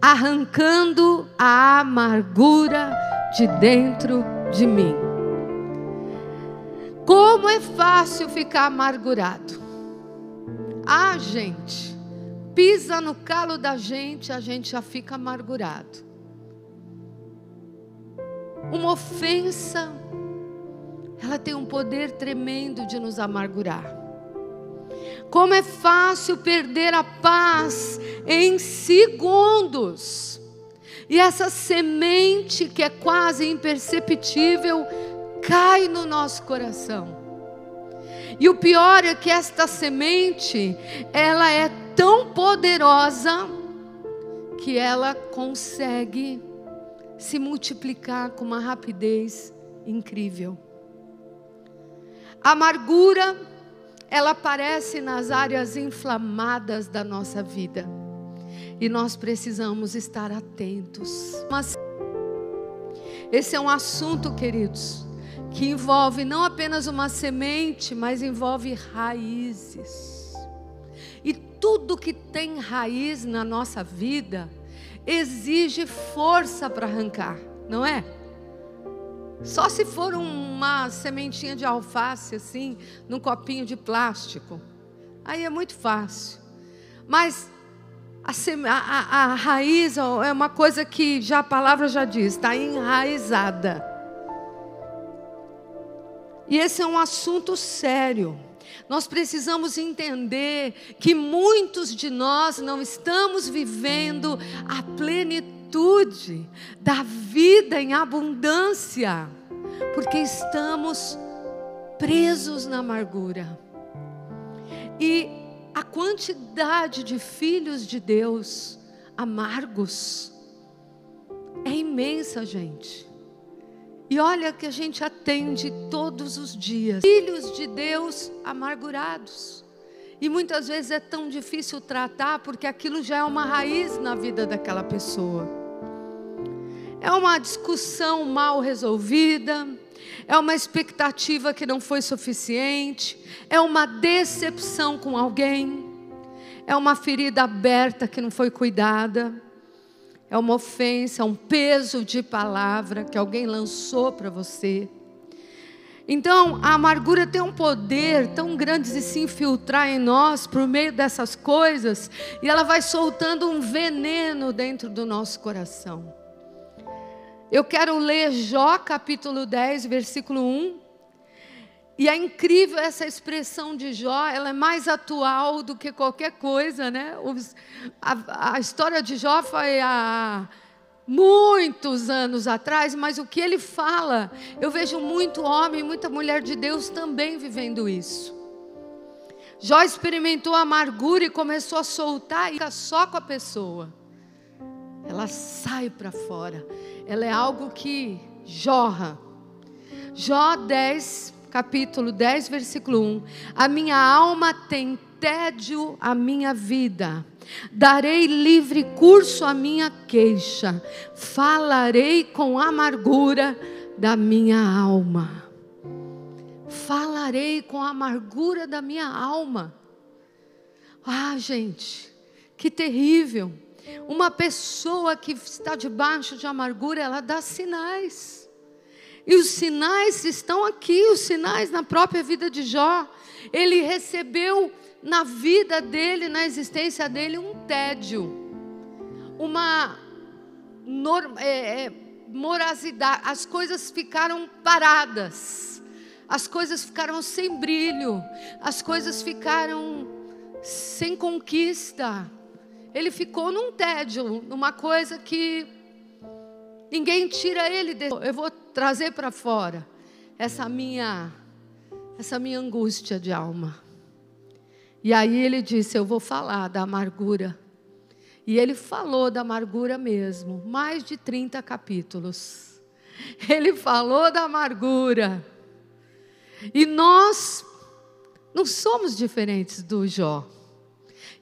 arrancando 0.00 1.28
a 1.38 1.80
amargura 1.80 2.92
de 3.36 3.46
dentro 3.58 4.24
de 4.52 4.66
mim. 4.66 4.94
Como 7.06 7.48
é 7.48 7.60
fácil 7.60 8.28
ficar 8.28 8.66
amargurado. 8.66 9.62
Ah, 10.86 11.16
gente, 11.18 11.96
pisa 12.54 13.00
no 13.00 13.14
calo 13.14 13.58
da 13.58 13.76
gente, 13.76 14.32
a 14.32 14.40
gente 14.40 14.70
já 14.70 14.82
fica 14.82 15.14
amargurado. 15.14 16.04
Uma 18.72 18.92
ofensa, 18.92 19.92
ela 21.22 21.38
tem 21.38 21.54
um 21.54 21.64
poder 21.64 22.12
tremendo 22.12 22.86
de 22.86 22.98
nos 22.98 23.18
amargurar. 23.18 24.03
Como 25.34 25.52
é 25.52 25.64
fácil 25.64 26.36
perder 26.36 26.94
a 26.94 27.02
paz 27.02 27.98
em 28.24 28.56
segundos. 28.56 30.40
E 31.10 31.18
essa 31.18 31.50
semente 31.50 32.68
que 32.68 32.84
é 32.84 32.88
quase 32.88 33.44
imperceptível 33.44 34.86
cai 35.42 35.88
no 35.88 36.06
nosso 36.06 36.44
coração. 36.44 37.18
E 38.38 38.48
o 38.48 38.54
pior 38.54 39.04
é 39.04 39.12
que 39.16 39.28
esta 39.28 39.66
semente, 39.66 40.76
ela 41.12 41.50
é 41.50 41.68
tão 41.96 42.32
poderosa 42.32 43.48
que 44.62 44.78
ela 44.78 45.16
consegue 45.16 46.40
se 47.18 47.40
multiplicar 47.40 48.30
com 48.30 48.44
uma 48.44 48.60
rapidez 48.60 49.52
incrível. 49.84 50.56
Amargura, 52.40 53.36
ela 54.14 54.30
aparece 54.30 55.00
nas 55.00 55.32
áreas 55.32 55.76
inflamadas 55.76 56.86
da 56.86 57.02
nossa 57.02 57.42
vida. 57.42 57.84
E 58.80 58.88
nós 58.88 59.16
precisamos 59.16 59.96
estar 59.96 60.30
atentos. 60.30 61.44
Mas 61.50 61.76
esse 63.32 63.56
é 63.56 63.60
um 63.60 63.68
assunto, 63.68 64.32
queridos, 64.36 65.04
que 65.50 65.66
envolve 65.66 66.24
não 66.24 66.44
apenas 66.44 66.86
uma 66.86 67.08
semente, 67.08 67.92
mas 67.92 68.22
envolve 68.22 68.72
raízes. 68.74 70.32
E 71.24 71.34
tudo 71.34 71.96
que 71.96 72.12
tem 72.12 72.60
raiz 72.60 73.24
na 73.24 73.42
nossa 73.42 73.82
vida 73.82 74.48
exige 75.04 75.86
força 75.86 76.70
para 76.70 76.86
arrancar, 76.86 77.36
não 77.68 77.84
é? 77.84 78.04
Só 79.44 79.68
se 79.68 79.84
for 79.84 80.14
uma 80.14 80.88
sementinha 80.88 81.54
de 81.54 81.66
alface 81.66 82.36
assim, 82.36 82.78
num 83.06 83.20
copinho 83.20 83.66
de 83.66 83.76
plástico. 83.76 84.58
Aí 85.22 85.44
é 85.44 85.50
muito 85.50 85.74
fácil. 85.74 86.40
Mas 87.06 87.50
a, 88.24 88.32
a, 88.70 89.24
a, 89.24 89.34
raiz 89.34 89.98
é 89.98 90.32
uma 90.32 90.48
coisa 90.48 90.82
que 90.82 91.20
já 91.20 91.40
a 91.40 91.42
palavra 91.42 91.88
já 91.88 92.06
diz, 92.06 92.34
está 92.34 92.56
enraizada. 92.56 93.84
E 96.48 96.56
esse 96.56 96.80
é 96.80 96.86
um 96.86 96.98
assunto 96.98 97.54
sério. 97.54 98.40
Nós 98.88 99.06
precisamos 99.06 99.76
entender 99.76 100.96
que 100.98 101.14
muitos 101.14 101.94
de 101.94 102.08
nós 102.08 102.58
não 102.58 102.80
estamos 102.80 103.46
vivendo 103.46 104.38
a 104.66 104.82
plenitude 104.96 105.63
da 106.80 107.02
vida 107.02 107.80
em 107.80 107.92
abundância, 107.92 109.28
porque 109.94 110.18
estamos 110.18 111.18
presos 111.98 112.66
na 112.66 112.78
amargura. 112.78 113.58
E 115.00 115.28
a 115.74 115.82
quantidade 115.82 117.02
de 117.02 117.18
filhos 117.18 117.86
de 117.86 117.98
Deus 117.98 118.78
amargos 119.16 120.32
é 121.64 121.70
imensa, 121.70 122.44
gente. 122.44 123.06
E 124.08 124.20
olha 124.20 124.52
que 124.52 124.66
a 124.66 124.70
gente 124.70 125.02
atende 125.02 125.72
todos 125.90 126.38
os 126.38 126.56
dias. 126.56 127.02
Filhos 127.02 127.56
de 127.56 127.66
Deus 127.66 128.30
amargurados. 128.44 129.64
E 130.20 130.28
muitas 130.28 130.68
vezes 130.68 130.90
é 130.90 131.00
tão 131.00 131.28
difícil 131.28 131.80
tratar 131.80 132.38
porque 132.38 132.66
aquilo 132.66 133.02
já 133.02 133.16
é 133.16 133.24
uma 133.24 133.44
raiz 133.44 133.98
na 133.98 134.14
vida 134.14 134.46
daquela 134.46 134.84
pessoa. 134.84 135.63
É 137.04 137.10
uma 137.10 137.36
discussão 137.36 138.24
mal 138.24 138.60
resolvida, 138.60 139.68
é 140.26 140.38
uma 140.38 140.54
expectativa 140.54 141.52
que 141.52 141.66
não 141.66 141.80
foi 141.80 142.00
suficiente, 142.00 143.18
é 143.50 143.60
uma 143.60 143.84
decepção 143.84 144.96
com 144.96 145.16
alguém, 145.18 145.84
é 146.66 146.74
uma 146.74 146.96
ferida 146.96 147.42
aberta 147.42 148.08
que 148.08 148.22
não 148.22 148.30
foi 148.30 148.50
cuidada 148.50 149.44
é 150.34 150.38
uma 150.38 150.54
ofensa, 150.54 151.22
é 151.22 151.24
um 151.24 151.34
peso 151.34 152.04
de 152.04 152.20
palavra 152.20 153.04
que 153.04 153.16
alguém 153.16 153.46
lançou 153.46 154.10
para 154.10 154.28
você. 154.28 154.88
Então, 156.08 156.58
a 156.60 156.74
amargura 156.74 157.24
tem 157.24 157.40
um 157.40 157.52
poder 157.52 158.26
tão 158.34 158.56
grande 158.56 158.92
de 158.92 159.00
se 159.00 159.20
infiltrar 159.20 159.88
em 159.88 159.98
nós 160.00 160.44
por 160.44 160.66
meio 160.66 160.92
dessas 160.92 161.36
coisas, 161.36 162.10
e 162.42 162.48
ela 162.48 162.64
vai 162.64 162.82
soltando 162.82 163.48
um 163.48 163.60
veneno 163.60 164.52
dentro 164.52 164.90
do 164.90 165.06
nosso 165.06 165.38
coração. 165.38 166.23
Eu 167.54 167.62
quero 167.62 167.96
ler 167.98 168.32
Jó 168.32 168.76
capítulo 168.78 169.46
10, 169.46 169.86
versículo 169.86 170.40
1. 170.40 170.80
E 171.96 172.08
é 172.08 172.16
incrível 172.16 172.80
essa 172.80 173.06
expressão 173.06 173.76
de 173.76 173.92
Jó, 173.92 174.26
ela 174.26 174.48
é 174.48 174.52
mais 174.52 174.88
atual 174.88 175.62
do 175.62 175.76
que 175.76 175.92
qualquer 175.92 176.32
coisa, 176.32 176.90
né? 176.90 177.16
a, 178.02 178.54
a 178.56 178.58
história 178.58 179.00
de 179.00 179.16
Jó 179.16 179.40
foi 179.44 179.78
há 179.80 180.48
muitos 181.06 182.10
anos 182.10 182.48
atrás, 182.48 182.92
mas 182.92 183.18
o 183.18 183.24
que 183.24 183.40
ele 183.40 183.60
fala, 183.60 184.32
eu 184.60 184.68
vejo 184.68 184.98
muito 184.98 185.40
homem, 185.40 185.84
muita 185.84 186.08
mulher 186.08 186.42
de 186.42 186.56
Deus 186.56 186.88
também 186.88 187.38
vivendo 187.38 187.88
isso. 187.88 188.34
Jó 189.60 189.80
experimentou 189.80 190.56
amargura 190.56 191.22
e 191.22 191.30
começou 191.30 191.78
a 191.78 191.84
soltar 191.84 192.50
e 192.50 192.54
fica 192.54 192.72
só 192.72 193.06
com 193.06 193.16
a 193.16 193.20
pessoa. 193.20 193.94
Ela 195.06 195.28
sai 195.28 195.90
para 195.90 196.10
fora. 196.10 196.66
Ela 197.06 197.26
é 197.26 197.30
algo 197.30 197.70
que 197.70 198.18
jorra. 198.46 199.18
Jó 200.14 200.56
10, 200.56 201.34
capítulo 201.50 202.10
10, 202.10 202.48
versículo 202.48 203.00
1. 203.00 203.22
A 203.54 203.68
minha 203.68 203.96
alma 203.96 204.54
tem 204.54 204.98
tédio 205.20 205.96
a 206.00 206.14
minha 206.14 206.54
vida. 206.54 207.24
Darei 207.70 208.26
livre 208.26 208.84
curso 208.96 209.44
à 209.44 209.52
minha 209.52 209.90
queixa. 209.90 210.82
Falarei 211.14 212.24
com 212.24 212.58
amargura 212.58 213.58
da 213.98 214.16
minha 214.16 214.58
alma. 214.58 215.44
Falarei 216.68 217.60
com 217.60 217.82
amargura 217.82 218.66
da 218.66 218.80
minha 218.80 219.06
alma. 219.06 219.74
Ah, 221.04 221.36
gente, 221.36 222.10
que 222.56 222.70
terrível. 222.70 223.52
Uma 224.08 224.30
pessoa 224.30 225.16
que 225.16 225.32
está 225.32 225.74
debaixo 225.76 226.36
de 226.36 226.46
amargura, 226.46 227.02
ela 227.02 227.20
dá 227.20 227.40
sinais. 227.40 228.48
E 229.26 229.34
os 229.36 229.46
sinais 229.46 230.24
estão 230.24 230.64
aqui, 230.64 231.02
os 231.08 231.20
sinais 231.20 231.70
na 231.70 231.82
própria 231.82 232.22
vida 232.22 232.50
de 232.50 232.62
Jó. 232.62 233.08
Ele 233.52 233.80
recebeu 233.82 234.72
na 235.02 235.24
vida 235.24 235.80
dele, 235.80 236.28
na 236.28 236.44
existência 236.44 237.08
dele, 237.08 237.38
um 237.38 237.66
tédio, 237.66 238.24
uma 239.38 239.98
é, 241.38 241.84
é, 241.84 241.92
morasidade. 242.28 243.22
As 243.24 243.46
coisas 243.46 243.90
ficaram 243.90 244.48
paradas, 244.62 245.82
as 246.28 246.46
coisas 246.46 246.84
ficaram 246.84 247.20
sem 247.22 247.58
brilho, 247.58 248.22
as 248.60 248.82
coisas 248.82 249.22
ficaram 249.22 250.08
sem 250.62 251.16
conquista. 251.16 252.30
Ele 252.94 253.10
ficou 253.10 253.50
num 253.50 253.72
tédio, 253.72 254.42
numa 254.48 254.72
coisa 254.72 255.18
que 255.18 255.66
ninguém 256.90 257.28
tira 257.28 257.68
ele. 257.68 257.92
De... 257.92 258.06
Eu 258.06 258.32
vou 258.32 258.50
trazer 258.50 259.12
para 259.12 259.30
fora 259.30 259.86
essa 260.38 260.68
minha 260.68 261.32
essa 262.16 262.38
minha 262.38 262.60
angústia 262.60 263.18
de 263.18 263.32
alma. 263.32 263.82
E 265.02 265.12
aí 265.12 265.36
ele 265.36 265.60
disse: 265.60 265.98
Eu 265.98 266.04
vou 266.04 266.20
falar 266.20 266.68
da 266.68 266.82
amargura. 266.82 267.58
E 268.46 268.58
ele 268.58 268.74
falou 268.74 269.30
da 269.30 269.40
amargura 269.40 269.96
mesmo, 269.96 270.62
mais 270.66 271.02
de 271.02 271.16
30 271.16 271.62
capítulos. 271.62 272.78
Ele 273.48 273.74
falou 273.74 274.30
da 274.30 274.42
amargura. 274.42 275.42
E 276.74 276.84
nós 276.84 277.64
não 278.54 278.66
somos 278.66 279.16
diferentes 279.16 279.82
do 279.82 280.06
Jó. 280.06 280.46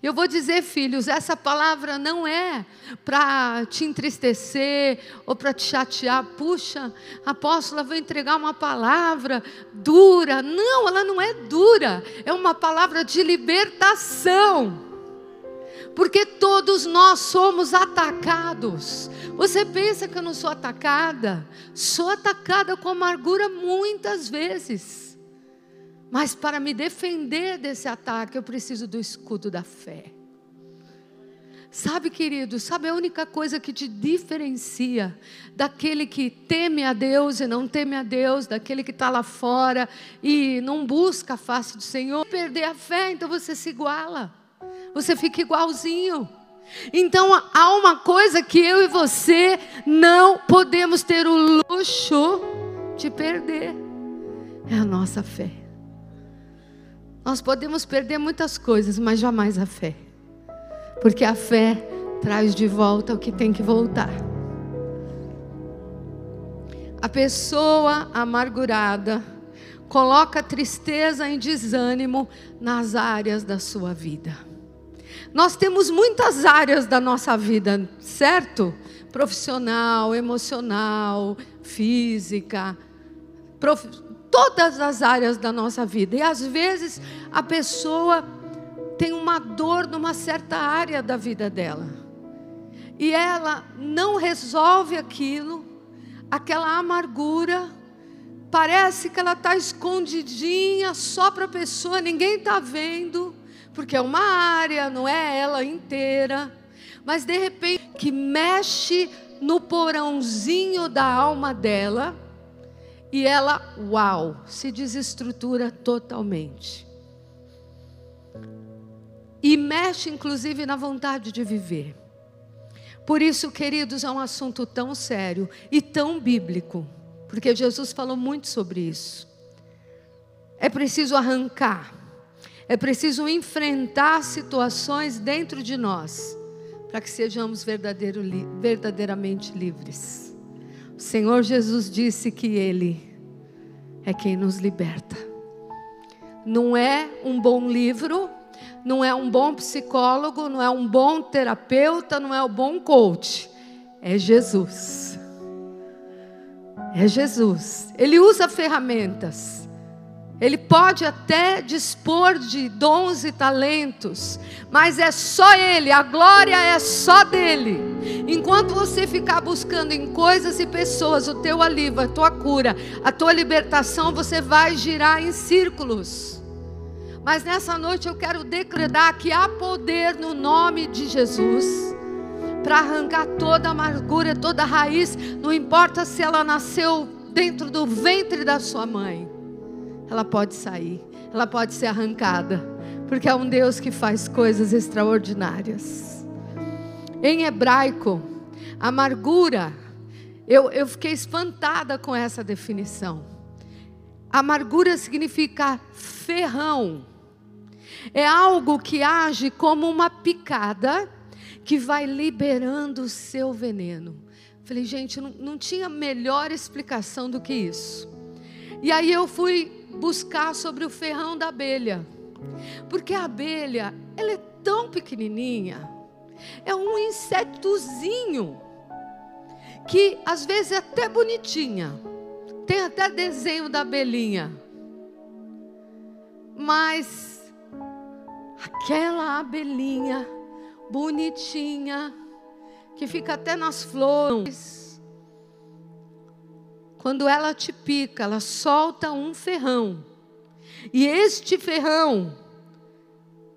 Eu 0.02 0.12
vou 0.12 0.26
dizer, 0.26 0.62
filhos, 0.62 1.06
essa 1.06 1.36
palavra 1.36 1.96
não 1.96 2.26
é 2.26 2.66
para 3.04 3.64
te 3.66 3.84
entristecer 3.84 4.98
ou 5.24 5.36
para 5.36 5.52
te 5.52 5.62
chatear. 5.62 6.24
Puxa, 6.36 6.92
a 7.24 7.30
apóstola 7.30 7.84
vai 7.84 7.98
entregar 7.98 8.36
uma 8.36 8.52
palavra 8.52 9.44
dura. 9.72 10.42
Não, 10.42 10.88
ela 10.88 11.04
não 11.04 11.20
é 11.20 11.32
dura. 11.32 12.02
É 12.24 12.32
uma 12.32 12.52
palavra 12.52 13.04
de 13.04 13.22
libertação. 13.22 14.90
Porque 15.94 16.26
todos 16.26 16.84
nós 16.84 17.20
somos 17.20 17.72
atacados. 17.72 19.08
Você 19.36 19.64
pensa 19.64 20.08
que 20.08 20.18
eu 20.18 20.22
não 20.22 20.34
sou 20.34 20.50
atacada? 20.50 21.46
Sou 21.74 22.10
atacada 22.10 22.76
com 22.76 22.88
amargura 22.88 23.48
muitas 23.48 24.28
vezes. 24.28 25.11
Mas 26.12 26.34
para 26.34 26.60
me 26.60 26.74
defender 26.74 27.56
desse 27.56 27.88
ataque, 27.88 28.36
eu 28.36 28.42
preciso 28.42 28.86
do 28.86 29.00
escudo 29.00 29.50
da 29.50 29.62
fé. 29.62 30.12
Sabe, 31.70 32.10
querido, 32.10 32.60
sabe 32.60 32.86
a 32.86 32.94
única 32.94 33.24
coisa 33.24 33.58
que 33.58 33.72
te 33.72 33.88
diferencia 33.88 35.18
daquele 35.56 36.04
que 36.04 36.28
teme 36.28 36.84
a 36.84 36.92
Deus 36.92 37.40
e 37.40 37.46
não 37.46 37.66
teme 37.66 37.96
a 37.96 38.02
Deus, 38.02 38.46
daquele 38.46 38.84
que 38.84 38.90
está 38.90 39.08
lá 39.08 39.22
fora 39.22 39.88
e 40.22 40.60
não 40.60 40.84
busca 40.86 41.32
a 41.32 41.38
face 41.38 41.78
do 41.78 41.82
Senhor? 41.82 42.26
Perder 42.26 42.64
a 42.64 42.74
fé, 42.74 43.10
então 43.12 43.26
você 43.26 43.56
se 43.56 43.70
iguala, 43.70 44.30
você 44.92 45.16
fica 45.16 45.40
igualzinho. 45.40 46.28
Então 46.92 47.32
há 47.54 47.74
uma 47.74 48.00
coisa 48.00 48.42
que 48.42 48.58
eu 48.58 48.82
e 48.82 48.86
você 48.86 49.58
não 49.86 50.40
podemos 50.40 51.02
ter 51.02 51.26
o 51.26 51.62
luxo 51.70 52.42
de 52.98 53.08
perder: 53.08 53.74
é 54.70 54.74
a 54.74 54.84
nossa 54.84 55.22
fé. 55.22 55.61
Nós 57.24 57.40
podemos 57.40 57.84
perder 57.84 58.18
muitas 58.18 58.58
coisas, 58.58 58.98
mas 58.98 59.20
jamais 59.20 59.56
a 59.58 59.66
fé. 59.66 59.94
Porque 61.00 61.24
a 61.24 61.34
fé 61.34 61.74
traz 62.20 62.54
de 62.54 62.66
volta 62.66 63.14
o 63.14 63.18
que 63.18 63.30
tem 63.30 63.52
que 63.52 63.62
voltar. 63.62 64.10
A 67.00 67.08
pessoa 67.08 68.08
amargurada 68.14 69.22
coloca 69.88 70.42
tristeza 70.42 71.28
e 71.28 71.36
desânimo 71.36 72.28
nas 72.60 72.94
áreas 72.94 73.44
da 73.44 73.58
sua 73.58 73.92
vida. 73.92 74.34
Nós 75.34 75.56
temos 75.56 75.90
muitas 75.90 76.44
áreas 76.44 76.86
da 76.86 77.00
nossa 77.00 77.36
vida, 77.36 77.88
certo? 77.98 78.72
Profissional, 79.10 80.14
emocional, 80.14 81.36
física, 81.62 82.76
prof... 83.60 83.86
todas 84.32 84.80
as 84.80 85.02
áreas 85.02 85.36
da 85.36 85.52
nossa 85.52 85.84
vida. 85.84 86.16
E 86.16 86.22
às 86.22 86.44
vezes 86.44 87.00
a 87.30 87.42
pessoa 87.42 88.24
tem 88.98 89.12
uma 89.12 89.38
dor 89.38 89.86
numa 89.86 90.14
certa 90.14 90.56
área 90.56 91.02
da 91.02 91.16
vida 91.18 91.50
dela. 91.50 91.86
E 92.98 93.12
ela 93.12 93.64
não 93.76 94.16
resolve 94.16 94.96
aquilo, 94.96 95.64
aquela 96.30 96.78
amargura, 96.78 97.68
parece 98.50 99.10
que 99.10 99.20
ela 99.20 99.32
está 99.32 99.54
escondidinha 99.54 100.94
só 100.94 101.30
para 101.30 101.44
a 101.44 101.48
pessoa, 101.48 102.00
ninguém 102.00 102.36
está 102.36 102.58
vendo, 102.58 103.34
porque 103.74 103.96
é 103.96 104.00
uma 104.00 104.20
área, 104.20 104.88
não 104.88 105.06
é 105.06 105.38
ela 105.38 105.62
inteira. 105.62 106.56
Mas 107.04 107.24
de 107.24 107.36
repente, 107.36 107.90
que 107.98 108.10
mexe 108.12 109.10
no 109.40 109.60
porãozinho 109.60 110.88
da 110.88 111.04
alma 111.04 111.52
dela, 111.52 112.14
e 113.12 113.26
ela, 113.26 113.74
uau, 113.78 114.42
se 114.46 114.72
desestrutura 114.72 115.70
totalmente 115.70 116.90
e 119.42 119.56
mexe 119.56 120.08
inclusive 120.08 120.64
na 120.64 120.76
vontade 120.76 121.32
de 121.32 121.42
viver. 121.42 121.96
Por 123.04 123.20
isso, 123.20 123.50
queridos, 123.50 124.04
é 124.04 124.10
um 124.10 124.20
assunto 124.20 124.64
tão 124.64 124.94
sério 124.94 125.50
e 125.70 125.82
tão 125.82 126.20
bíblico, 126.20 126.86
porque 127.28 127.54
Jesus 127.54 127.92
falou 127.92 128.16
muito 128.16 128.46
sobre 128.46 128.80
isso. 128.80 129.28
É 130.58 130.68
preciso 130.68 131.16
arrancar, 131.16 131.92
é 132.68 132.76
preciso 132.76 133.28
enfrentar 133.28 134.22
situações 134.22 135.18
dentro 135.18 135.60
de 135.60 135.76
nós, 135.76 136.38
para 136.88 137.00
que 137.00 137.10
sejamos 137.10 137.64
verdadeiramente 137.64 139.50
livres. 139.52 140.21
Senhor 141.02 141.42
Jesus 141.42 141.90
disse 141.90 142.30
que 142.30 142.46
Ele 142.46 143.02
é 144.04 144.14
quem 144.14 144.36
nos 144.36 144.58
liberta. 144.58 145.16
Não 146.46 146.76
é 146.76 147.08
um 147.24 147.40
bom 147.40 147.68
livro, 147.68 148.30
não 148.84 149.04
é 149.04 149.12
um 149.12 149.28
bom 149.28 149.52
psicólogo, 149.52 150.48
não 150.48 150.62
é 150.62 150.70
um 150.70 150.86
bom 150.86 151.20
terapeuta, 151.20 152.20
não 152.20 152.32
é 152.32 152.42
um 152.42 152.48
bom 152.48 152.80
coach. 152.80 153.50
É 154.00 154.16
Jesus. 154.16 155.18
É 156.94 157.06
Jesus. 157.08 157.92
Ele 157.98 158.20
usa 158.20 158.48
ferramentas. 158.48 159.61
Ele 160.42 160.58
pode 160.58 161.04
até 161.04 161.62
dispor 161.62 162.36
de 162.36 162.68
dons 162.68 163.22
e 163.22 163.30
talentos, 163.30 164.40
mas 164.72 164.98
é 164.98 165.12
só 165.12 165.54
Ele, 165.54 165.92
a 165.92 166.02
glória 166.02 166.56
é 166.56 166.80
só 166.80 167.22
dele. 167.22 167.80
Enquanto 168.26 168.74
você 168.74 169.06
ficar 169.06 169.40
buscando 169.40 169.92
em 169.92 170.08
coisas 170.08 170.58
e 170.58 170.66
pessoas 170.66 171.28
o 171.28 171.36
teu 171.36 171.62
alívio, 171.62 172.00
a 172.00 172.08
tua 172.08 172.28
cura, 172.28 172.76
a 173.04 173.12
tua 173.12 173.32
libertação, 173.32 174.12
você 174.12 174.40
vai 174.40 174.76
girar 174.76 175.22
em 175.22 175.30
círculos. 175.30 176.42
Mas 177.24 177.44
nessa 177.44 177.78
noite 177.78 178.08
eu 178.08 178.16
quero 178.16 178.42
decretar 178.42 179.16
que 179.18 179.30
há 179.30 179.48
poder 179.48 180.16
no 180.16 180.34
nome 180.34 180.88
de 180.88 181.06
Jesus 181.08 181.94
para 182.64 182.80
arrancar 182.80 183.26
toda 183.38 183.68
a 183.68 183.70
amargura, 183.70 184.34
toda 184.34 184.64
a 184.64 184.66
raiz, 184.66 185.16
não 185.40 185.52
importa 185.52 186.04
se 186.04 186.20
ela 186.20 186.42
nasceu 186.42 187.08
dentro 187.32 187.70
do 187.70 187.86
ventre 187.86 188.44
da 188.44 188.58
sua 188.58 188.84
mãe, 188.84 189.30
ela 190.12 190.24
pode 190.24 190.54
sair, 190.54 191.02
ela 191.32 191.46
pode 191.46 191.74
ser 191.74 191.86
arrancada, 191.86 192.62
porque 193.08 193.28
é 193.28 193.34
um 193.34 193.48
Deus 193.48 193.80
que 193.80 193.90
faz 193.90 194.28
coisas 194.28 194.72
extraordinárias. 194.72 196.26
Em 197.22 197.44
hebraico, 197.44 198.20
amargura, 198.78 199.72
eu, 200.46 200.70
eu 200.70 200.86
fiquei 200.86 201.12
espantada 201.12 201.98
com 201.98 202.14
essa 202.14 202.44
definição. 202.44 203.24
Amargura 204.30 204.96
significa 204.96 205.80
ferrão 205.92 207.06
é 208.12 208.26
algo 208.26 208.78
que 208.78 209.02
age 209.02 209.50
como 209.50 209.88
uma 209.88 210.10
picada 210.10 211.08
que 211.64 211.78
vai 211.78 212.04
liberando 212.06 213.02
o 213.02 213.08
seu 213.08 213.52
veneno. 213.52 214.16
Falei, 214.64 214.84
gente, 214.84 215.20
não, 215.20 215.30
não 215.30 215.58
tinha 215.58 215.88
melhor 215.88 216.50
explicação 216.50 217.30
do 217.30 217.40
que 217.40 217.52
isso. 217.52 218.08
E 218.82 218.90
aí 218.90 219.12
eu 219.12 219.28
fui 219.28 219.81
buscar 219.94 220.54
sobre 220.54 220.84
o 220.84 220.90
ferrão 220.90 221.36
da 221.36 221.48
abelha. 221.48 222.06
Porque 222.88 223.14
a 223.14 223.24
abelha, 223.24 223.94
ela 224.16 224.32
é 224.32 224.36
tão 224.62 224.90
pequenininha, 224.90 225.88
é 226.64 226.74
um 226.74 226.98
insetozinho, 226.98 228.60
que 229.88 230.18
às 230.24 230.44
vezes 230.44 230.72
é 230.72 230.76
até 230.78 231.08
bonitinha, 231.08 231.92
tem 232.66 232.80
até 232.80 233.08
desenho 233.10 233.68
da 233.68 233.80
abelhinha, 233.80 234.52
mas 236.56 237.52
aquela 238.64 239.38
abelhinha 239.38 240.26
bonitinha, 240.90 242.14
que 242.96 243.06
fica 243.06 243.34
até 243.34 243.56
nas 243.56 243.82
flores. 243.82 244.81
Quando 247.02 247.28
ela 247.28 247.52
te 247.52 247.72
pica, 247.72 248.22
ela 248.22 248.38
solta 248.38 249.10
um 249.10 249.34
ferrão. 249.34 250.04
E 250.92 251.04
este 251.04 251.58
ferrão, 251.58 252.38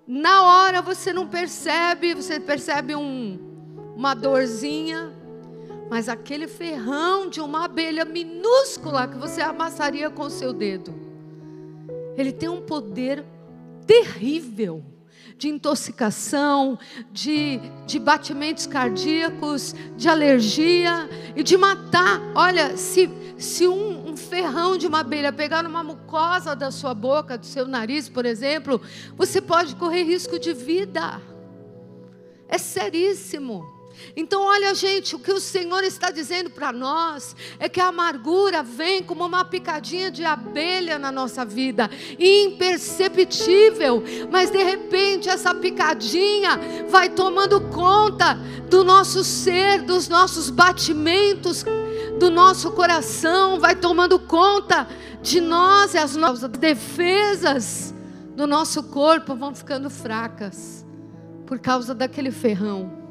na 0.04 0.42
hora 0.42 0.82
você 0.82 1.12
não 1.12 1.28
percebe, 1.28 2.12
você 2.12 2.40
percebe 2.40 2.96
um, 2.96 3.38
uma 3.94 4.14
dorzinha, 4.14 5.14
mas 5.88 6.08
aquele 6.08 6.48
ferrão 6.48 7.30
de 7.30 7.40
uma 7.40 7.66
abelha 7.66 8.04
minúscula 8.04 9.06
que 9.06 9.16
você 9.16 9.40
amassaria 9.40 10.10
com 10.10 10.28
seu 10.28 10.52
dedo, 10.52 10.92
ele 12.16 12.32
tem 12.32 12.48
um 12.48 12.60
poder 12.60 13.24
terrível 13.86 14.84
de 15.38 15.48
intoxicação, 15.48 16.78
de, 17.12 17.60
de 17.86 17.98
batimentos 17.98 18.66
cardíacos, 18.66 19.74
de 19.96 20.08
alergia 20.08 21.08
e 21.34 21.42
de 21.42 21.56
matar. 21.56 22.20
Olha, 22.34 22.76
se, 22.76 23.10
se 23.36 23.68
um, 23.68 24.10
um 24.10 24.16
ferrão 24.16 24.78
de 24.78 24.86
uma 24.86 25.00
abelha 25.00 25.32
pegar 25.32 25.62
numa 25.62 25.82
mucosa 25.82 26.56
da 26.56 26.70
sua 26.70 26.94
boca, 26.94 27.36
do 27.36 27.44
seu 27.44 27.66
nariz, 27.66 28.08
por 28.08 28.24
exemplo, 28.24 28.80
você 29.14 29.40
pode 29.40 29.76
correr 29.76 30.04
risco 30.04 30.38
de 30.38 30.54
vida. 30.54 31.20
É 32.48 32.56
seríssimo. 32.56 33.75
Então, 34.16 34.42
olha, 34.42 34.74
gente, 34.74 35.14
o 35.14 35.18
que 35.18 35.32
o 35.32 35.40
Senhor 35.40 35.82
está 35.84 36.10
dizendo 36.10 36.50
para 36.50 36.72
nós 36.72 37.36
é 37.58 37.68
que 37.68 37.80
a 37.80 37.88
amargura 37.88 38.62
vem 38.62 39.02
como 39.02 39.24
uma 39.24 39.44
picadinha 39.44 40.10
de 40.10 40.24
abelha 40.24 40.98
na 40.98 41.12
nossa 41.12 41.44
vida, 41.44 41.90
imperceptível, 42.18 44.02
mas 44.30 44.50
de 44.50 44.62
repente 44.62 45.28
essa 45.28 45.54
picadinha 45.54 46.58
vai 46.88 47.08
tomando 47.08 47.60
conta 47.68 48.38
do 48.68 48.82
nosso 48.84 49.22
ser, 49.22 49.82
dos 49.82 50.08
nossos 50.08 50.50
batimentos, 50.50 51.64
do 52.18 52.30
nosso 52.30 52.72
coração, 52.72 53.60
vai 53.60 53.76
tomando 53.76 54.18
conta 54.18 54.88
de 55.22 55.40
nós 55.40 55.94
e 55.94 55.98
as 55.98 56.16
nossas 56.16 56.48
defesas 56.50 57.94
do 58.34 58.46
nosso 58.46 58.82
corpo 58.84 59.34
vão 59.34 59.54
ficando 59.54 59.88
fracas 59.88 60.84
por 61.46 61.58
causa 61.58 61.94
daquele 61.94 62.30
ferrão. 62.30 63.05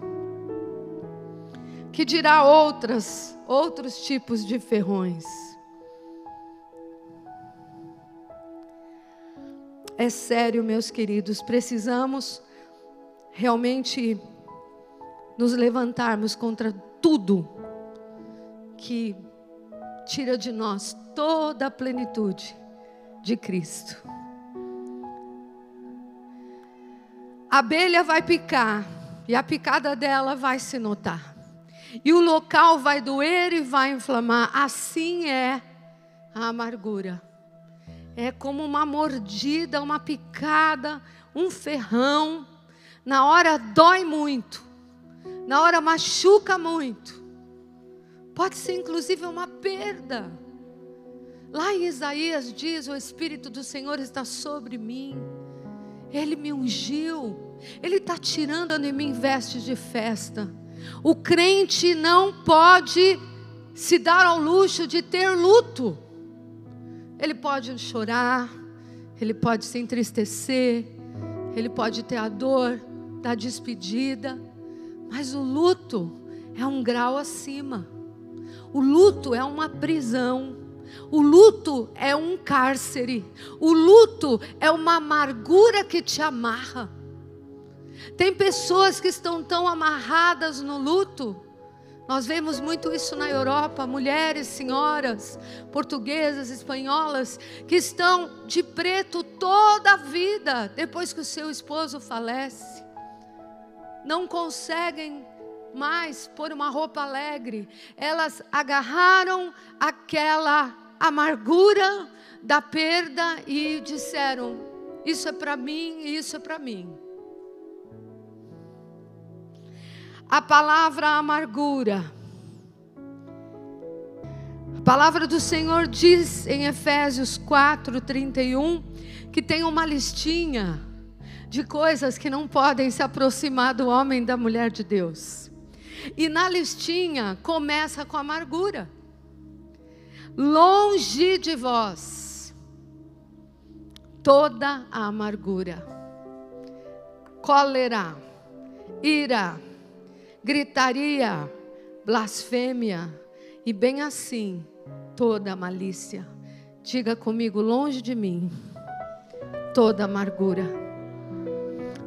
Que 1.96 2.04
dirá 2.04 2.44
outras, 2.44 3.40
outros 3.48 4.06
tipos 4.06 4.46
de 4.46 4.60
ferrões. 4.60 5.24
É 9.98 10.10
sério, 10.10 10.62
meus 10.62 10.92
queridos, 10.92 11.42
precisamos 11.42 12.44
realmente 13.32 14.20
nos 15.38 15.54
levantarmos 15.54 16.36
contra 16.36 16.74
tudo 17.02 17.48
que 18.76 19.16
tira 20.06 20.38
de 20.38 20.52
nós 20.52 20.98
toda 21.16 21.68
a 21.68 21.72
plenitude 21.72 22.58
de 23.24 23.38
Cristo. 23.38 24.06
A 27.50 27.60
abelha 27.60 28.04
vai 28.04 28.22
picar 28.22 28.86
e 29.30 29.34
a 29.34 29.42
picada 29.42 29.96
dela 29.96 30.36
vai 30.36 30.60
se 30.60 30.78
notar. 30.78 31.35
E 32.04 32.14
o 32.14 32.20
local 32.20 32.80
vai 32.80 33.02
doer 33.02 33.54
e 33.54 33.62
vai 33.62 33.92
inflamar. 33.92 34.50
Assim 34.54 35.30
é 35.30 35.62
a 36.34 36.48
amargura. 36.48 37.22
É 38.16 38.32
como 38.32 38.64
uma 38.64 38.86
mordida, 38.86 39.82
uma 39.82 40.00
picada, 40.00 41.02
um 41.34 41.52
ferrão. 41.52 42.48
Na 43.06 43.26
hora 43.26 43.58
dói 43.58 44.04
muito. 44.04 44.64
Na 45.48 45.62
hora 45.62 45.80
machuca 45.80 46.58
muito. 46.58 47.24
Pode 48.34 48.56
ser 48.56 48.74
inclusive 48.74 49.26
uma 49.26 49.48
perda. 49.48 50.32
Lá 51.52 51.74
em 51.74 51.86
Isaías 51.86 52.52
diz: 52.54 52.88
O 52.88 52.96
Espírito 52.96 53.50
do 53.50 53.64
Senhor 53.64 54.00
está 54.00 54.26
sobre 54.26 54.78
mim. 54.78 55.16
Ele 56.12 56.36
me 56.36 56.52
ungiu. 56.52 57.58
Ele 57.82 57.96
está 57.96 58.18
tirando 58.18 58.78
de 58.78 58.92
mim 58.92 59.14
vestes 59.14 59.64
de 59.64 59.76
festa. 59.76 60.54
O 61.04 61.16
crente 61.16 61.94
não 61.96 62.34
pode 62.44 63.20
se 63.74 64.00
dar 64.00 64.26
ao 64.26 64.40
luxo 64.40 64.88
de 64.88 65.02
ter 65.02 65.30
luto. 65.30 65.98
Ele 67.20 67.34
pode 67.34 67.78
chorar, 67.78 68.50
ele 69.20 69.34
pode 69.34 69.66
se 69.66 69.80
entristecer, 69.80 70.86
ele 71.56 71.70
pode 71.70 72.04
ter 72.04 72.18
a 72.18 72.30
dor 72.30 72.82
da 73.22 73.36
despedida, 73.36 74.40
mas 75.10 75.34
o 75.34 75.42
luto 75.42 76.12
é 76.56 76.66
um 76.66 76.84
grau 76.84 77.18
acima. 77.18 77.88
O 78.74 78.82
luto 78.82 79.34
é 79.34 79.44
uma 79.44 79.70
prisão. 79.70 80.58
O 81.12 81.22
luto 81.22 81.90
é 81.96 82.16
um 82.16 82.38
cárcere. 82.38 83.26
O 83.60 83.72
luto 83.74 84.40
é 84.60 84.70
uma 84.70 84.96
amargura 84.96 85.84
que 85.84 86.02
te 86.02 86.22
amarra. 86.22 86.90
Tem 88.18 88.34
pessoas 88.34 89.00
que 89.00 89.08
estão 89.08 89.44
tão 89.44 89.68
amarradas 89.68 90.62
no 90.62 90.78
luto. 90.78 91.46
Nós 92.08 92.26
vemos 92.26 92.60
muito 92.60 92.94
isso 92.94 93.16
na 93.16 93.28
Europa, 93.28 93.88
mulheres, 93.88 94.48
senhoras, 94.48 95.40
portuguesas, 95.72 96.52
espanholas, 96.52 97.40
que 97.68 97.76
estão 97.76 98.46
de 98.46 98.62
preto 98.62 99.24
toda 99.24 99.94
a 99.94 99.98
vida 99.98 100.72
depois 100.76 101.12
que 101.12 101.22
o 101.22 101.26
seu 101.26 101.50
esposo 101.50 102.00
falece. 102.00 102.84
Não 104.06 104.28
conseguem 104.28 105.26
mais 105.74 106.28
pôr 106.28 106.54
uma 106.54 106.70
roupa 106.70 107.02
alegre. 107.02 107.68
Elas 107.98 108.42
agarraram 108.52 109.52
aquela 109.80 110.76
amargura 111.00 112.08
da 112.42 112.62
perda 112.62 113.38
e 113.48 113.82
disseram: 113.82 114.58
Isso 115.04 115.28
é 115.28 115.32
para 115.32 115.58
mim 115.58 116.02
isso 116.02 116.36
é 116.36 116.40
para 116.40 116.60
mim. 116.60 117.05
A 120.30 120.42
palavra 120.42 121.08
amargura. 121.10 122.04
A 124.78 124.82
palavra 124.82 125.28
do 125.28 125.40
Senhor 125.40 125.88
diz 125.88 126.46
em 126.48 126.66
Efésios 126.66 127.38
4, 127.38 128.02
31 128.02 128.84
que 129.32 129.42
tem 129.42 129.64
uma 129.64 129.86
listinha 129.86 130.82
de 131.50 131.64
coisas 131.64 132.18
que 132.18 132.30
não 132.30 132.48
podem 132.48 132.90
se 132.92 133.04
aproximar 133.04 133.74
do 133.74 133.88
homem 133.88 134.24
e 134.24 134.26
da 134.26 134.38
mulher 134.38 134.72
de 134.72 134.84
Deus. 134.84 135.52
E 136.16 136.30
na 136.30 136.50
listinha 136.50 137.38
começa 137.42 138.06
com 138.06 138.18
amargura 138.18 138.90
longe 140.38 141.38
de 141.38 141.56
vós 141.56 142.54
toda 144.22 144.86
a 144.92 145.06
amargura, 145.06 145.88
cólera, 147.42 148.18
ira, 149.02 149.58
gritaria, 150.46 151.52
blasfêmia 152.06 153.10
e 153.66 153.74
bem 153.74 154.04
assim 154.04 154.64
toda 155.16 155.56
malícia. 155.56 156.28
Diga 156.84 157.16
comigo, 157.16 157.60
longe 157.60 158.00
de 158.00 158.14
mim, 158.14 158.52
toda 159.74 160.06
amargura. 160.06 160.64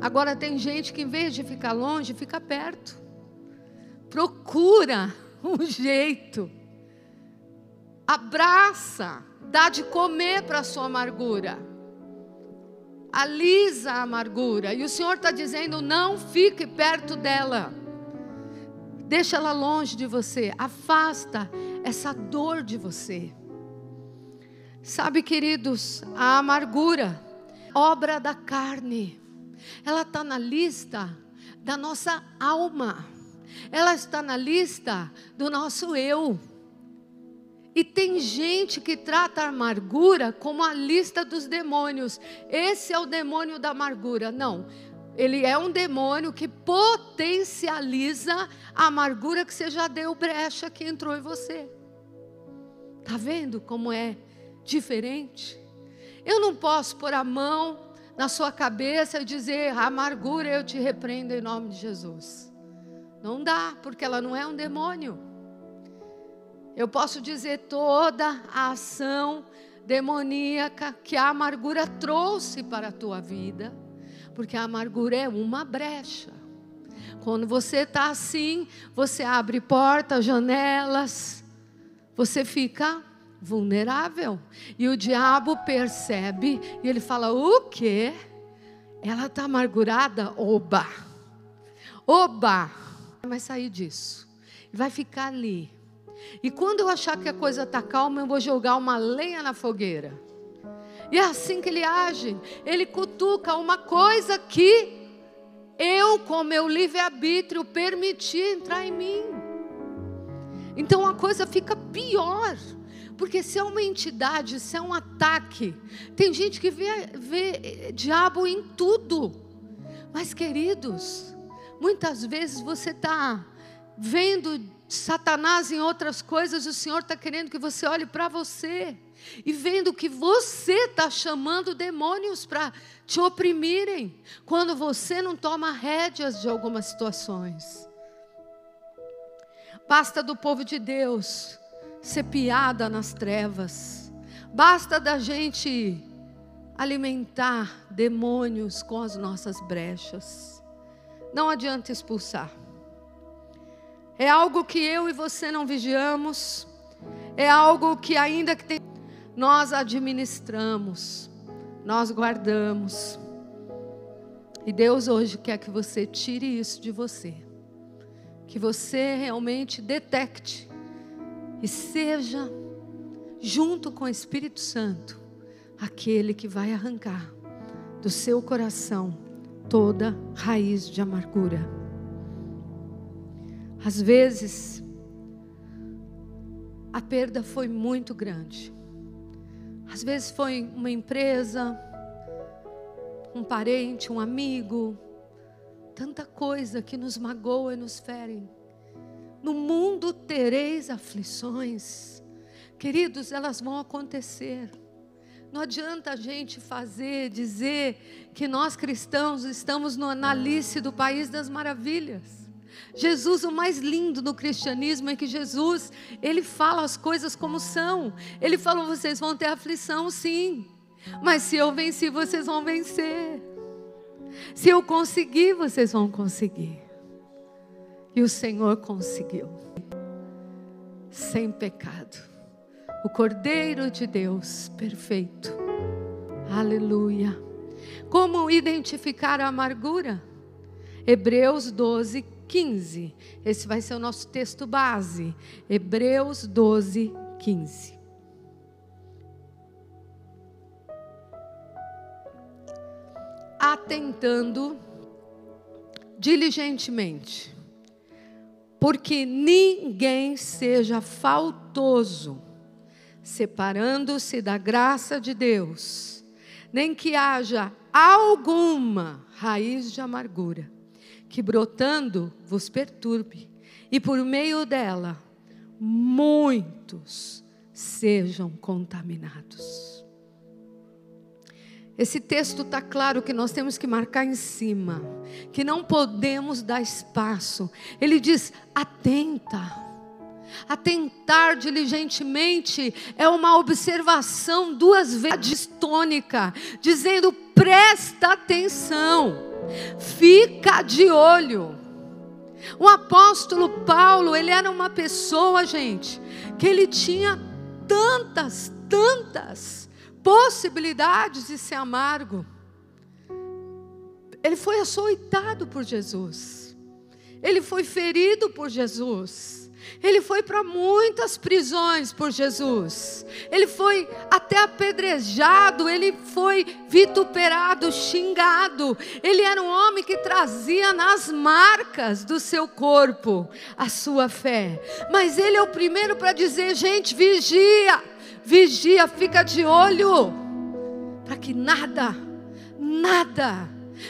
Agora 0.01 0.37
tem 0.37 0.57
gente 0.57 0.93
que 0.93 1.03
em 1.03 1.09
vez 1.09 1.35
de 1.35 1.43
ficar 1.43 1.73
longe, 1.73 2.15
fica 2.15 2.41
perto. 2.41 2.97
Procura 4.09 5.13
um 5.43 5.61
jeito 5.67 6.49
abraça, 8.07 9.25
dá 9.51 9.69
de 9.69 9.83
comer 9.83 10.45
para 10.45 10.61
a 10.61 10.65
sua 10.65 10.87
amargura, 10.87 11.59
alisa 13.13 13.91
a 13.91 14.03
amargura. 14.03 14.73
E 14.73 14.85
o 14.85 14.89
Senhor 14.89 15.15
está 15.15 15.33
dizendo: 15.33 15.83
não 15.83 16.17
fique 16.17 16.69
perto 16.69 17.17
dela, 17.17 17.75
deixa 19.09 19.39
ela 19.39 19.53
longe 19.53 19.97
de 19.97 20.07
você, 20.07 20.53
afasta 20.59 21.51
essa 21.83 22.13
dor 22.13 22.63
de 22.63 22.77
você. 22.77 23.35
Sabe, 24.83 25.23
queridos, 25.23 26.03
a 26.15 26.39
amargura, 26.39 27.21
obra 27.75 28.21
da 28.21 28.35
carne, 28.35 29.19
ela 29.85 30.03
está 30.03 30.23
na 30.23 30.39
lista 30.39 31.17
da 31.59 31.77
nossa 31.77 32.23
alma, 32.39 33.07
ela 33.73 33.95
está 33.95 34.23
na 34.23 34.37
lista 34.37 35.11
do 35.37 35.51
nosso 35.51 35.97
eu. 35.97 36.39
E 37.75 37.85
tem 37.85 38.19
gente 38.19 38.81
que 38.81 38.97
trata 38.97 39.43
a 39.43 39.49
amargura 39.49 40.33
como 40.33 40.65
a 40.65 40.75
lista 40.75 41.25
dos 41.25 41.47
demônios. 41.47 42.21
Esse 42.51 42.93
é 42.93 42.99
o 42.99 43.07
demônio 43.07 43.59
da 43.59 43.71
amargura. 43.71 44.33
Não. 44.33 44.67
Ele 45.19 45.45
é 45.45 45.59
um 45.59 45.69
demônio 45.69 46.33
que 46.33 46.47
potencializa 46.47 48.49
a 48.73 48.87
amargura 48.87 49.45
que 49.45 49.53
você 49.53 49.69
já 49.69 49.89
deu 49.89 50.15
brecha 50.15 50.71
que 50.71 50.85
entrou 50.85 51.17
em 51.17 51.21
você. 51.21 51.69
Tá 53.05 53.17
vendo 53.17 53.61
como 53.61 53.93
é 53.93 54.17
diferente? 54.63 55.59
Eu 56.25 56.41
não 56.41 56.55
posso 56.55 56.97
pôr 56.97 57.13
a 57.13 57.25
mão 57.25 57.81
na 58.17 58.29
sua 58.29 58.53
cabeça 58.53 59.21
e 59.21 59.25
dizer: 59.25 59.77
amargura 59.77 60.51
eu 60.51 60.63
te 60.63 60.79
repreendo 60.79 61.35
em 61.35 61.41
nome 61.41 61.71
de 61.71 61.79
Jesus. 61.79 62.53
Não 63.21 63.43
dá, 63.43 63.77
porque 63.83 64.05
ela 64.05 64.21
não 64.21 64.37
é 64.37 64.47
um 64.47 64.55
demônio. 64.55 65.19
Eu 66.77 66.87
posso 66.87 67.21
dizer 67.21 67.59
toda 67.69 68.41
a 68.55 68.71
ação 68.71 69.45
demoníaca 69.85 70.93
que 70.93 71.17
a 71.17 71.31
amargura 71.31 71.89
trouxe 71.89 72.63
para 72.63 72.89
a 72.89 72.93
tua 72.93 73.21
vida, 73.21 73.75
porque 74.39 74.57
a 74.57 74.63
amargura 74.63 75.17
é 75.17 75.29
uma 75.29 75.65
brecha. 75.65 76.33
Quando 77.25 77.45
você 77.45 77.79
está 77.79 78.09
assim, 78.09 78.69
você 78.95 79.25
abre 79.25 79.61
portas, 79.61 80.25
janelas, 80.25 81.43
você 82.15 82.45
fica 82.45 83.03
vulnerável. 83.43 84.39
E 84.79 84.87
o 84.87 84.97
diabo 84.97 85.57
percebe 85.65 86.61
e 86.85 86.89
ele 86.89 87.01
fala: 87.01 87.33
O 87.33 87.63
quê? 87.63 88.15
Ela 89.03 89.27
está 89.27 89.43
amargurada? 89.43 90.33
Oba! 90.37 90.87
Oba! 92.07 92.71
Vai 93.27 93.41
sair 93.41 93.69
disso. 93.69 94.29
Vai 94.73 94.89
ficar 94.89 95.27
ali 95.27 95.77
e 96.45 96.49
quando 96.49 96.79
eu 96.79 96.89
achar 96.89 97.17
que 97.17 97.29
a 97.29 97.35
coisa 97.35 97.65
está 97.65 97.83
calma, 97.83 98.21
eu 98.21 98.27
vou 98.29 98.39
jogar 98.39 98.77
uma 98.77 98.97
lenha 98.97 99.43
na 99.43 99.53
fogueira. 99.53 100.28
E 101.11 101.19
é 101.19 101.25
assim 101.25 101.61
que 101.61 101.69
ele 101.69 101.85
age. 101.85 102.37
Ele 102.65 102.85
cutuca 102.85 103.57
uma 103.57 103.79
coisa 103.79 104.39
que 104.39 104.97
eu, 105.79 106.19
com 106.21 106.43
meu 106.43 106.69
livre-arbítrio, 106.69 107.65
permiti 107.65 108.39
entrar 108.39 108.85
em 108.85 108.93
mim. 108.93 109.23
Então 110.77 111.07
a 111.07 111.15
coisa 111.15 111.47
fica 111.47 111.75
pior. 111.75 112.57
Porque 113.17 113.43
se 113.43 113.59
é 113.59 113.63
uma 113.63 113.83
entidade, 113.83 114.61
se 114.61 114.77
é 114.77 114.81
um 114.81 114.95
ataque, 114.95 115.75
tem 116.15 116.33
gente 116.33 116.61
que 116.61 116.71
vê, 116.71 117.09
vê 117.15 117.93
diabo 117.93 118.47
em 118.47 118.63
tudo. 118.63 119.35
Mas, 120.13 120.33
queridos, 120.33 121.35
muitas 121.81 122.25
vezes 122.25 122.61
você 122.61 122.91
está 122.91 123.45
vendo 123.97 124.61
Satanás 124.89 125.73
em 125.73 125.81
outras 125.81 126.23
coisas, 126.23 126.65
o 126.65 126.73
Senhor 126.73 127.01
está 127.01 127.17
querendo 127.17 127.51
que 127.51 127.59
você 127.59 127.87
olhe 127.87 128.07
para 128.07 128.29
você 128.29 128.97
e 129.45 129.53
vendo 129.53 129.93
que 129.93 130.09
você 130.09 130.87
está 130.87 131.11
chamando 131.11 131.75
demônios 131.75 132.47
para 132.47 132.73
te 133.07 133.21
oprimirem, 133.21 134.15
quando 134.45 134.75
você 134.77 135.23
não 135.23 135.37
toma 135.37 135.73
rédeas 135.73 136.41
de 136.41 136.49
algumas 136.49 136.87
situações. 136.87 137.89
Basta 139.89 140.23
do 140.23 140.37
povo 140.37 140.65
de 140.65 140.79
Deus 140.79 141.59
ser 142.03 142.25
piada 142.25 142.89
nas 142.89 143.13
trevas, 143.13 144.13
basta 144.53 145.01
da 145.01 145.19
gente 145.19 146.05
alimentar 146.77 147.87
demônios 147.91 148.83
com 148.83 149.03
as 149.03 149.17
nossas 149.17 149.61
brechas. 149.63 150.63
Não 151.35 151.49
adianta 151.49 151.91
expulsar. 151.91 152.51
É 154.19 154.29
algo 154.29 154.65
que 154.65 154.79
eu 154.79 155.09
e 155.09 155.13
você 155.13 155.51
não 155.51 155.67
vigiamos, 155.67 156.67
é 157.37 157.49
algo 157.49 157.97
que 157.97 158.17
ainda 158.17 158.57
que 158.57 158.65
tem, 158.65 158.81
nós 159.39 159.73
administramos, 159.73 161.31
nós 161.85 162.11
guardamos. 162.11 163.17
E 164.67 164.73
Deus 164.73 165.07
hoje 165.07 165.39
quer 165.39 165.59
que 165.59 165.71
você 165.71 166.05
tire 166.05 166.59
isso 166.59 166.81
de 166.83 166.91
você. 166.91 167.33
Que 168.49 168.59
você 168.59 169.15
realmente 169.15 169.81
detecte 169.81 170.69
e 171.63 171.69
seja 171.69 172.51
junto 173.41 173.93
com 173.93 174.07
o 174.07 174.09
Espírito 174.09 174.59
Santo 174.59 175.21
aquele 175.81 176.35
que 176.35 176.49
vai 176.49 176.73
arrancar 176.73 177.33
do 178.03 178.11
seu 178.11 178.43
coração 178.43 179.17
toda 179.69 180.19
raiz 180.35 180.91
de 180.91 181.01
amargura. 181.01 181.61
Às 183.85 184.03
vezes, 184.03 184.83
a 186.93 187.01
perda 187.01 187.45
foi 187.45 187.69
muito 187.69 188.13
grande. 188.17 188.77
Às 189.93 190.03
vezes 190.03 190.31
foi 190.31 190.69
uma 190.75 190.91
empresa, 190.91 191.79
um 193.35 193.43
parente, 193.43 194.13
um 194.13 194.21
amigo, 194.21 194.99
tanta 195.95 196.25
coisa 196.25 196.83
que 196.83 196.97
nos 196.97 197.17
magoa 197.17 197.75
e 197.75 197.77
nos 197.77 197.99
fere. 197.99 198.49
No 199.43 199.55
mundo 199.55 200.13
tereis 200.13 200.91
aflições. 200.91 202.23
Queridos, 202.79 203.33
elas 203.33 203.61
vão 203.61 203.79
acontecer. 203.79 204.71
Não 205.51 205.63
adianta 205.63 206.13
a 206.13 206.17
gente 206.17 206.61
fazer, 206.61 207.31
dizer 207.31 208.31
que 208.35 208.47
nós 208.47 208.77
cristãos 208.77 209.45
estamos 209.45 209.97
no, 209.97 210.15
na 210.15 210.31
Alice 210.31 210.81
do 210.81 210.93
País 210.93 211.31
das 211.31 211.49
Maravilhas. 211.49 212.48
Jesus, 212.95 213.45
o 213.45 213.53
mais 213.53 213.79
lindo 213.79 214.23
no 214.23 214.35
cristianismo 214.35 215.11
é 215.11 215.17
que 215.17 215.27
Jesus, 215.27 215.93
ele 216.23 216.43
fala 216.43 216.83
as 216.83 216.97
coisas 216.97 217.37
como 217.37 217.61
são. 217.61 218.13
Ele 218.41 218.59
falou: 218.59 218.87
vocês 218.87 219.21
vão 219.21 219.37
ter 219.37 219.47
aflição, 219.47 220.11
sim, 220.11 220.67
mas 221.23 221.43
se 221.43 221.57
eu 221.57 221.73
venci, 221.73 222.11
vocês 222.11 222.47
vão 222.47 222.65
vencer. 222.65 223.43
Se 224.55 224.69
eu 224.69 224.83
conseguir, 224.83 225.55
vocês 225.55 225.93
vão 225.93 226.11
conseguir. 226.11 226.79
E 228.15 228.23
o 228.23 228.29
Senhor 228.29 228.77
conseguiu, 228.79 229.49
sem 231.11 231.53
pecado. 231.53 232.19
O 233.05 233.09
Cordeiro 233.09 233.91
de 233.91 234.07
Deus, 234.07 234.71
perfeito. 234.77 235.53
Aleluia. 236.51 237.39
Como 238.11 238.51
identificar 238.51 239.41
a 239.41 239.49
amargura? 239.49 240.23
Hebreus 241.07 241.71
12, 241.71 242.25
15. 242.49 243.15
Esse 243.45 243.69
vai 243.69 243.81
ser 243.81 243.95
o 243.95 243.99
nosso 243.99 244.27
texto 244.29 244.67
base. 244.67 245.35
Hebreus 245.69 246.47
12, 246.47 247.13
15. 247.39 247.99
Atentando 253.61 254.79
diligentemente, 256.19 257.55
porque 258.81 259.27
ninguém 259.27 260.37
seja 260.37 261.01
faltoso, 261.01 262.43
separando-se 263.23 264.41
da 264.41 264.57
graça 264.57 265.21
de 265.21 265.35
Deus, 265.35 266.25
nem 266.73 266.95
que 266.95 267.15
haja 267.15 267.73
alguma 267.93 269.27
raiz 269.37 269.93
de 269.93 270.01
amargura 270.01 270.78
que 271.29 271.43
brotando 271.43 272.33
vos 272.47 272.69
perturbe, 272.69 273.49
e 273.91 274.01
por 274.01 274.19
meio 274.25 274.65
dela 274.65 275.19
muitos 275.81 277.45
sejam 277.73 278.51
contaminados. 278.51 280.05
Esse 281.97 282.21
texto 282.21 282.63
está 282.63 282.81
claro 282.81 283.23
que 283.23 283.33
nós 283.33 283.51
temos 283.51 283.77
que 283.77 283.87
marcar 283.87 284.25
em 284.25 284.37
cima, 284.37 285.03
que 285.53 285.65
não 285.65 285.83
podemos 285.83 286.63
dar 286.63 286.81
espaço. 286.81 287.71
Ele 288.01 288.21
diz: 288.21 288.53
atenta. 288.75 289.89
Atentar 290.67 291.59
diligentemente 291.59 292.95
é 293.19 293.29
uma 293.29 293.59
observação 293.59 294.75
duas 294.75 295.15
vezes 295.15 295.67
tônica, 295.67 296.55
dizendo 296.81 297.33
presta 297.33 298.33
atenção. 298.33 299.48
Fica 299.99 300.83
de 300.83 301.11
olho. 301.11 301.77
O 302.79 302.89
apóstolo 302.89 303.85
Paulo, 303.85 304.35
ele 304.35 304.51
era 304.51 304.71
uma 304.71 304.91
pessoa, 304.91 305.65
gente, 305.65 306.21
que 306.59 306.67
ele 306.67 306.87
tinha 306.87 307.39
tantas, 307.87 308.73
tantas 308.89 309.89
possibilidades 310.23 311.47
de 311.47 311.57
ser 311.57 311.77
amargo. 311.77 312.45
Ele 314.43 314.57
foi 314.57 314.81
açoitado 314.81 315.67
por 315.67 315.85
Jesus. 315.85 316.77
Ele 317.43 317.63
foi 317.63 317.85
ferido 317.85 318.51
por 318.51 318.69
Jesus. 318.69 319.68
Ele 320.03 320.21
foi 320.21 320.43
para 320.43 320.63
muitas 320.63 321.37
prisões 321.37 322.13
por 322.13 322.31
Jesus. 322.31 323.27
Ele 323.51 323.67
foi 323.67 324.09
até 324.31 324.59
apedrejado, 324.59 325.89
ele 325.89 326.13
foi 326.13 326.65
vituperado, 326.89 327.91
xingado. 327.91 328.97
Ele 329.23 329.43
era 329.43 329.61
um 329.61 329.67
homem 329.67 330.05
que 330.05 330.19
trazia 330.19 330.93
nas 330.93 331.29
marcas 331.29 332.25
do 332.25 332.39
seu 332.39 332.69
corpo 332.69 333.49
a 333.77 333.89
sua 333.89 334.29
fé. 334.29 334.81
Mas 335.11 335.37
ele 335.37 335.57
é 335.57 335.63
o 335.63 335.69
primeiro 335.69 336.15
para 336.17 336.33
dizer: 336.33 336.77
gente, 336.77 337.15
vigia, 337.15 338.03
vigia, 338.45 339.09
fica 339.09 339.43
de 339.43 339.65
olho, 339.65 340.33
para 341.25 341.37
que 341.37 341.53
nada, 341.53 342.17
nada, 342.79 343.69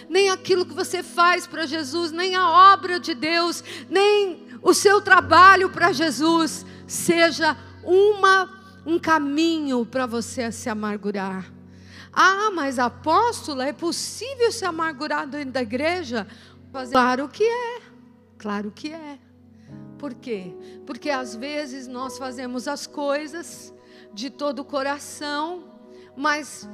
nem 0.09 0.29
aquilo 0.29 0.67
que 0.67 0.75
você 0.75 1.03
faz 1.03 1.47
para 1.47 1.65
Jesus, 1.65 2.13
nem 2.13 2.37
a 2.37 2.73
obra 2.73 3.01
de 3.01 3.15
Deus, 3.15 3.65
nem 3.89 4.48
o 4.63 4.75
seu 4.75 5.01
trabalho 5.01 5.71
para 5.71 5.93
Jesus 5.93 6.65
seja 6.87 7.57
uma, 7.85 8.51
um 8.85 8.99
caminho 8.99 9.85
para 9.87 10.07
você 10.07 10.51
se 10.51 10.69
amargurar. 10.69 11.51
Ah, 12.13 12.51
mas 12.53 12.79
apóstola, 12.79 13.67
é 13.67 13.73
possível 13.73 14.51
se 14.51 14.65
amargurar 14.65 15.27
dentro 15.27 15.53
da 15.53 15.63
igreja? 15.63 16.27
Claro 16.91 17.29
que 17.29 17.45
é, 17.45 17.81
claro 18.37 18.71
que 18.71 18.93
é. 18.93 19.19
Por 19.99 20.15
quê? 20.15 20.55
Porque 20.87 21.11
às 21.11 21.35
vezes 21.35 21.87
nós 21.87 22.19
fazemos 22.19 22.69
as 22.69 22.87
coisas 22.87 23.75
de 24.13 24.31
todo 24.31 24.61
o 24.61 24.65
coração, 24.65 25.65
mas 26.17 26.69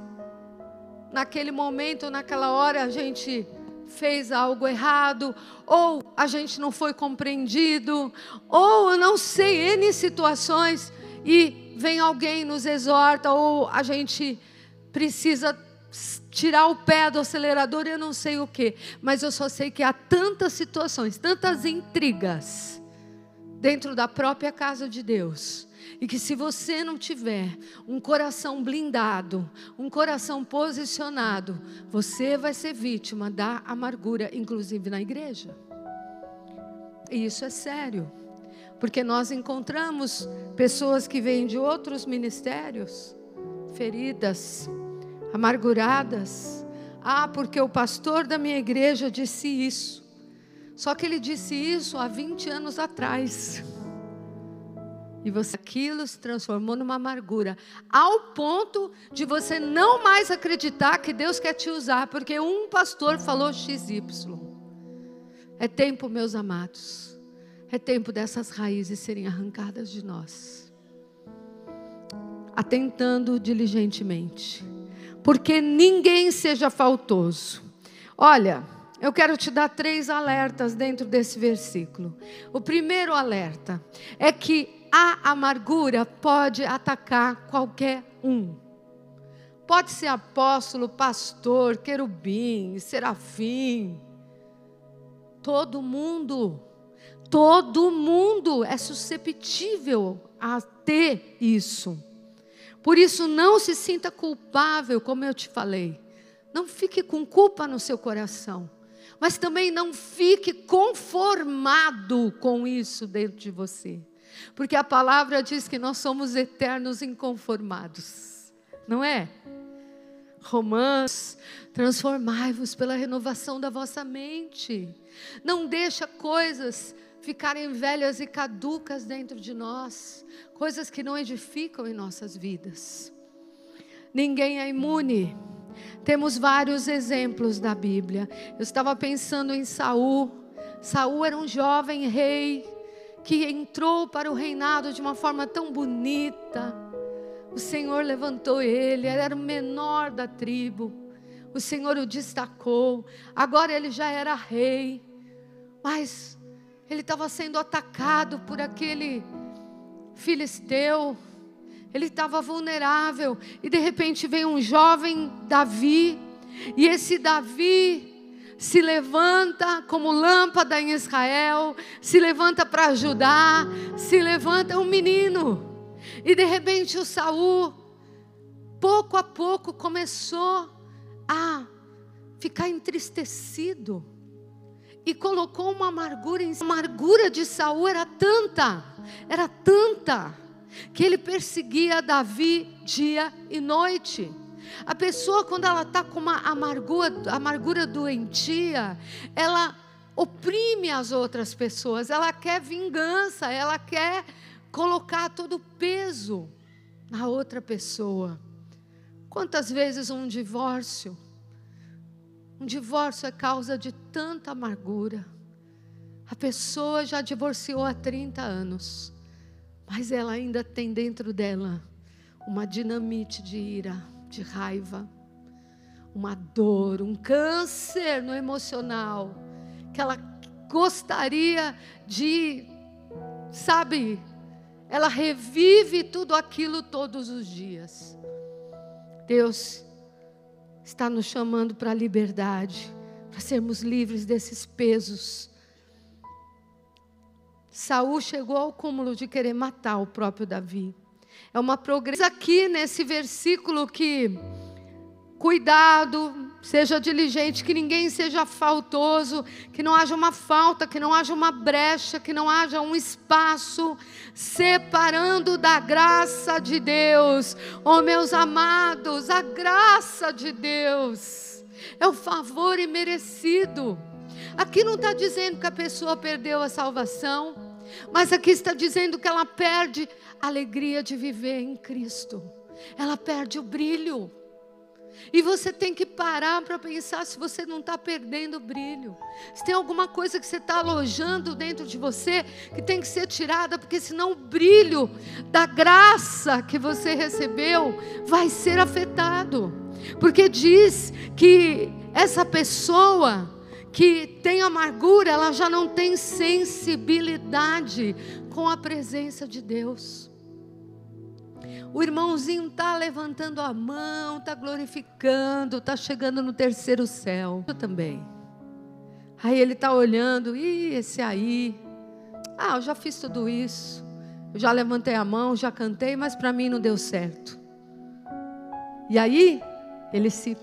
naquele 1.13 1.51
momento, 1.51 2.11
naquela 2.11 2.53
hora, 2.53 2.85
a 2.85 2.89
gente 2.89 3.47
fez 3.95 4.31
algo 4.33 4.67
errado, 4.67 5.35
ou 5.67 6.13
a 6.17 6.27
gente 6.27 6.61
não 6.61 6.71
foi 6.71 6.93
compreendido, 6.93 8.13
ou 8.49 8.93
eu 8.93 8.99
não 8.99 9.17
sei, 9.17 9.75
N 9.75 9.93
situações, 9.93 10.93
e 11.25 11.75
vem 11.77 11.99
alguém 11.99 12.45
nos 12.45 12.67
exorta, 12.67 13.33
ou 13.33 13.69
a 13.69 13.83
gente 13.83 14.39
precisa 14.93 15.59
tirar 16.31 16.67
o 16.67 16.77
pé 16.77 17.11
do 17.11 17.21
acelerador, 17.21 17.87
eu 17.87 17.99
não 17.99 18.13
sei 18.13 18.39
o 18.39 18.47
que, 18.47 18.75
mas 19.01 19.23
eu 19.23 19.31
só 19.31 19.49
sei 19.49 19.71
que 19.71 19.83
há 19.83 19.93
tantas 19.93 20.53
situações, 20.53 21.17
tantas 21.17 21.65
intrigas 21.65 22.83
dentro 23.61 23.95
da 23.95 24.09
própria 24.09 24.53
casa 24.53 24.89
de 24.89 25.03
Deus 25.03 25.69
e 26.05 26.07
que 26.07 26.19
se 26.19 26.35
você 26.35 26.85
não 26.85 26.99
tiver 26.99 27.57
um 27.89 27.99
coração 27.99 28.63
blindado, 28.63 29.51
um 29.79 29.89
coração 29.89 30.45
posicionado, 30.45 31.59
você 31.89 32.37
vai 32.37 32.53
ser 32.53 32.75
vítima 32.75 33.31
da 33.31 33.63
amargura, 33.65 34.29
inclusive 34.37 34.91
na 34.91 35.01
igreja. 35.01 35.57
E 37.11 37.25
isso 37.25 37.43
é 37.43 37.49
sério. 37.49 38.13
Porque 38.79 39.03
nós 39.03 39.31
encontramos 39.31 40.29
pessoas 40.55 41.09
que 41.09 41.23
vêm 41.23 41.47
de 41.47 41.57
outros 41.57 42.05
ministérios, 42.05 43.17
feridas, 43.73 44.69
amarguradas. 45.33 46.67
Ah, 47.03 47.29
porque 47.29 47.59
o 47.59 47.69
pastor 47.69 48.27
da 48.27 48.37
minha 48.37 48.59
igreja 48.59 49.11
disse 49.11 49.49
isso. 49.49 50.05
Só 50.77 50.95
que 50.95 51.07
ele 51.07 51.19
disse 51.19 51.55
isso 51.55 51.97
há 51.97 52.07
20 52.07 52.51
anos 52.51 52.79
atrás. 52.79 53.65
E 55.25 55.31
você 55.31 55.57
aquilo 55.57 56.07
se 56.07 56.19
transformou 56.19 56.77
numa 56.77 56.97
amargura, 56.97 57.57
ao 57.89 58.33
ponto 58.35 58.93
de 59.11 59.25
você 59.25 59.59
não 59.59 60.03
mais 60.03 60.31
acreditar 60.31 60.99
que 60.99 61.13
Deus 61.13 61.41
quer 61.41 61.55
te 61.55 61.71
usar, 61.71 62.09
porque 62.09 62.39
um 62.39 62.69
pastor 62.69 63.19
falou 63.19 63.53
XY. 63.53 64.03
É 65.59 65.67
tempo, 65.67 66.09
meus 66.09 66.35
amados. 66.35 67.19
É 67.73 67.79
tempo 67.79 68.13
dessas 68.13 68.51
raízes 68.51 69.01
serem 69.01 69.27
arrancadas 69.27 69.91
de 69.91 70.05
nós. 70.05 70.73
Atentando 72.55 73.41
diligentemente. 73.41 74.65
Porque 75.23 75.61
ninguém 75.61 76.31
seja 76.31 76.69
faltoso. 76.69 77.63
Olha, 78.17 78.63
eu 79.01 79.13
quero 79.13 79.37
te 79.37 79.51
dar 79.51 79.69
três 79.69 80.09
alertas 80.09 80.75
dentro 80.75 81.07
desse 81.07 81.39
versículo. 81.39 82.17
O 82.53 82.61
primeiro 82.61 83.13
alerta 83.13 83.83
é 84.19 84.31
que 84.31 84.84
a 84.97 85.33
amargura 85.33 86.07
pode 86.07 86.65
atacar 86.65 87.49
qualquer 87.49 88.05
um. 88.23 88.55
Pode 89.67 89.91
ser 89.91 90.07
apóstolo, 90.07 90.89
pastor, 90.89 91.79
querubim, 91.79 92.79
serafim. 92.79 94.01
Todo 95.43 95.83
mundo, 95.83 96.63
todo 97.29 97.91
mundo 97.91 98.63
é 98.63 98.77
susceptível 98.77 100.21
a 100.39 100.61
ter 100.61 101.39
isso. 101.41 101.99
Por 102.81 102.97
isso, 102.97 103.27
não 103.27 103.59
se 103.59 103.75
sinta 103.75 104.13
culpável, 104.13 105.01
como 105.01 105.25
eu 105.25 105.35
te 105.35 105.49
falei. 105.49 106.01
Não 106.53 106.69
fique 106.69 107.03
com 107.03 107.27
culpa 107.27 107.67
no 107.67 107.81
seu 107.81 107.99
coração. 107.99 108.71
Mas 109.19 109.39
também 109.39 109.73
não 109.73 109.93
fique 109.93 110.53
conformado 110.53 112.33
com 112.39 112.65
isso 112.65 113.09
dentro 113.09 113.37
de 113.37 113.51
você. 113.51 114.01
Porque 114.55 114.77
a 114.77 114.85
palavra 114.85 115.43
diz 115.43 115.69
que 115.69 115.79
nós 115.79 115.99
somos 115.99 116.35
eternos 116.35 117.03
inconformados, 117.03 118.53
não 118.87 119.03
é? 119.03 119.29
Romanos, 120.41 121.39
transformai-vos 121.73 122.75
pela 122.75 122.95
renovação 122.95 123.59
da 123.59 123.71
vossa 123.71 124.05
mente. 124.05 124.95
Não 125.43 125.67
deixa 125.67 126.07
coisas 126.07 126.95
ficarem 127.23 127.73
velhas 127.73 128.21
e 128.21 128.27
caducas 128.27 129.05
dentro 129.05 129.41
de 129.41 129.55
nós, 129.55 130.25
coisas 130.53 130.91
que 130.91 131.03
não 131.03 131.17
edificam 131.17 131.87
em 131.87 131.95
nossas 131.95 132.37
vidas. 132.37 133.13
Ninguém 134.13 134.61
é 134.61 134.69
imune. 134.69 135.37
Temos 136.05 136.37
vários 136.39 136.87
exemplos 136.87 137.59
da 137.59 137.75
Bíblia. 137.75 138.29
Eu 138.57 138.63
estava 138.63 138.95
pensando 138.95 139.55
em 139.55 139.65
Saul. 139.65 140.31
Saul 140.81 141.25
era 141.25 141.37
um 141.37 141.49
jovem 141.49 142.07
rei 142.09 142.74
que 143.25 143.45
entrou 143.47 144.07
para 144.07 144.31
o 144.31 144.35
reinado 144.35 144.93
de 144.93 145.01
uma 145.01 145.15
forma 145.15 145.47
tão 145.47 145.73
bonita. 145.73 146.75
O 147.51 147.59
Senhor 147.59 148.05
levantou 148.05 148.61
ele, 148.61 149.07
ele 149.07 149.19
era 149.19 149.35
o 149.35 149.39
menor 149.39 150.11
da 150.11 150.29
tribo. 150.29 150.93
O 151.55 151.61
Senhor 151.61 151.97
o 151.97 152.05
destacou. 152.07 153.07
Agora 153.35 153.73
ele 153.73 153.91
já 153.91 154.11
era 154.11 154.35
rei. 154.35 155.01
Mas 155.83 156.39
ele 156.91 157.01
estava 157.01 157.29
sendo 157.29 157.59
atacado 157.59 158.41
por 158.41 158.61
aquele 158.61 159.23
filisteu. 160.15 161.17
Ele 161.95 162.07
estava 162.07 162.43
vulnerável. 162.43 163.39
E 163.63 163.71
de 163.71 163.79
repente 163.79 164.27
vem 164.27 164.45
um 164.45 164.61
jovem 164.61 165.33
Davi. 165.45 166.19
E 166.77 166.87
esse 166.87 167.19
Davi 167.19 168.14
se 168.59 168.81
levanta 168.81 169.83
como 169.83 170.13
lâmpada 170.13 170.81
em 170.81 170.93
Israel, 170.93 171.77
se 172.01 172.21
levanta 172.21 172.65
para 172.65 172.87
ajudar, 172.87 173.67
se 173.97 174.21
levanta 174.21 174.79
um 174.79 174.85
menino. 174.85 175.93
E 176.25 176.35
de 176.35 176.45
repente 176.45 176.99
o 176.99 177.05
Saul, 177.05 177.73
pouco 178.81 179.17
a 179.17 179.23
pouco, 179.23 179.73
começou 179.73 180.69
a 181.27 181.67
ficar 182.39 182.69
entristecido 182.69 184.05
e 185.07 185.15
colocou 185.15 185.73
uma 185.73 185.89
amargura 185.89 186.43
em 186.43 186.53
A 186.53 186.61
amargura 186.61 187.31
de 187.31 187.45
Saul 187.45 187.89
era 187.89 188.07
tanta, 188.07 188.85
era 189.29 189.49
tanta, 189.49 190.39
que 190.93 191.05
ele 191.05 191.19
perseguia 191.19 192.01
Davi 192.01 192.65
dia 192.85 193.33
e 193.51 193.61
noite. 193.61 194.33
A 194.87 194.95
pessoa, 194.95 195.45
quando 195.45 195.65
ela 195.65 195.83
está 195.83 196.03
com 196.05 196.19
uma 196.19 196.39
amargura, 196.39 197.31
amargura 197.31 197.87
doentia, 197.87 198.99
ela 199.35 199.77
oprime 200.17 200.91
as 200.91 201.13
outras 201.13 201.55
pessoas, 201.55 202.11
ela 202.11 202.33
quer 202.33 202.61
vingança, 202.61 203.51
ela 203.51 203.79
quer 203.79 204.25
colocar 204.71 205.29
todo 205.31 205.57
o 205.57 205.59
peso 205.61 206.49
na 207.11 207.27
outra 207.27 207.61
pessoa. 207.61 208.41
Quantas 209.29 209.71
vezes 209.71 210.11
um 210.11 210.29
divórcio? 210.29 211.17
Um 212.61 212.67
divórcio 212.67 213.27
é 213.27 213.33
causa 213.33 213.77
de 213.77 213.93
tanta 213.93 214.53
amargura. 214.53 215.27
A 216.27 216.37
pessoa 216.37 217.05
já 217.05 217.21
divorciou 217.21 217.85
há 217.85 217.93
30 217.93 218.41
anos, 218.41 219.13
mas 219.89 220.11
ela 220.13 220.33
ainda 220.33 220.63
tem 220.65 220.93
dentro 220.93 221.33
dela 221.33 221.83
uma 222.47 222.65
dinamite 222.67 223.43
de 223.43 223.57
ira 223.57 224.14
de 224.35 224.43
raiva, 224.43 225.09
uma 226.15 226.35
dor, 226.35 227.01
um 227.01 227.15
câncer 227.15 228.23
no 228.23 228.35
emocional, 228.35 229.35
que 229.93 230.01
ela 230.01 230.17
gostaria 230.69 231.77
de, 232.07 232.67
sabe, 233.53 234.21
ela 234.89 235.09
revive 235.09 236.05
tudo 236.05 236.35
aquilo 236.35 236.83
todos 236.83 237.29
os 237.29 237.47
dias. 237.47 238.17
Deus 239.27 239.85
está 240.85 241.09
nos 241.09 241.27
chamando 241.27 241.75
para 241.75 241.93
a 241.93 241.95
liberdade, 241.95 242.95
para 243.31 243.41
sermos 243.41 243.83
livres 243.83 244.25
desses 244.25 244.67
pesos. 244.67 245.51
Saul 247.71 248.21
chegou 248.21 248.57
ao 248.57 248.73
cúmulo 248.73 249.17
de 249.17 249.27
querer 249.27 249.55
matar 249.55 249.99
o 249.99 250.07
próprio 250.07 250.47
Davi. 250.47 250.95
É 251.53 251.61
uma 251.61 251.77
progressão 251.77 252.27
aqui 252.27 252.69
nesse 252.69 253.05
versículo 253.05 253.87
que 253.87 254.39
cuidado, 255.39 256.53
seja 256.63 256.99
diligente, 256.99 257.63
que 257.63 257.75
ninguém 257.75 258.09
seja 258.09 258.47
faltoso, 258.47 259.45
que 259.73 259.83
não 259.83 259.95
haja 259.95 260.15
uma 260.15 260.33
falta, 260.33 260.87
que 260.87 260.99
não 260.99 261.13
haja 261.13 261.35
uma 261.35 261.53
brecha, 261.53 262.19
que 262.19 262.33
não 262.33 262.49
haja 262.49 262.81
um 262.81 262.97
espaço 262.97 263.97
separando 264.33 265.59
da 265.59 265.79
graça 265.79 266.59
de 266.59 266.81
Deus. 266.81 267.57
Oh, 267.85 268.01
meus 268.01 268.33
amados, 268.33 269.29
a 269.29 269.43
graça 269.43 270.33
de 270.33 270.51
Deus 270.53 271.63
é 272.01 272.07
o 272.07 272.15
favor 272.15 272.79
imerecido. 272.79 273.99
Aqui 274.57 274.85
não 274.85 274.95
está 274.95 275.13
dizendo 275.13 275.59
que 275.59 275.67
a 275.67 275.71
pessoa 275.71 276.17
perdeu 276.17 276.63
a 276.63 276.69
salvação, 276.69 277.55
mas 278.13 278.33
aqui 278.33 278.51
está 278.51 278.73
dizendo 278.75 279.19
que 279.19 279.29
ela 279.29 279.45
perde 279.45 280.09
a 280.41 280.47
alegria 280.47 281.03
de 281.03 281.17
viver 281.17 281.61
em 281.61 281.77
Cristo. 281.77 282.43
Ela 282.99 283.17
perde 283.17 283.59
o 283.59 283.63
brilho. 283.63 284.31
E 285.33 285.43
você 285.43 285.73
tem 285.73 285.95
que 285.95 286.05
parar 286.05 286.63
para 286.63 286.79
pensar 286.79 287.25
se 287.25 287.39
você 287.39 287.65
não 287.65 287.81
está 287.81 287.97
perdendo 287.97 288.57
o 288.57 288.61
brilho. 288.61 289.17
Se 289.55 289.65
tem 289.65 289.75
alguma 289.75 290.09
coisa 290.09 290.41
que 290.41 290.47
você 290.47 290.57
está 290.57 290.79
alojando 290.79 291.55
dentro 291.55 291.87
de 291.87 291.97
você 291.97 292.45
que 292.75 292.83
tem 292.83 293.01
que 293.01 293.07
ser 293.07 293.27
tirada, 293.27 293.79
porque 293.79 294.01
senão 294.01 294.33
o 294.33 294.37
brilho 294.37 295.09
da 295.51 295.67
graça 295.67 296.63
que 296.63 296.79
você 296.79 297.15
recebeu 297.15 297.95
vai 298.27 298.49
ser 298.49 298.79
afetado. 298.79 299.73
Porque 300.19 300.49
diz 300.49 301.13
que 301.37 301.93
essa 302.13 302.45
pessoa 302.45 303.54
que 303.95 304.27
tem 304.43 304.61
amargura, 304.61 305.31
ela 305.31 305.53
já 305.53 305.71
não 305.71 305.87
tem 305.87 306.17
sensibilidade 306.17 308.17
com 308.53 308.69
a 308.69 308.77
presença 308.77 309.47
de 309.47 309.63
Deus. 309.63 310.29
O 311.95 312.03
irmãozinho 312.03 312.67
está 312.67 312.97
levantando 312.97 313.61
a 313.61 313.73
mão, 313.73 314.39
está 314.39 314.53
glorificando, 314.57 315.77
está 315.77 315.97
chegando 315.97 316.43
no 316.43 316.53
terceiro 316.53 317.07
céu. 317.07 317.63
Eu 317.69 317.75
também. 317.75 318.21
Aí 319.41 319.61
ele 319.61 319.75
está 319.75 319.93
olhando, 319.93 320.57
e 320.57 320.95
esse 320.95 321.23
aí. 321.23 321.81
Ah, 322.59 322.75
eu 322.75 322.83
já 322.83 322.97
fiz 322.97 323.21
tudo 323.21 323.49
isso. 323.49 324.05
Eu 324.53 324.59
já 324.59 324.73
levantei 324.73 325.15
a 325.15 325.25
mão, 325.25 325.55
já 325.55 325.71
cantei, 325.71 326.17
mas 326.17 326.35
para 326.35 326.53
mim 326.53 326.69
não 326.69 326.81
deu 326.81 326.97
certo. 326.97 327.61
E 329.09 329.19
aí 329.19 329.63
ele 330.13 330.31
se 330.31 330.57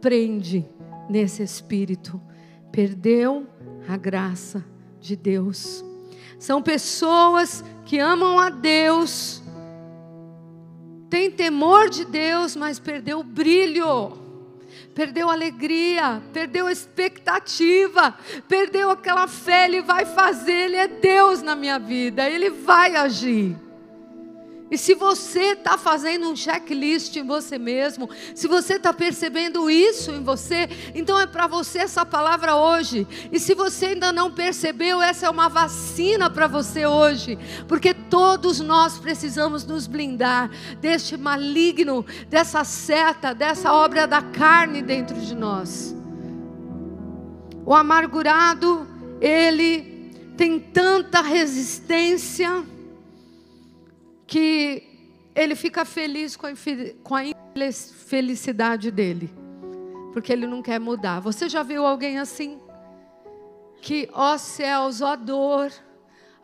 prende 0.00 0.68
nesse 1.08 1.44
espírito. 1.44 2.20
Perdeu 2.72 3.46
a 3.88 3.96
graça 3.96 4.64
de 5.00 5.16
Deus. 5.16 5.84
São 6.38 6.62
pessoas 6.62 7.64
que 7.84 7.98
amam 7.98 8.38
a 8.38 8.48
Deus 8.50 9.42
tem 11.10 11.30
temor 11.30 11.88
de 11.88 12.04
Deus, 12.04 12.54
mas 12.54 12.78
perdeu 12.78 13.20
o 13.20 13.24
brilho, 13.24 14.12
perdeu 14.94 15.30
a 15.30 15.32
alegria, 15.32 16.22
perdeu 16.32 16.66
a 16.66 16.72
expectativa, 16.72 18.14
perdeu 18.46 18.90
aquela 18.90 19.26
fé. 19.26 19.64
Ele 19.64 19.80
vai 19.80 20.04
fazer, 20.04 20.52
Ele 20.52 20.76
é 20.76 20.86
Deus 20.86 21.40
na 21.42 21.56
minha 21.56 21.78
vida, 21.78 22.28
Ele 22.28 22.50
vai 22.50 22.94
agir. 22.94 23.56
E 24.70 24.76
se 24.76 24.94
você 24.94 25.52
está 25.52 25.78
fazendo 25.78 26.28
um 26.28 26.36
checklist 26.36 27.16
em 27.16 27.24
você 27.24 27.58
mesmo, 27.58 28.08
se 28.34 28.46
você 28.46 28.74
está 28.74 28.92
percebendo 28.92 29.70
isso 29.70 30.10
em 30.10 30.22
você, 30.22 30.68
então 30.94 31.18
é 31.18 31.26
para 31.26 31.46
você 31.46 31.78
essa 31.78 32.04
palavra 32.04 32.54
hoje. 32.54 33.06
E 33.32 33.40
se 33.40 33.54
você 33.54 33.86
ainda 33.86 34.12
não 34.12 34.30
percebeu, 34.30 35.00
essa 35.00 35.26
é 35.26 35.30
uma 35.30 35.48
vacina 35.48 36.28
para 36.28 36.46
você 36.46 36.84
hoje, 36.84 37.38
porque 37.66 37.94
todos 37.94 38.60
nós 38.60 38.98
precisamos 38.98 39.64
nos 39.64 39.86
blindar 39.86 40.50
deste 40.80 41.16
maligno, 41.16 42.04
dessa 42.28 42.62
seta, 42.62 43.34
dessa 43.34 43.72
obra 43.72 44.06
da 44.06 44.20
carne 44.20 44.82
dentro 44.82 45.18
de 45.18 45.34
nós. 45.34 45.96
O 47.64 47.74
amargurado, 47.74 48.86
ele 49.18 50.12
tem 50.36 50.60
tanta 50.60 51.22
resistência 51.22 52.64
que 54.28 54.82
ele 55.34 55.56
fica 55.56 55.84
feliz 55.86 56.36
com 56.36 56.46
a, 56.46 56.52
com 57.02 57.14
a 57.14 57.24
infelicidade 57.24 58.90
dele, 58.90 59.30
porque 60.12 60.30
ele 60.32 60.46
não 60.46 60.60
quer 60.60 60.78
mudar. 60.78 61.18
Você 61.20 61.48
já 61.48 61.62
viu 61.62 61.86
alguém 61.86 62.18
assim? 62.18 62.60
Que, 63.80 64.08
ó 64.12 64.36
céus, 64.36 65.00
ó 65.00 65.16
dor, 65.16 65.72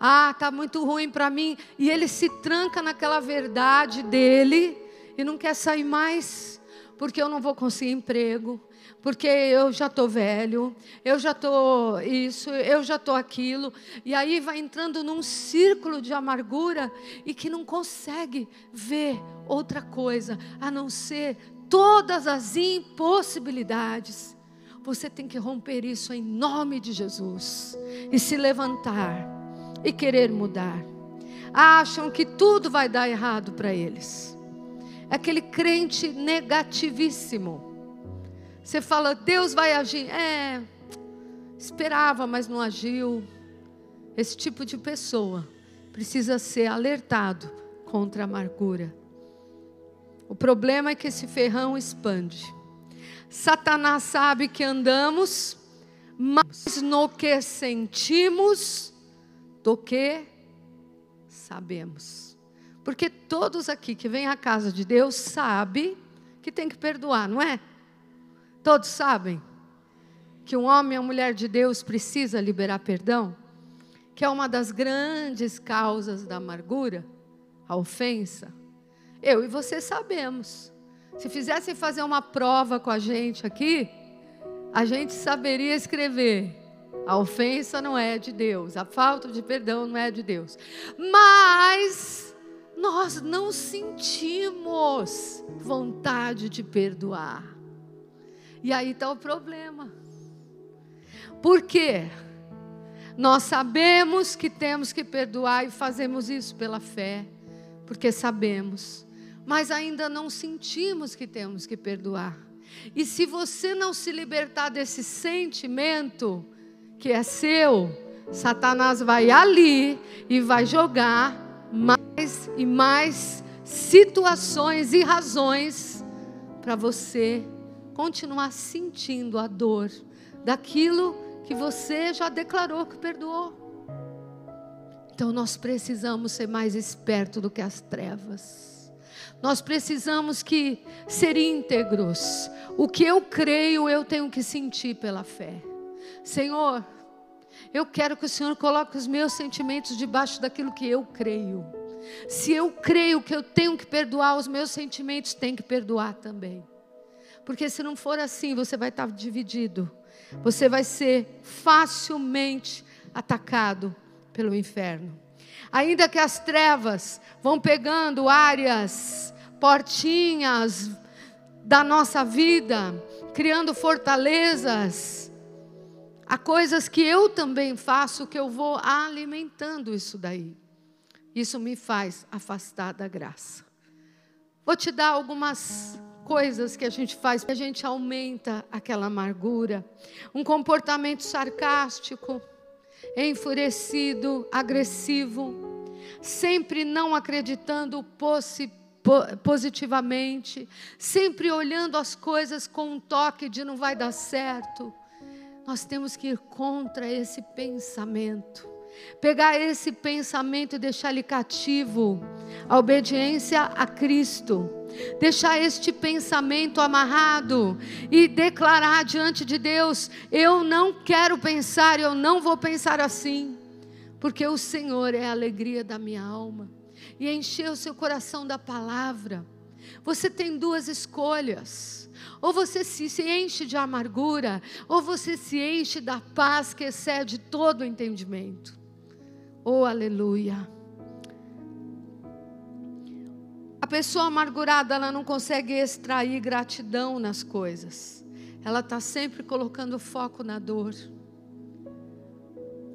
ah, 0.00 0.34
tá 0.38 0.50
muito 0.50 0.82
ruim 0.84 1.10
para 1.10 1.28
mim, 1.28 1.58
e 1.78 1.90
ele 1.90 2.08
se 2.08 2.28
tranca 2.40 2.80
naquela 2.80 3.20
verdade 3.20 4.02
dele 4.02 4.78
e 5.18 5.22
não 5.22 5.36
quer 5.36 5.54
sair 5.54 5.84
mais, 5.84 6.60
porque 6.96 7.20
eu 7.20 7.28
não 7.28 7.40
vou 7.40 7.54
conseguir 7.54 7.92
emprego, 7.92 8.58
porque 9.04 9.26
eu 9.26 9.70
já 9.70 9.84
estou 9.84 10.08
velho, 10.08 10.74
eu 11.04 11.18
já 11.18 11.32
estou 11.32 12.00
isso, 12.00 12.48
eu 12.48 12.82
já 12.82 12.96
estou 12.96 13.14
aquilo, 13.14 13.70
e 14.02 14.14
aí 14.14 14.40
vai 14.40 14.58
entrando 14.58 15.04
num 15.04 15.22
círculo 15.22 16.00
de 16.00 16.14
amargura 16.14 16.90
e 17.26 17.34
que 17.34 17.50
não 17.50 17.66
consegue 17.66 18.48
ver 18.72 19.20
outra 19.46 19.82
coisa 19.82 20.38
a 20.58 20.70
não 20.70 20.88
ser 20.88 21.36
todas 21.68 22.26
as 22.26 22.56
impossibilidades. 22.56 24.34
Você 24.82 25.10
tem 25.10 25.28
que 25.28 25.36
romper 25.36 25.84
isso 25.84 26.10
em 26.14 26.22
nome 26.22 26.80
de 26.80 26.94
Jesus 26.94 27.76
e 28.10 28.18
se 28.18 28.38
levantar 28.38 29.28
e 29.84 29.92
querer 29.92 30.32
mudar. 30.32 30.82
Acham 31.52 32.10
que 32.10 32.24
tudo 32.24 32.70
vai 32.70 32.88
dar 32.88 33.06
errado 33.06 33.52
para 33.52 33.70
eles. 33.70 34.34
É 35.10 35.16
aquele 35.16 35.42
crente 35.42 36.08
negativíssimo 36.08 37.73
você 38.64 38.80
fala, 38.80 39.14
Deus 39.14 39.52
vai 39.52 39.74
agir. 39.74 40.08
É, 40.08 40.62
esperava, 41.58 42.26
mas 42.26 42.48
não 42.48 42.62
agiu. 42.62 43.22
Esse 44.16 44.34
tipo 44.34 44.64
de 44.64 44.78
pessoa 44.78 45.46
precisa 45.92 46.38
ser 46.38 46.66
alertado 46.66 47.46
contra 47.84 48.22
a 48.22 48.24
amargura. 48.24 48.96
O 50.26 50.34
problema 50.34 50.90
é 50.90 50.94
que 50.94 51.08
esse 51.08 51.26
ferrão 51.26 51.76
expande. 51.76 52.42
Satanás 53.28 54.02
sabe 54.04 54.48
que 54.48 54.64
andamos 54.64 55.58
mais 56.16 56.80
no 56.80 57.06
que 57.08 57.42
sentimos 57.42 58.94
do 59.62 59.76
que 59.76 60.24
sabemos. 61.28 62.38
Porque 62.82 63.10
todos 63.10 63.68
aqui 63.68 63.94
que 63.94 64.08
vêm 64.08 64.26
à 64.26 64.36
casa 64.36 64.72
de 64.72 64.86
Deus 64.86 65.14
sabem 65.16 65.96
que 66.40 66.50
tem 66.50 66.68
que 66.68 66.78
perdoar, 66.78 67.28
não 67.28 67.42
é? 67.42 67.60
Todos 68.64 68.88
sabem 68.88 69.42
que 70.42 70.56
um 70.56 70.64
homem 70.64 70.96
ou 70.96 71.04
mulher 71.04 71.34
de 71.34 71.46
Deus 71.46 71.82
precisa 71.82 72.40
liberar 72.40 72.78
perdão, 72.78 73.36
que 74.14 74.24
é 74.24 74.28
uma 74.28 74.48
das 74.48 74.72
grandes 74.72 75.58
causas 75.58 76.24
da 76.24 76.36
amargura, 76.36 77.04
a 77.68 77.76
ofensa. 77.76 78.54
Eu 79.22 79.44
e 79.44 79.48
você 79.48 79.82
sabemos. 79.82 80.72
Se 81.18 81.28
fizessem 81.28 81.74
fazer 81.74 82.02
uma 82.02 82.22
prova 82.22 82.80
com 82.80 82.90
a 82.90 82.98
gente 82.98 83.46
aqui, 83.46 83.86
a 84.72 84.86
gente 84.86 85.12
saberia 85.12 85.74
escrever. 85.74 86.56
A 87.06 87.18
ofensa 87.18 87.82
não 87.82 87.98
é 87.98 88.18
de 88.18 88.32
Deus, 88.32 88.78
a 88.78 88.86
falta 88.86 89.28
de 89.28 89.42
perdão 89.42 89.86
não 89.86 89.96
é 89.98 90.10
de 90.10 90.22
Deus. 90.22 90.56
Mas 90.98 92.34
nós 92.74 93.20
não 93.20 93.52
sentimos 93.52 95.44
vontade 95.58 96.48
de 96.48 96.62
perdoar. 96.62 97.53
E 98.64 98.72
aí 98.72 98.92
está 98.92 99.10
o 99.10 99.16
problema. 99.16 99.92
Por 101.42 101.60
quê? 101.60 102.08
Nós 103.14 103.42
sabemos 103.42 104.34
que 104.34 104.48
temos 104.48 104.90
que 104.90 105.04
perdoar 105.04 105.66
e 105.66 105.70
fazemos 105.70 106.30
isso 106.30 106.56
pela 106.56 106.80
fé, 106.80 107.26
porque 107.84 108.10
sabemos, 108.10 109.06
mas 109.44 109.70
ainda 109.70 110.08
não 110.08 110.30
sentimos 110.30 111.14
que 111.14 111.26
temos 111.26 111.66
que 111.66 111.76
perdoar. 111.76 112.38
E 112.96 113.04
se 113.04 113.26
você 113.26 113.74
não 113.74 113.92
se 113.92 114.10
libertar 114.10 114.70
desse 114.70 115.04
sentimento 115.04 116.42
que 116.98 117.12
é 117.12 117.22
seu, 117.22 117.90
Satanás 118.32 119.00
vai 119.00 119.30
ali 119.30 119.98
e 120.26 120.40
vai 120.40 120.64
jogar 120.64 121.68
mais 121.70 122.50
e 122.56 122.64
mais 122.64 123.44
situações 123.62 124.94
e 124.94 125.02
razões 125.02 126.02
para 126.62 126.74
você 126.74 127.46
continuar 127.94 128.52
sentindo 128.52 129.38
a 129.38 129.46
dor 129.46 129.90
daquilo 130.44 131.16
que 131.46 131.54
você 131.54 132.12
já 132.12 132.28
declarou 132.28 132.84
que 132.84 132.98
perdoou. 132.98 133.64
Então 135.14 135.32
nós 135.32 135.56
precisamos 135.56 136.32
ser 136.32 136.48
mais 136.48 136.74
espertos 136.74 137.40
do 137.40 137.50
que 137.50 137.62
as 137.62 137.80
trevas. 137.80 138.92
Nós 139.40 139.60
precisamos 139.60 140.42
que 140.42 140.82
ser 141.06 141.36
íntegros. 141.36 142.50
O 142.76 142.88
que 142.88 143.04
eu 143.04 143.20
creio, 143.20 143.88
eu 143.88 144.04
tenho 144.04 144.28
que 144.28 144.42
sentir 144.42 144.96
pela 144.96 145.22
fé. 145.22 145.62
Senhor, 146.24 146.84
eu 147.72 147.86
quero 147.86 148.16
que 148.16 148.24
o 148.24 148.28
Senhor 148.28 148.56
coloque 148.56 148.96
os 148.96 149.06
meus 149.06 149.34
sentimentos 149.34 149.96
debaixo 149.96 150.40
daquilo 150.40 150.72
que 150.72 150.88
eu 150.88 151.04
creio. 151.04 151.64
Se 152.28 152.52
eu 152.52 152.70
creio 152.70 153.22
que 153.22 153.34
eu 153.34 153.42
tenho 153.42 153.76
que 153.76 153.86
perdoar, 153.86 154.36
os 154.36 154.48
meus 154.48 154.70
sentimentos 154.70 155.34
têm 155.34 155.54
que 155.54 155.62
perdoar 155.62 156.14
também. 156.14 156.64
Porque 157.44 157.68
se 157.68 157.82
não 157.82 157.94
for 157.94 158.18
assim, 158.18 158.54
você 158.54 158.76
vai 158.76 158.88
estar 158.88 159.10
dividido. 159.10 159.90
Você 160.42 160.68
vai 160.68 160.82
ser 160.82 161.40
facilmente 161.42 162.84
atacado 163.12 163.94
pelo 164.32 164.54
inferno. 164.54 165.18
Ainda 165.70 166.08
que 166.08 166.18
as 166.18 166.38
trevas 166.38 167.20
vão 167.42 167.60
pegando 167.60 168.28
áreas, 168.28 169.34
portinhas 169.60 170.90
da 171.64 171.82
nossa 171.82 172.24
vida, 172.24 172.94
criando 173.34 173.74
fortalezas, 173.74 175.32
há 176.26 176.38
coisas 176.38 176.88
que 176.88 177.02
eu 177.02 177.28
também 177.28 177.76
faço 177.76 178.26
que 178.26 178.38
eu 178.38 178.50
vou 178.50 178.78
alimentando 178.82 179.94
isso 179.94 180.18
daí. 180.18 180.56
Isso 181.34 181.58
me 181.58 181.74
faz 181.74 182.26
afastar 182.30 182.94
da 182.94 183.08
graça. 183.08 183.64
Vou 184.64 184.76
te 184.76 184.90
dar 184.90 185.08
algumas 185.08 185.98
coisas 186.24 186.76
que 186.76 186.84
a 186.84 186.90
gente 186.90 187.14
faz, 187.14 187.44
a 187.46 187.54
gente 187.54 187.86
aumenta 187.86 188.64
aquela 188.72 189.06
amargura. 189.06 189.84
Um 190.34 190.42
comportamento 190.42 191.22
sarcástico, 191.22 192.40
enfurecido, 193.16 194.48
agressivo, 194.50 195.54
sempre 196.20 196.84
não 196.84 197.14
acreditando 197.14 198.04
positivamente, 199.42 200.68
sempre 200.98 201.52
olhando 201.52 201.96
as 201.96 202.14
coisas 202.14 202.66
com 202.66 202.94
um 202.94 203.00
toque 203.00 203.48
de 203.48 203.62
não 203.64 203.76
vai 203.76 203.94
dar 203.94 204.12
certo. 204.12 204.92
Nós 205.66 205.84
temos 205.84 206.16
que 206.16 206.28
ir 206.28 206.38
contra 206.38 207.06
esse 207.06 207.40
pensamento. 207.54 208.73
Pegar 209.20 209.58
esse 209.58 209.92
pensamento 209.92 210.76
e 210.76 210.78
deixar 210.78 211.10
ele 211.10 211.22
cativo, 211.22 212.20
a 212.68 212.78
obediência 212.78 213.62
a 213.62 213.86
Cristo 213.86 214.70
deixar 215.18 215.58
este 215.58 215.92
pensamento 215.92 216.80
amarrado 216.80 217.76
e 218.10 218.28
declarar 218.28 219.04
diante 219.04 219.44
de 219.44 219.58
Deus: 219.58 220.10
eu 220.30 220.62
não 220.62 221.02
quero 221.02 221.38
pensar, 221.38 221.98
eu 222.00 222.14
não 222.14 222.40
vou 222.40 222.56
pensar 222.56 223.00
assim, 223.00 223.56
porque 224.20 224.46
o 224.46 224.56
Senhor 224.56 225.14
é 225.14 225.26
a 225.26 225.32
alegria 225.32 225.82
da 225.84 225.98
minha 225.98 226.22
alma. 226.22 226.70
E 227.18 227.30
encher 227.30 227.70
o 227.70 227.76
seu 227.76 227.94
coração 227.94 228.46
da 228.46 228.58
palavra. 228.58 229.44
Você 230.02 230.30
tem 230.30 230.56
duas 230.56 230.88
escolhas. 230.88 232.10
Ou 232.40 232.52
você 232.52 232.84
se 232.84 233.04
enche 233.22 233.66
de 233.66 233.76
amargura, 233.76 234.62
ou 234.88 235.02
você 235.02 235.36
se 235.36 235.58
enche 235.58 236.00
da 236.00 236.20
paz 236.20 236.72
que 236.72 236.84
excede 236.84 237.38
todo 237.38 237.80
o 237.80 237.84
entendimento. 237.84 238.78
Oh, 239.66 239.86
aleluia. 239.86 240.68
A 243.80 243.86
pessoa 243.86 244.26
amargurada, 244.26 244.94
ela 244.94 245.10
não 245.10 245.24
consegue 245.24 245.72
extrair 245.72 246.38
gratidão 246.38 247.18
nas 247.18 247.42
coisas. 247.42 248.22
ela 248.62 248.80
está 248.80 248.98
sempre 248.98 249.42
colocando 249.42 249.98
foco 249.98 250.42
na 250.42 250.58
dor. 250.58 250.94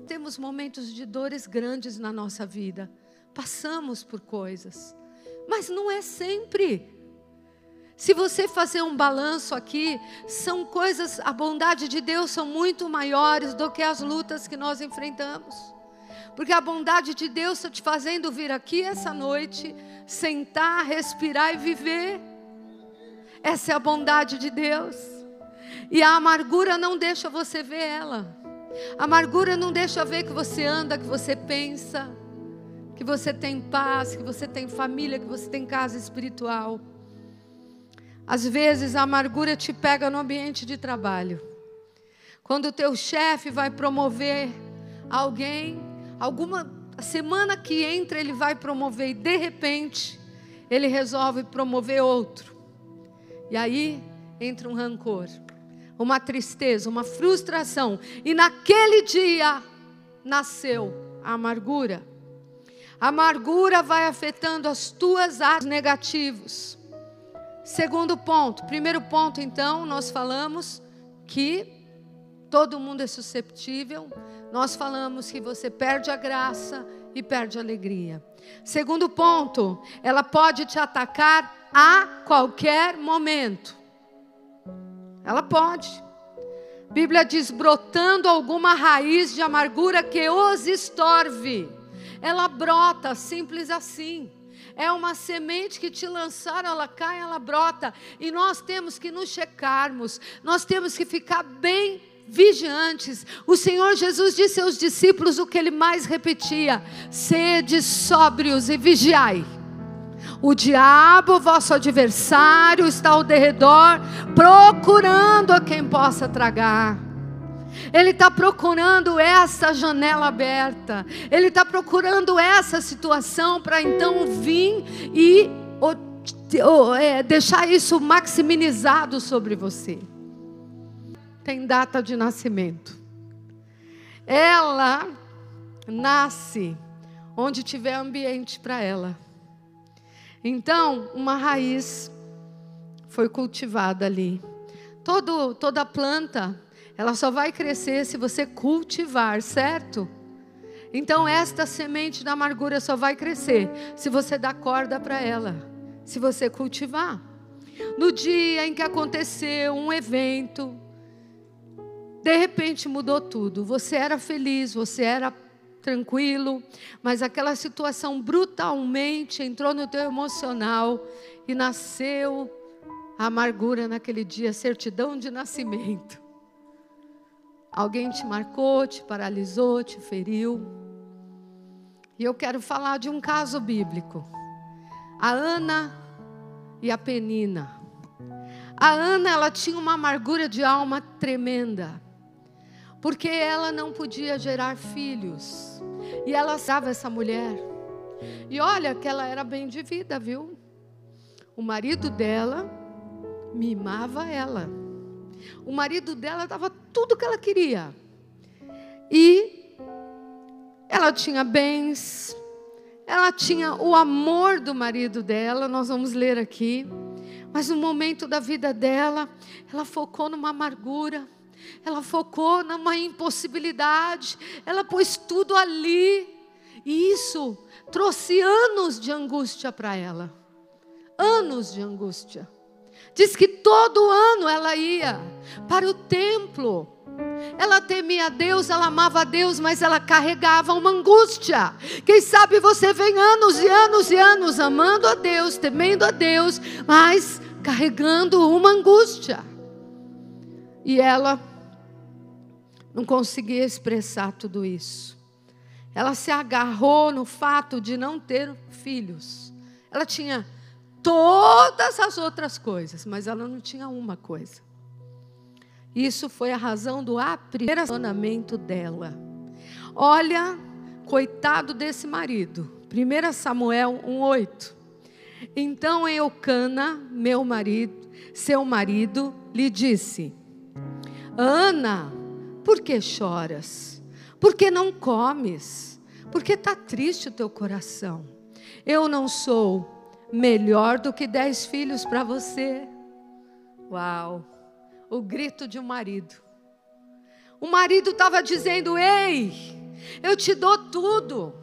Temos 0.07 0.37
momentos 0.37 0.93
de 0.93 1.05
dores 1.05 1.47
grandes 1.47 1.99
na 1.99 2.11
nossa 2.11 2.45
vida, 2.45 2.91
passamos 3.35 4.03
por 4.03 4.19
coisas, 4.19 4.95
mas 5.47 5.69
não 5.69 5.91
é 5.91 6.01
sempre. 6.01 6.91
Se 7.95 8.13
você 8.13 8.47
fazer 8.47 8.81
um 8.81 8.95
balanço 8.95 9.53
aqui, 9.53 9.99
são 10.27 10.65
coisas, 10.65 11.19
a 11.19 11.31
bondade 11.31 11.87
de 11.87 12.01
Deus 12.01 12.31
são 12.31 12.47
muito 12.47 12.89
maiores 12.89 13.53
do 13.53 13.69
que 13.69 13.83
as 13.83 14.01
lutas 14.01 14.47
que 14.47 14.57
nós 14.57 14.81
enfrentamos. 14.81 15.78
Porque 16.39 16.53
a 16.53 16.61
bondade 16.61 17.13
de 17.13 17.27
Deus 17.27 17.57
está 17.57 17.69
te 17.69 17.81
fazendo 17.81 18.31
vir 18.31 18.49
aqui 18.49 18.81
essa 18.81 19.13
noite, 19.13 19.75
sentar, 20.07 20.85
respirar 20.85 21.53
e 21.53 21.57
viver. 21.57 22.17
Essa 23.43 23.73
é 23.73 23.75
a 23.75 23.79
bondade 23.79 24.37
de 24.37 24.49
Deus. 24.49 24.95
E 25.91 26.01
a 26.01 26.15
amargura 26.15 26.77
não 26.77 26.97
deixa 26.97 27.29
você 27.29 27.61
ver 27.61 27.85
ela. 27.85 28.37
A 28.97 29.03
amargura 29.03 29.57
não 29.57 29.69
deixa 29.69 30.05
ver 30.05 30.23
que 30.23 30.31
você 30.31 30.63
anda, 30.63 30.97
que 30.97 31.03
você 31.03 31.35
pensa, 31.35 32.09
que 32.95 33.03
você 33.03 33.33
tem 33.33 33.59
paz, 33.59 34.15
que 34.15 34.23
você 34.23 34.47
tem 34.47 34.65
família, 34.65 35.19
que 35.19 35.25
você 35.25 35.49
tem 35.49 35.65
casa 35.65 35.97
espiritual. 35.97 36.79
Às 38.25 38.47
vezes 38.47 38.95
a 38.95 39.01
amargura 39.01 39.57
te 39.57 39.73
pega 39.73 40.09
no 40.09 40.17
ambiente 40.17 40.65
de 40.65 40.77
trabalho. 40.77 41.41
Quando 42.41 42.69
o 42.69 42.71
teu 42.71 42.95
chefe 42.95 43.51
vai 43.51 43.69
promover 43.69 44.47
alguém, 45.09 45.88
alguma 46.19 46.69
semana 47.01 47.55
que 47.55 47.83
entra 47.83 48.19
ele 48.19 48.33
vai 48.33 48.55
promover 48.55 49.09
e 49.09 49.13
de 49.13 49.37
repente 49.37 50.19
ele 50.69 50.87
resolve 50.87 51.43
promover 51.43 52.03
outro. 52.03 52.55
E 53.49 53.57
aí 53.57 54.03
entra 54.39 54.69
um 54.69 54.73
rancor, 54.73 55.27
uma 55.97 56.19
tristeza, 56.19 56.89
uma 56.89 57.03
frustração. 57.03 57.99
E 58.23 58.33
naquele 58.33 59.03
dia 59.03 59.63
nasceu 60.23 60.93
a 61.23 61.33
amargura. 61.33 62.03
A 63.01 63.07
amargura 63.07 63.81
vai 63.81 64.05
afetando 64.05 64.67
as 64.67 64.91
tuas 64.91 65.41
áreas 65.41 65.65
negativos. 65.65 66.77
Segundo 67.63 68.17
ponto, 68.17 68.65
primeiro 68.65 69.01
ponto 69.01 69.39
então, 69.39 69.85
nós 69.85 70.11
falamos 70.11 70.81
que 71.25 71.71
todo 72.49 72.79
mundo 72.79 73.01
é 73.01 73.07
susceptível. 73.07 74.09
Nós 74.51 74.75
falamos 74.75 75.31
que 75.31 75.39
você 75.39 75.69
perde 75.69 76.09
a 76.09 76.15
graça 76.15 76.85
e 77.13 77.21
perde 77.21 77.57
a 77.57 77.61
alegria. 77.61 78.23
Segundo 78.63 79.09
ponto, 79.09 79.81
ela 80.01 80.23
pode 80.23 80.65
te 80.65 80.79
atacar 80.79 81.69
a 81.73 82.23
qualquer 82.25 82.97
momento. 82.97 83.77
Ela 85.23 85.43
pode. 85.43 85.89
Bíblia 86.91 87.23
diz: 87.23 87.51
brotando 87.51 88.27
alguma 88.27 88.73
raiz 88.73 89.33
de 89.33 89.41
amargura 89.41 90.01
que 90.01 90.29
os 90.29 90.65
estorve. 90.67 91.69
Ela 92.21 92.47
brota, 92.47 93.13
simples 93.15 93.69
assim. 93.69 94.31
É 94.75 94.91
uma 94.91 95.13
semente 95.13 95.79
que 95.79 95.91
te 95.91 96.07
lançaram, 96.07 96.69
ela 96.69 96.87
cai, 96.87 97.19
ela 97.19 97.37
brota. 97.37 97.93
E 98.19 98.31
nós 98.31 98.61
temos 98.61 98.97
que 98.97 99.11
nos 99.11 99.29
checarmos, 99.29 100.19
nós 100.41 100.65
temos 100.65 100.97
que 100.97 101.05
ficar 101.05 101.43
bem 101.43 102.01
vigiantes. 102.29 103.25
O 103.47 103.57
Senhor 103.57 103.95
Jesus 103.95 104.35
disse 104.35 104.61
aos 104.61 104.77
discípulos 104.77 105.39
o 105.39 105.47
que 105.47 105.57
ele 105.57 105.71
mais 105.71 106.05
repetia: 106.05 106.81
sede 107.09 107.81
sóbrios 107.81 108.69
e 108.69 108.77
vigiai. 108.77 109.43
O 110.41 110.53
diabo, 110.53 111.39
vosso 111.39 111.73
adversário, 111.73 112.85
está 112.87 113.09
ao 113.09 113.23
derredor, 113.23 113.99
procurando 114.35 115.51
a 115.51 115.59
quem 115.59 115.83
possa 115.83 116.29
tragar. 116.29 116.97
Ele 117.93 118.11
está 118.11 118.31
procurando 118.31 119.19
essa 119.19 119.73
janela 119.73 120.27
aberta. 120.27 121.05
Ele 121.29 121.47
está 121.47 121.65
procurando 121.65 122.39
essa 122.39 122.81
situação 122.81 123.61
para 123.61 123.81
então 123.81 124.25
vir 124.27 124.83
e 125.13 125.49
é, 126.99 127.21
deixar 127.21 127.69
isso 127.69 127.99
maximizado 127.99 129.19
sobre 129.19 129.55
você. 129.55 129.99
Tem 131.49 131.65
data 131.65 131.99
de 132.03 132.15
nascimento. 132.15 132.95
Ela 134.27 135.09
nasce 135.87 136.77
onde 137.35 137.63
tiver 137.63 137.95
ambiente 137.95 138.59
para 138.59 138.79
ela. 138.79 139.17
Então, 140.43 141.09
uma 141.15 141.35
raiz 141.37 142.11
foi 143.07 143.27
cultivada 143.27 144.05
ali. 144.05 144.39
Todo, 145.03 145.55
toda 145.55 145.83
planta, 145.83 146.55
ela 146.95 147.15
só 147.15 147.31
vai 147.31 147.51
crescer 147.51 148.05
se 148.05 148.15
você 148.15 148.45
cultivar, 148.45 149.41
certo? 149.41 150.07
Então, 150.93 151.27
esta 151.27 151.65
semente 151.65 152.23
da 152.23 152.33
amargura 152.33 152.79
só 152.79 152.95
vai 152.95 153.15
crescer 153.15 153.71
se 153.95 154.07
você 154.07 154.37
dar 154.37 154.53
corda 154.53 154.99
para 154.99 155.19
ela, 155.19 155.55
se 156.05 156.19
você 156.19 156.47
cultivar. 156.47 157.19
No 157.97 158.11
dia 158.11 158.67
em 158.67 158.75
que 158.75 158.83
aconteceu 158.83 159.73
um 159.73 159.91
evento, 159.91 160.79
de 162.23 162.37
repente 162.37 162.87
mudou 162.87 163.21
tudo. 163.21 163.63
Você 163.63 163.95
era 163.95 164.17
feliz, 164.17 164.73
você 164.73 165.03
era 165.03 165.33
tranquilo, 165.81 166.61
mas 167.01 167.21
aquela 167.21 167.55
situação 167.55 168.21
brutalmente 168.21 169.41
entrou 169.41 169.73
no 169.73 169.87
teu 169.87 170.01
emocional 170.01 171.05
e 171.47 171.55
nasceu 171.55 172.51
a 173.17 173.27
amargura 173.27 173.87
naquele 173.87 174.23
dia, 174.23 174.51
certidão 174.51 175.17
de 175.17 175.31
nascimento. 175.31 176.21
Alguém 177.71 178.09
te 178.09 178.25
marcou, 178.25 178.85
te 178.85 179.03
paralisou, 179.03 179.83
te 179.83 180.01
feriu. 180.01 180.61
E 182.17 182.23
eu 182.23 182.33
quero 182.33 182.59
falar 182.59 182.97
de 182.97 183.09
um 183.09 183.21
caso 183.21 183.59
bíblico. 183.59 184.25
A 185.21 185.31
Ana 185.31 185.93
e 186.81 186.91
a 186.91 186.97
Penina. 186.97 187.79
A 188.75 188.91
Ana, 188.91 189.29
ela 189.29 189.51
tinha 189.51 189.77
uma 189.77 189.93
amargura 189.93 190.49
de 190.49 190.63
alma 190.63 190.99
tremenda 190.99 192.01
porque 193.01 193.27
ela 193.27 193.71
não 193.71 193.91
podia 193.91 194.37
gerar 194.37 194.75
filhos. 194.75 195.81
E 196.25 196.33
ela 196.33 196.55
estava 196.55 196.89
essa 196.89 197.09
mulher. 197.09 197.57
E 198.49 198.59
olha 198.59 198.93
que 198.95 199.07
ela 199.07 199.25
era 199.25 199.43
bem 199.43 199.67
de 199.67 199.81
vida, 199.81 200.19
viu? 200.19 200.57
O 201.55 201.61
marido 201.61 202.09
dela 202.09 202.69
mimava 203.53 204.25
ela. 204.27 204.69
O 205.65 205.71
marido 205.71 206.15
dela 206.15 206.45
dava 206.45 206.69
tudo 206.69 207.15
que 207.15 207.23
ela 207.23 207.37
queria. 207.37 207.93
E 209.09 209.75
ela 210.89 211.13
tinha 211.13 211.43
bens, 211.43 212.35
ela 213.07 213.31
tinha 213.31 213.75
o 213.75 213.95
amor 213.95 214.59
do 214.59 214.75
marido 214.75 215.23
dela, 215.23 215.67
nós 215.67 215.87
vamos 215.87 216.13
ler 216.13 216.37
aqui. 216.37 216.85
Mas 217.53 217.69
no 217.69 217.77
momento 217.77 218.27
da 218.27 218.39
vida 218.39 218.73
dela, 218.73 219.29
ela 219.71 219.85
focou 219.85 220.29
numa 220.29 220.49
amargura 220.49 221.27
ela 221.85 222.01
focou 222.01 222.63
numa 222.63 222.95
impossibilidade, 222.95 224.37
ela 224.65 224.83
pôs 224.83 225.17
tudo 225.17 225.55
ali, 225.55 226.27
e 226.85 227.11
isso 227.11 227.57
trouxe 227.91 228.39
anos 228.41 228.99
de 228.99 229.11
angústia 229.11 229.71
para 229.71 229.95
ela. 229.95 230.33
Anos 231.17 231.73
de 231.73 231.81
angústia. 231.81 232.49
Diz 233.13 233.35
que 233.35 233.47
todo 233.47 234.09
ano 234.09 234.47
ela 234.47 234.75
ia 234.75 235.19
para 235.67 235.87
o 235.87 235.93
templo. 235.93 236.87
Ela 237.57 237.81
temia 237.81 238.29
Deus, 238.29 238.69
ela 238.69 238.85
amava 238.85 239.21
a 239.21 239.23
Deus, 239.25 239.59
mas 239.59 239.81
ela 239.81 239.99
carregava 239.99 240.73
uma 240.73 240.89
angústia. 240.89 241.73
Quem 242.05 242.21
sabe 242.21 242.59
você 242.59 242.93
vem 242.93 243.17
anos 243.17 243.59
e 243.59 243.67
anos 243.67 244.11
e 244.11 244.15
anos 244.15 244.59
amando 244.59 245.07
a 245.07 245.15
Deus, 245.15 245.57
temendo 245.57 246.03
a 246.03 246.11
Deus, 246.11 246.61
mas 246.87 247.41
carregando 247.61 248.49
uma 248.49 248.69
angústia. 248.69 249.43
E 250.83 250.99
ela 250.99 251.39
não 252.93 253.05
conseguia 253.05 253.63
expressar 253.63 254.31
tudo 254.33 254.65
isso. 254.65 255.17
Ela 255.93 256.13
se 256.13 256.31
agarrou 256.31 257.11
no 257.11 257.25
fato 257.25 257.81
de 257.81 257.97
não 257.97 258.19
ter 258.19 258.55
filhos. 258.69 259.53
Ela 259.91 260.05
tinha 260.05 260.45
todas 261.01 261.99
as 261.99 262.17
outras 262.17 262.57
coisas, 262.57 263.05
mas 263.05 263.27
ela 263.27 263.47
não 263.47 263.59
tinha 263.59 263.87
uma 263.87 264.15
coisa. 264.15 264.61
Isso 265.95 266.29
foi 266.29 266.51
a 266.51 266.57
razão 266.57 267.03
do 267.03 267.17
aprisionamento 267.17 268.57
dela. 268.57 269.17
Olha, 269.95 270.57
coitado 271.05 271.73
desse 271.73 272.05
marido. 272.05 272.71
1 272.93 273.33
Samuel 273.33 274.01
1:8. 274.05 274.73
Então 275.55 276.07
Eucana, 276.07 276.95
meu 277.11 277.43
marido, 277.43 278.07
seu 278.33 278.63
marido, 278.63 279.33
lhe 279.53 279.69
disse: 279.69 280.33
Ana, 281.41 282.11
por 282.65 282.81
que 282.81 282.99
choras? 282.99 284.03
Por 284.39 284.55
que 284.55 284.69
não 284.69 284.91
comes? 284.91 285.99
Por 286.31 286.43
que 286.43 286.53
está 286.53 286.75
triste 286.75 287.29
o 287.29 287.31
teu 287.31 287.49
coração? 287.49 288.25
Eu 288.85 289.07
não 289.07 289.27
sou 289.27 289.87
melhor 290.31 290.99
do 290.99 291.13
que 291.13 291.27
dez 291.27 291.65
filhos 291.65 292.05
para 292.05 292.23
você. 292.23 292.87
Uau! 293.91 294.45
o 295.09 295.21
grito 295.21 295.67
de 295.67 295.79
um 295.79 295.83
marido. 295.83 296.35
O 297.59 297.67
marido 297.67 298.11
estava 298.11 298.43
dizendo: 298.43 298.97
Ei, 298.97 299.51
eu 300.21 300.35
te 300.37 300.53
dou 300.53 300.77
tudo, 300.89 301.53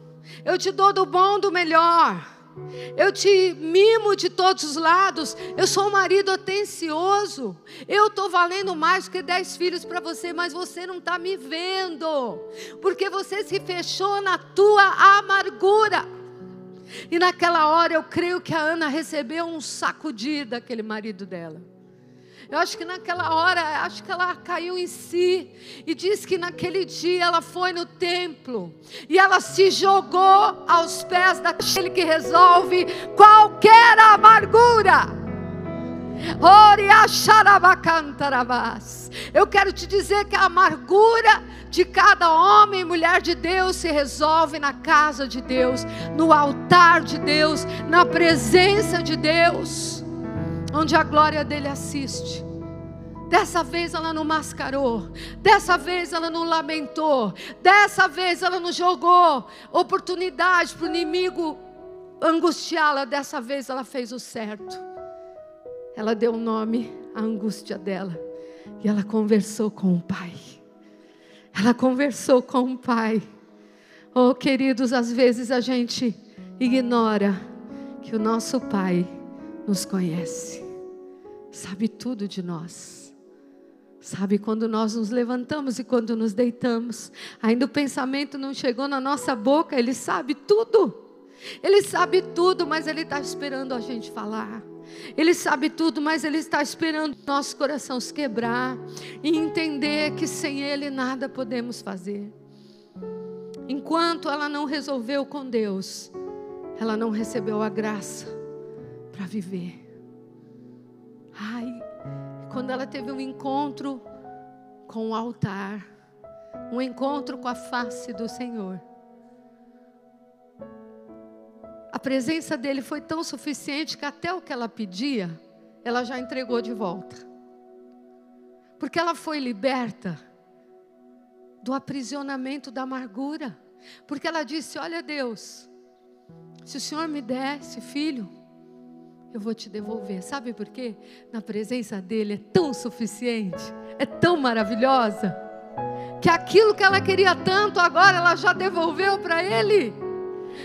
eu 0.43 0.57
te 0.57 0.71
dou 0.71 0.91
do 0.91 1.05
bom, 1.05 1.39
do 1.39 1.51
melhor. 1.51 2.36
Eu 2.95 3.11
te 3.11 3.53
mimo 3.53 4.15
de 4.15 4.29
todos 4.29 4.63
os 4.63 4.75
lados. 4.75 5.35
Eu 5.55 5.67
sou 5.67 5.87
um 5.87 5.91
marido 5.91 6.31
atencioso. 6.31 7.55
Eu 7.87 8.07
estou 8.07 8.29
valendo 8.29 8.75
mais 8.75 9.07
que 9.07 9.21
dez 9.21 9.55
filhos 9.55 9.85
para 9.85 9.99
você, 9.99 10.33
mas 10.33 10.53
você 10.53 10.85
não 10.85 10.97
está 10.97 11.17
me 11.17 11.37
vendo. 11.37 12.39
Porque 12.81 13.09
você 13.09 13.43
se 13.43 13.59
fechou 13.59 14.21
na 14.21 14.37
tua 14.37 15.17
amargura. 15.17 16.05
E 17.11 17.19
naquela 17.19 17.69
hora 17.69 17.93
eu 17.93 18.03
creio 18.03 18.39
que 18.39 18.53
a 18.53 18.59
Ana 18.59 18.87
recebeu 18.87 19.45
um 19.45 19.59
sacudir 19.59 20.45
daquele 20.45 20.81
marido 20.81 21.25
dela. 21.25 21.76
Eu 22.49 22.59
acho 22.59 22.77
que 22.77 22.85
naquela 22.85 23.35
hora, 23.35 23.61
acho 23.81 24.01
que 24.01 24.09
ela 24.09 24.33
caiu 24.35 24.77
em 24.77 24.87
si 24.87 25.51
e 25.85 25.93
diz 25.93 26.25
que 26.25 26.37
naquele 26.37 26.85
dia 26.85 27.25
ela 27.25 27.41
foi 27.41 27.73
no 27.73 27.85
templo 27.85 28.73
e 29.09 29.19
ela 29.19 29.41
se 29.41 29.69
jogou 29.69 30.63
aos 30.65 31.03
pés 31.03 31.41
daquele 31.41 31.89
que 31.89 32.05
resolve 32.05 32.85
qualquer 33.17 33.99
amargura. 33.99 35.07
Eu 39.33 39.45
quero 39.45 39.73
te 39.73 39.85
dizer 39.85 40.23
que 40.25 40.35
a 40.35 40.45
amargura 40.45 41.43
de 41.69 41.83
cada 41.83 42.31
homem 42.31 42.79
e 42.79 42.85
mulher 42.85 43.21
de 43.21 43.35
Deus 43.35 43.75
se 43.75 43.91
resolve 43.91 44.57
na 44.57 44.71
casa 44.71 45.27
de 45.27 45.41
Deus, 45.41 45.85
no 46.15 46.31
altar 46.31 47.01
de 47.01 47.19
Deus, 47.19 47.65
na 47.89 48.05
presença 48.05 49.03
de 49.03 49.17
Deus 49.17 50.06
onde 50.73 50.95
a 50.95 51.03
glória 51.03 51.43
dele 51.43 51.67
assiste. 51.67 52.45
Dessa 53.29 53.61
vez 53.61 53.93
ela 53.93 54.13
não 54.13 54.23
mascarou, 54.23 55.09
dessa 55.39 55.77
vez 55.77 56.13
ela 56.13 56.29
não 56.29 56.45
lamentou, 56.45 57.33
dessa 57.61 58.07
vez 58.07 58.41
ela 58.41 58.57
não 58.57 58.71
jogou 58.71 59.47
oportunidade 59.71 60.73
para 60.73 60.85
o 60.85 60.87
inimigo 60.87 61.57
angustiá-la, 62.21 63.03
dessa 63.03 63.41
vez 63.41 63.69
ela 63.69 63.83
fez 63.83 64.13
o 64.13 64.19
certo. 64.19 64.77
Ela 65.95 66.15
deu 66.15 66.33
um 66.33 66.39
nome 66.39 66.93
à 67.13 67.19
angústia 67.19 67.77
dela 67.77 68.17
e 68.81 68.87
ela 68.87 69.03
conversou 69.03 69.69
com 69.69 69.95
o 69.95 70.01
pai. 70.01 70.33
Ela 71.53 71.73
conversou 71.73 72.41
com 72.41 72.73
o 72.73 72.77
pai. 72.77 73.21
Oh, 74.15 74.33
queridos, 74.33 74.93
às 74.93 75.11
vezes 75.11 75.51
a 75.51 75.59
gente 75.59 76.15
ignora 76.59 77.35
que 78.01 78.15
o 78.15 78.19
nosso 78.19 78.61
pai 78.61 79.05
nos 79.67 79.85
conhece 79.85 80.67
sabe 81.57 81.87
tudo 81.87 82.27
de 82.27 82.43
nós. 82.43 83.15
Sabe 83.99 84.37
quando 84.37 84.69
nós 84.69 84.95
nos 84.95 85.09
levantamos 85.09 85.79
e 85.79 85.83
quando 85.83 86.15
nos 86.15 86.33
deitamos, 86.33 87.11
ainda 87.41 87.65
o 87.65 87.69
pensamento 87.69 88.37
não 88.37 88.53
chegou 88.53 88.87
na 88.87 89.01
nossa 89.01 89.35
boca, 89.35 89.77
Ele 89.77 89.93
sabe 89.93 90.35
tudo. 90.35 90.95
Ele 91.61 91.81
sabe 91.81 92.21
tudo, 92.21 92.65
mas 92.65 92.87
Ele 92.87 93.01
está 93.01 93.19
esperando 93.19 93.73
a 93.73 93.79
gente 93.79 94.11
falar. 94.11 94.63
Ele 95.17 95.33
sabe 95.33 95.69
tudo, 95.69 95.99
mas 95.99 96.23
Ele 96.23 96.37
está 96.37 96.61
esperando 96.61 97.17
nosso 97.25 97.57
coração 97.57 97.99
se 97.99 98.13
quebrar 98.13 98.77
e 99.21 99.35
entender 99.35 100.13
que 100.13 100.27
sem 100.27 100.61
Ele 100.61 100.89
nada 100.89 101.27
podemos 101.27 101.81
fazer. 101.81 102.31
Enquanto 103.67 104.29
ela 104.29 104.47
não 104.47 104.63
resolveu 104.63 105.25
com 105.25 105.45
Deus, 105.45 106.09
ela 106.79 106.95
não 106.95 107.09
recebeu 107.09 107.61
a 107.61 107.67
graça 107.67 108.36
para 109.17 109.25
viver. 109.25 109.83
Ai, 111.33 111.67
quando 112.51 112.69
ela 112.69 112.85
teve 112.85 113.11
um 113.11 113.19
encontro 113.19 113.99
com 114.87 115.09
o 115.09 115.15
altar, 115.15 115.83
um 116.71 116.79
encontro 116.79 117.39
com 117.39 117.47
a 117.47 117.55
face 117.55 118.13
do 118.13 118.29
Senhor. 118.29 118.79
A 121.91 121.97
presença 121.99 122.55
dele 122.55 122.81
foi 122.81 123.01
tão 123.01 123.23
suficiente 123.23 123.97
que 123.97 124.05
até 124.05 124.31
o 124.31 124.41
que 124.41 124.53
ela 124.53 124.69
pedia, 124.69 125.29
ela 125.83 126.03
já 126.03 126.19
entregou 126.19 126.61
de 126.61 126.73
volta. 126.73 127.15
Porque 128.77 128.99
ela 128.99 129.15
foi 129.15 129.39
liberta 129.39 130.19
do 131.63 131.73
aprisionamento 131.73 132.69
da 132.69 132.83
amargura. 132.83 133.57
Porque 134.05 134.27
ela 134.27 134.43
disse: 134.43 134.77
Olha, 134.77 135.01
Deus, 135.01 135.67
se 136.63 136.77
o 136.77 136.81
Senhor 136.81 137.07
me 137.07 137.21
desse 137.21 137.81
filho, 137.81 138.36
eu 139.33 139.39
vou 139.39 139.53
te 139.53 139.69
devolver. 139.69 140.21
Sabe 140.23 140.53
por 140.53 140.67
quê? 140.67 140.95
Na 141.31 141.41
presença 141.41 142.01
dele 142.01 142.33
é 142.33 142.51
tão 142.53 142.73
suficiente, 142.73 143.63
é 143.99 144.05
tão 144.05 144.37
maravilhosa, 144.37 145.35
que 146.21 146.29
aquilo 146.29 146.73
que 146.73 146.83
ela 146.83 146.99
queria 146.99 147.35
tanto 147.35 147.79
agora 147.79 148.17
ela 148.17 148.35
já 148.35 148.53
devolveu 148.53 149.19
para 149.19 149.43
ele. 149.43 149.93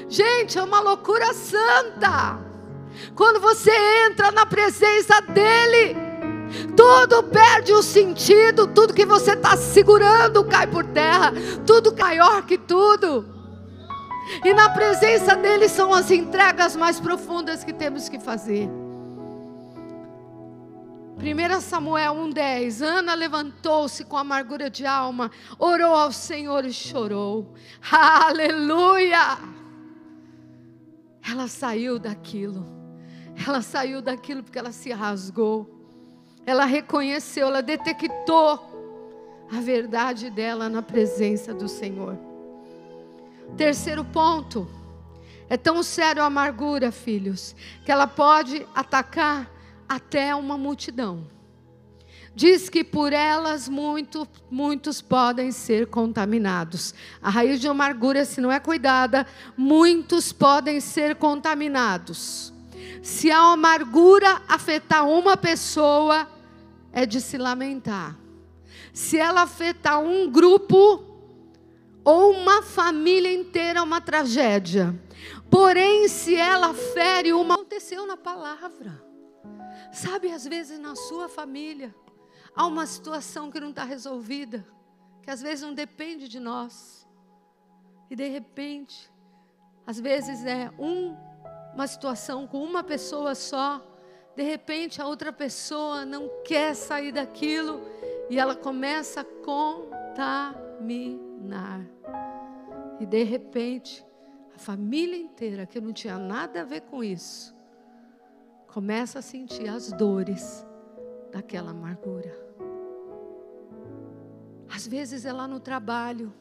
Gente, 0.09 0.59
é 0.59 0.63
uma 0.63 0.81
loucura 0.81 1.35
santa. 1.35 2.39
Quando 3.15 3.41
você 3.41 3.71
entra 4.07 4.31
na 4.31 4.47
presença 4.47 5.21
dele, 5.21 5.97
tudo 6.77 7.23
perde 7.25 7.73
o 7.73 7.83
sentido, 7.83 8.67
tudo 8.67 8.95
que 8.95 9.05
você 9.05 9.33
está 9.33 9.57
segurando 9.57 10.45
cai 10.45 10.67
por 10.67 10.85
terra, 10.85 11.33
tudo 11.67 11.95
maior 11.97 12.45
que 12.47 12.59
tudo. 12.59 13.42
E 14.45 14.55
na 14.55 14.71
presença 14.71 15.35
dele 15.37 15.69
são 15.69 15.93
as 15.93 16.11
entregas 16.11 16.77
mais 16.77 17.01
profundas 17.01 17.65
que 17.65 17.73
temos 17.73 18.09
que 18.09 18.19
fazer. 18.19 18.69
1 21.23 21.61
Samuel 21.61 22.15
1,10 22.15 22.83
Ana 22.85 23.15
levantou-se 23.15 24.05
com 24.05 24.17
amargura 24.17 24.69
de 24.69 24.85
alma, 24.85 25.31
orou 25.59 25.95
ao 25.95 26.11
Senhor 26.11 26.65
e 26.65 26.73
chorou. 26.73 27.55
Aleluia! 27.91 29.39
Ela 31.29 31.47
saiu 31.47 32.01
daquilo, 32.01 32.67
ela 33.47 33.63
saiu 33.63 34.03
daquilo 34.03 34.43
porque 34.43 34.59
ela 34.59 34.73
se 34.73 34.91
rasgou, 34.91 35.87
ela 36.45 36.65
reconheceu, 36.65 37.47
ela 37.47 37.63
detectou 37.63 39.47
a 39.53 39.61
verdade 39.61 40.29
dela 40.29 40.69
na 40.69 40.83
presença 40.83 41.55
do 41.55 41.69
Senhor. 41.69 42.32
Terceiro 43.57 44.05
ponto. 44.05 44.69
É 45.49 45.57
tão 45.57 45.83
sério 45.83 46.23
a 46.23 46.27
amargura, 46.27 46.91
filhos, 46.91 47.55
que 47.85 47.93
ela 47.93 48.07
pode 48.07 48.67
atacar 48.75 49.51
até 49.87 50.35
uma 50.35 50.57
multidão. 50.57 51.27
Diz 52.35 52.71
que 52.71 52.83
por 52.83 53.13
elas 53.13 53.69
muito, 53.69 54.27
muitos 54.51 55.03
podem 55.03 55.53
ser 55.53 55.89
contaminados. 55.89 56.95
A 57.21 57.29
raiz 57.29 57.61
de 57.61 57.69
amargura, 57.69 58.25
se 58.25 58.41
não 58.41 58.51
é 58.51 58.59
cuidada, 58.59 59.27
muitos 59.55 60.33
podem 60.33 60.81
ser 60.81 61.17
contaminados. 61.17 62.51
Se 63.03 63.31
a 63.31 63.53
amargura 63.53 64.41
afetar 64.49 65.07
uma 65.07 65.37
pessoa, 65.37 66.27
é 66.91 67.05
de 67.05 67.21
se 67.21 67.37
lamentar. 67.37 68.17
Se 68.95 69.19
ela 69.19 69.43
afetar 69.43 70.01
um 70.01 70.31
grupo, 70.31 71.12
ou 72.05 72.33
uma 72.33 72.63
família 72.63 73.33
inteira 73.33 73.83
uma 73.83 74.01
tragédia. 74.01 74.99
Porém, 75.51 76.09
se 76.09 76.35
ela 76.35 76.75
fere 76.75 77.33
uma, 77.33 77.55
aconteceu 77.55 78.07
na 78.07 78.17
palavra. 78.17 79.03
Sabe, 79.93 80.33
às 80.33 80.47
vezes 80.47 80.79
na 80.79 80.97
sua 80.97 81.29
família 81.29 81.95
há 82.57 82.67
uma 82.67 82.87
situação 82.87 83.51
que 83.51 83.61
não 83.61 83.71
está 83.71 83.85
resolvida, 83.85 84.67
que 85.23 85.31
às 85.31 85.43
vezes 85.43 85.63
não 85.63 85.75
depende 85.75 86.29
de 86.29 86.41
nós. 86.41 87.07
E 88.11 88.17
de 88.17 88.29
repente, 88.29 89.11
às 89.87 90.01
vezes 90.01 90.45
é 90.45 90.71
um, 90.79 91.17
uma 91.75 91.87
situação 91.87 92.47
com 92.47 92.63
uma 92.63 92.83
pessoa 92.83 93.35
só, 93.35 93.81
de 94.35 94.43
repente 94.43 95.01
a 95.01 95.07
outra 95.07 95.33
pessoa 95.33 96.05
não 96.05 96.29
quer 96.45 96.75
sair 96.75 97.13
daquilo 97.13 97.83
e 98.31 98.39
ela 98.39 98.57
começa 98.57 99.21
a 99.21 99.25
contaminar 99.25 101.32
e 103.01 103.07
de 103.07 103.23
repente, 103.25 104.05
a 104.55 104.59
família 104.59 105.17
inteira, 105.17 105.67
que 105.67 105.81
não 105.81 105.93
tinha 105.93 106.19
nada 106.19 106.63
a 106.63 106.65
ver 106.65 106.83
com 106.83 107.03
isso, 107.03 107.55
começa 108.69 109.19
a 109.19 109.23
sentir 109.23 109.69
as 109.69 109.93
dores 109.93 110.65
daquela 111.33 111.73
amargura. 111.73 112.41
Às 114.69 114.87
vezes 114.87 115.25
é 115.25 115.33
lá 115.33 115.49
no 115.49 115.61
trabalho, 115.61 116.33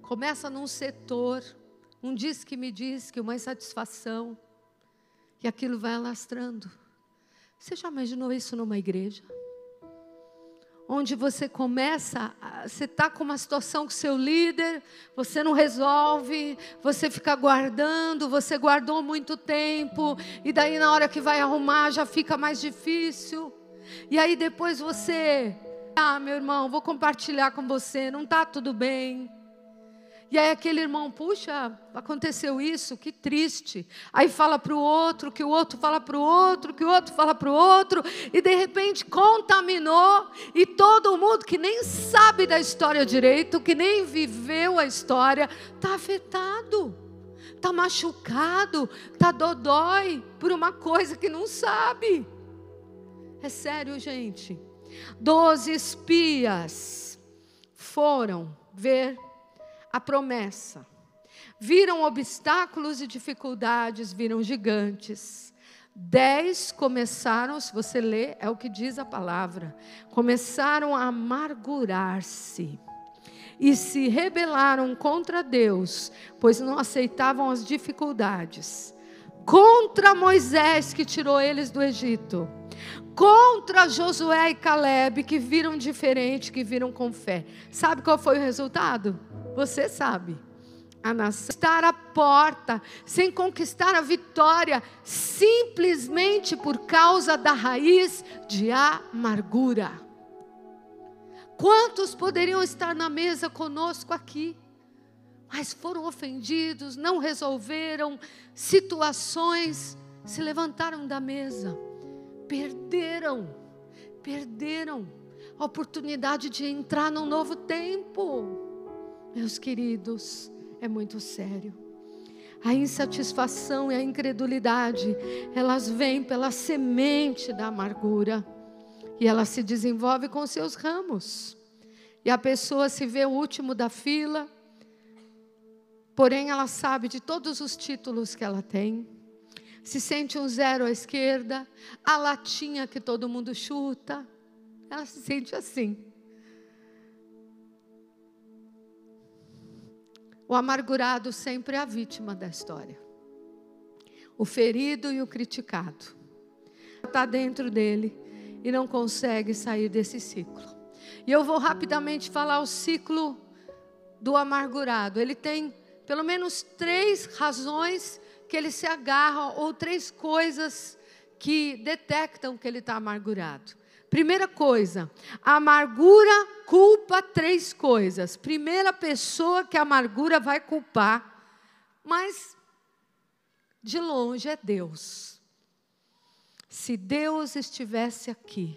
começa 0.00 0.48
num 0.48 0.66
setor, 0.66 1.42
um 2.02 2.14
diz 2.14 2.44
que 2.44 2.56
me 2.56 2.70
diz 2.72 3.10
que 3.10 3.20
uma 3.20 3.34
insatisfação, 3.34 4.38
e 5.42 5.48
aquilo 5.48 5.78
vai 5.78 5.94
alastrando. 5.94 6.70
Você 7.58 7.76
já 7.76 7.88
imaginou 7.88 8.32
isso 8.32 8.56
numa 8.56 8.78
igreja? 8.78 9.22
Onde 10.92 11.14
você 11.14 11.48
começa, 11.48 12.32
você 12.66 12.84
está 12.84 13.08
com 13.08 13.22
uma 13.22 13.38
situação 13.38 13.84
com 13.84 13.90
seu 13.90 14.16
líder, 14.16 14.82
você 15.14 15.40
não 15.40 15.52
resolve, 15.52 16.58
você 16.82 17.08
fica 17.08 17.36
guardando, 17.36 18.28
você 18.28 18.58
guardou 18.58 19.00
muito 19.00 19.36
tempo, 19.36 20.18
e 20.44 20.52
daí 20.52 20.80
na 20.80 20.90
hora 20.90 21.08
que 21.08 21.20
vai 21.20 21.40
arrumar 21.40 21.92
já 21.92 22.04
fica 22.04 22.36
mais 22.36 22.60
difícil. 22.60 23.52
E 24.10 24.18
aí 24.18 24.34
depois 24.34 24.80
você, 24.80 25.54
ah, 25.94 26.18
meu 26.18 26.34
irmão, 26.34 26.68
vou 26.68 26.82
compartilhar 26.82 27.52
com 27.52 27.68
você, 27.68 28.10
não 28.10 28.24
está 28.24 28.44
tudo 28.44 28.74
bem. 28.74 29.30
E 30.30 30.38
aí 30.38 30.50
aquele 30.50 30.80
irmão, 30.80 31.10
puxa, 31.10 31.76
aconteceu 31.92 32.60
isso, 32.60 32.96
que 32.96 33.10
triste. 33.10 33.84
Aí 34.12 34.28
fala 34.28 34.60
para 34.60 34.72
o 34.72 34.78
outro, 34.78 35.32
que 35.32 35.42
o 35.42 35.48
outro 35.48 35.76
fala 35.76 36.00
para 36.00 36.16
o 36.16 36.20
outro, 36.20 36.72
que 36.72 36.84
o 36.84 36.88
outro 36.88 37.12
fala 37.14 37.34
para 37.34 37.50
o 37.50 37.52
outro, 37.52 38.00
e 38.32 38.40
de 38.40 38.54
repente 38.54 39.04
contaminou, 39.04 40.28
e 40.54 40.64
todo 40.64 41.18
mundo 41.18 41.44
que 41.44 41.58
nem 41.58 41.82
sabe 41.82 42.46
da 42.46 42.60
história 42.60 43.04
direito, 43.04 43.60
que 43.60 43.74
nem 43.74 44.04
viveu 44.04 44.78
a 44.78 44.86
história, 44.86 45.50
está 45.74 45.94
afetado, 45.96 46.96
está 47.56 47.72
machucado, 47.72 48.88
está 49.12 49.32
dodói 49.32 50.22
por 50.38 50.52
uma 50.52 50.70
coisa 50.70 51.16
que 51.16 51.28
não 51.28 51.48
sabe. 51.48 52.24
É 53.42 53.48
sério, 53.48 53.98
gente. 53.98 54.56
Doze 55.18 55.72
espias 55.72 57.18
foram 57.74 58.56
ver 58.72 59.18
a 59.92 60.00
promessa. 60.00 60.86
Viram 61.58 62.02
obstáculos 62.02 63.00
e 63.00 63.06
dificuldades, 63.06 64.12
viram 64.12 64.42
gigantes. 64.42 65.52
Dez 65.94 66.72
começaram, 66.72 67.60
se 67.60 67.72
você 67.72 68.00
ler, 68.00 68.36
é 68.38 68.48
o 68.48 68.56
que 68.56 68.68
diz 68.68 68.98
a 68.98 69.04
palavra, 69.04 69.76
começaram 70.10 70.94
a 70.94 71.04
amargurar-se 71.04 72.78
e 73.58 73.76
se 73.76 74.08
rebelaram 74.08 74.94
contra 74.94 75.42
Deus, 75.42 76.10
pois 76.40 76.60
não 76.60 76.78
aceitavam 76.78 77.50
as 77.50 77.66
dificuldades. 77.66 78.94
Contra 79.44 80.14
Moisés, 80.14 80.94
que 80.94 81.04
tirou 81.04 81.38
eles 81.40 81.70
do 81.70 81.82
Egito. 81.82 82.48
Contra 83.14 83.88
Josué 83.88 84.50
e 84.50 84.54
Caleb, 84.54 85.22
que 85.24 85.38
viram 85.38 85.76
diferente, 85.76 86.52
que 86.52 86.64
viram 86.64 86.90
com 86.90 87.12
fé. 87.12 87.44
Sabe 87.70 88.00
qual 88.00 88.16
foi 88.16 88.38
o 88.38 88.40
resultado? 88.40 89.18
Você 89.54 89.88
sabe. 89.88 90.38
A 91.02 91.14
nação 91.14 91.48
estar 91.48 91.82
à 91.82 91.92
porta, 91.94 92.82
sem 93.06 93.32
conquistar 93.32 93.94
a 93.94 94.02
vitória, 94.02 94.82
simplesmente 95.02 96.54
por 96.56 96.80
causa 96.80 97.38
da 97.38 97.52
raiz 97.52 98.22
de 98.46 98.70
amargura. 98.70 99.90
Quantos 101.56 102.14
poderiam 102.14 102.62
estar 102.62 102.94
na 102.94 103.08
mesa 103.08 103.48
conosco 103.48 104.12
aqui, 104.12 104.56
mas 105.52 105.72
foram 105.72 106.04
ofendidos, 106.04 106.96
não 106.96 107.18
resolveram 107.18 108.18
situações, 108.54 109.96
se 110.24 110.42
levantaram 110.42 111.06
da 111.06 111.18
mesa, 111.18 111.76
perderam, 112.46 113.54
perderam 114.22 115.08
a 115.58 115.64
oportunidade 115.64 116.50
de 116.50 116.66
entrar 116.66 117.10
num 117.10 117.26
novo 117.26 117.56
tempo. 117.56 118.69
Meus 119.34 119.58
queridos, 119.58 120.50
é 120.80 120.88
muito 120.88 121.20
sério. 121.20 121.72
A 122.64 122.74
insatisfação 122.74 123.90
e 123.90 123.94
a 123.94 124.02
incredulidade, 124.02 125.16
elas 125.54 125.88
vêm 125.88 126.22
pela 126.22 126.50
semente 126.50 127.52
da 127.52 127.66
amargura 127.66 128.44
e 129.20 129.26
ela 129.26 129.44
se 129.44 129.62
desenvolve 129.62 130.28
com 130.28 130.46
seus 130.46 130.74
ramos. 130.74 131.56
E 132.24 132.30
a 132.30 132.36
pessoa 132.36 132.88
se 132.88 133.06
vê 133.06 133.24
o 133.24 133.30
último 133.30 133.74
da 133.74 133.88
fila, 133.88 134.48
porém 136.16 136.50
ela 136.50 136.66
sabe 136.66 137.08
de 137.08 137.20
todos 137.20 137.60
os 137.60 137.76
títulos 137.76 138.34
que 138.34 138.44
ela 138.44 138.60
tem, 138.60 139.08
se 139.82 140.00
sente 140.00 140.38
um 140.38 140.46
zero 140.46 140.84
à 140.84 140.90
esquerda, 140.90 141.66
a 142.04 142.16
latinha 142.16 142.86
que 142.86 143.00
todo 143.00 143.28
mundo 143.28 143.54
chuta, 143.54 144.28
ela 144.90 145.06
se 145.06 145.20
sente 145.20 145.54
assim. 145.54 146.09
O 150.50 150.54
amargurado 150.56 151.32
sempre 151.32 151.76
é 151.76 151.78
a 151.78 151.84
vítima 151.84 152.34
da 152.34 152.48
história. 152.48 153.00
O 154.36 154.44
ferido 154.44 155.12
e 155.12 155.22
o 155.22 155.26
criticado. 155.28 156.04
Está 157.04 157.24
dentro 157.24 157.70
dele 157.70 158.18
e 158.64 158.72
não 158.72 158.84
consegue 158.88 159.54
sair 159.54 159.88
desse 159.88 160.18
ciclo. 160.18 160.60
E 161.24 161.30
eu 161.30 161.44
vou 161.44 161.56
rapidamente 161.56 162.28
falar 162.32 162.58
o 162.58 162.66
ciclo 162.66 163.40
do 164.20 164.36
amargurado. 164.36 165.20
Ele 165.20 165.36
tem 165.36 165.72
pelo 166.04 166.24
menos 166.24 166.62
três 166.76 167.26
razões 167.26 168.20
que 168.48 168.56
ele 168.56 168.72
se 168.72 168.88
agarra, 168.88 169.52
ou 169.52 169.72
três 169.72 170.10
coisas 170.10 170.98
que 171.38 171.76
detectam 171.76 172.58
que 172.58 172.66
ele 172.66 172.78
está 172.78 172.96
amargurado. 172.96 173.76
Primeira 174.10 174.48
coisa, 174.48 175.08
a 175.40 175.54
amargura 175.54 176.46
culpa 176.66 177.22
três 177.22 177.72
coisas. 177.72 178.36
Primeira 178.36 178.92
pessoa 178.92 179.64
que 179.64 179.78
a 179.78 179.82
amargura 179.82 180.40
vai 180.40 180.60
culpar, 180.60 181.46
mas 182.02 182.56
de 183.80 184.00
longe 184.00 184.48
é 184.48 184.58
Deus. 184.60 185.40
Se 186.68 186.96
Deus 186.96 187.54
estivesse 187.54 188.32
aqui, 188.32 188.76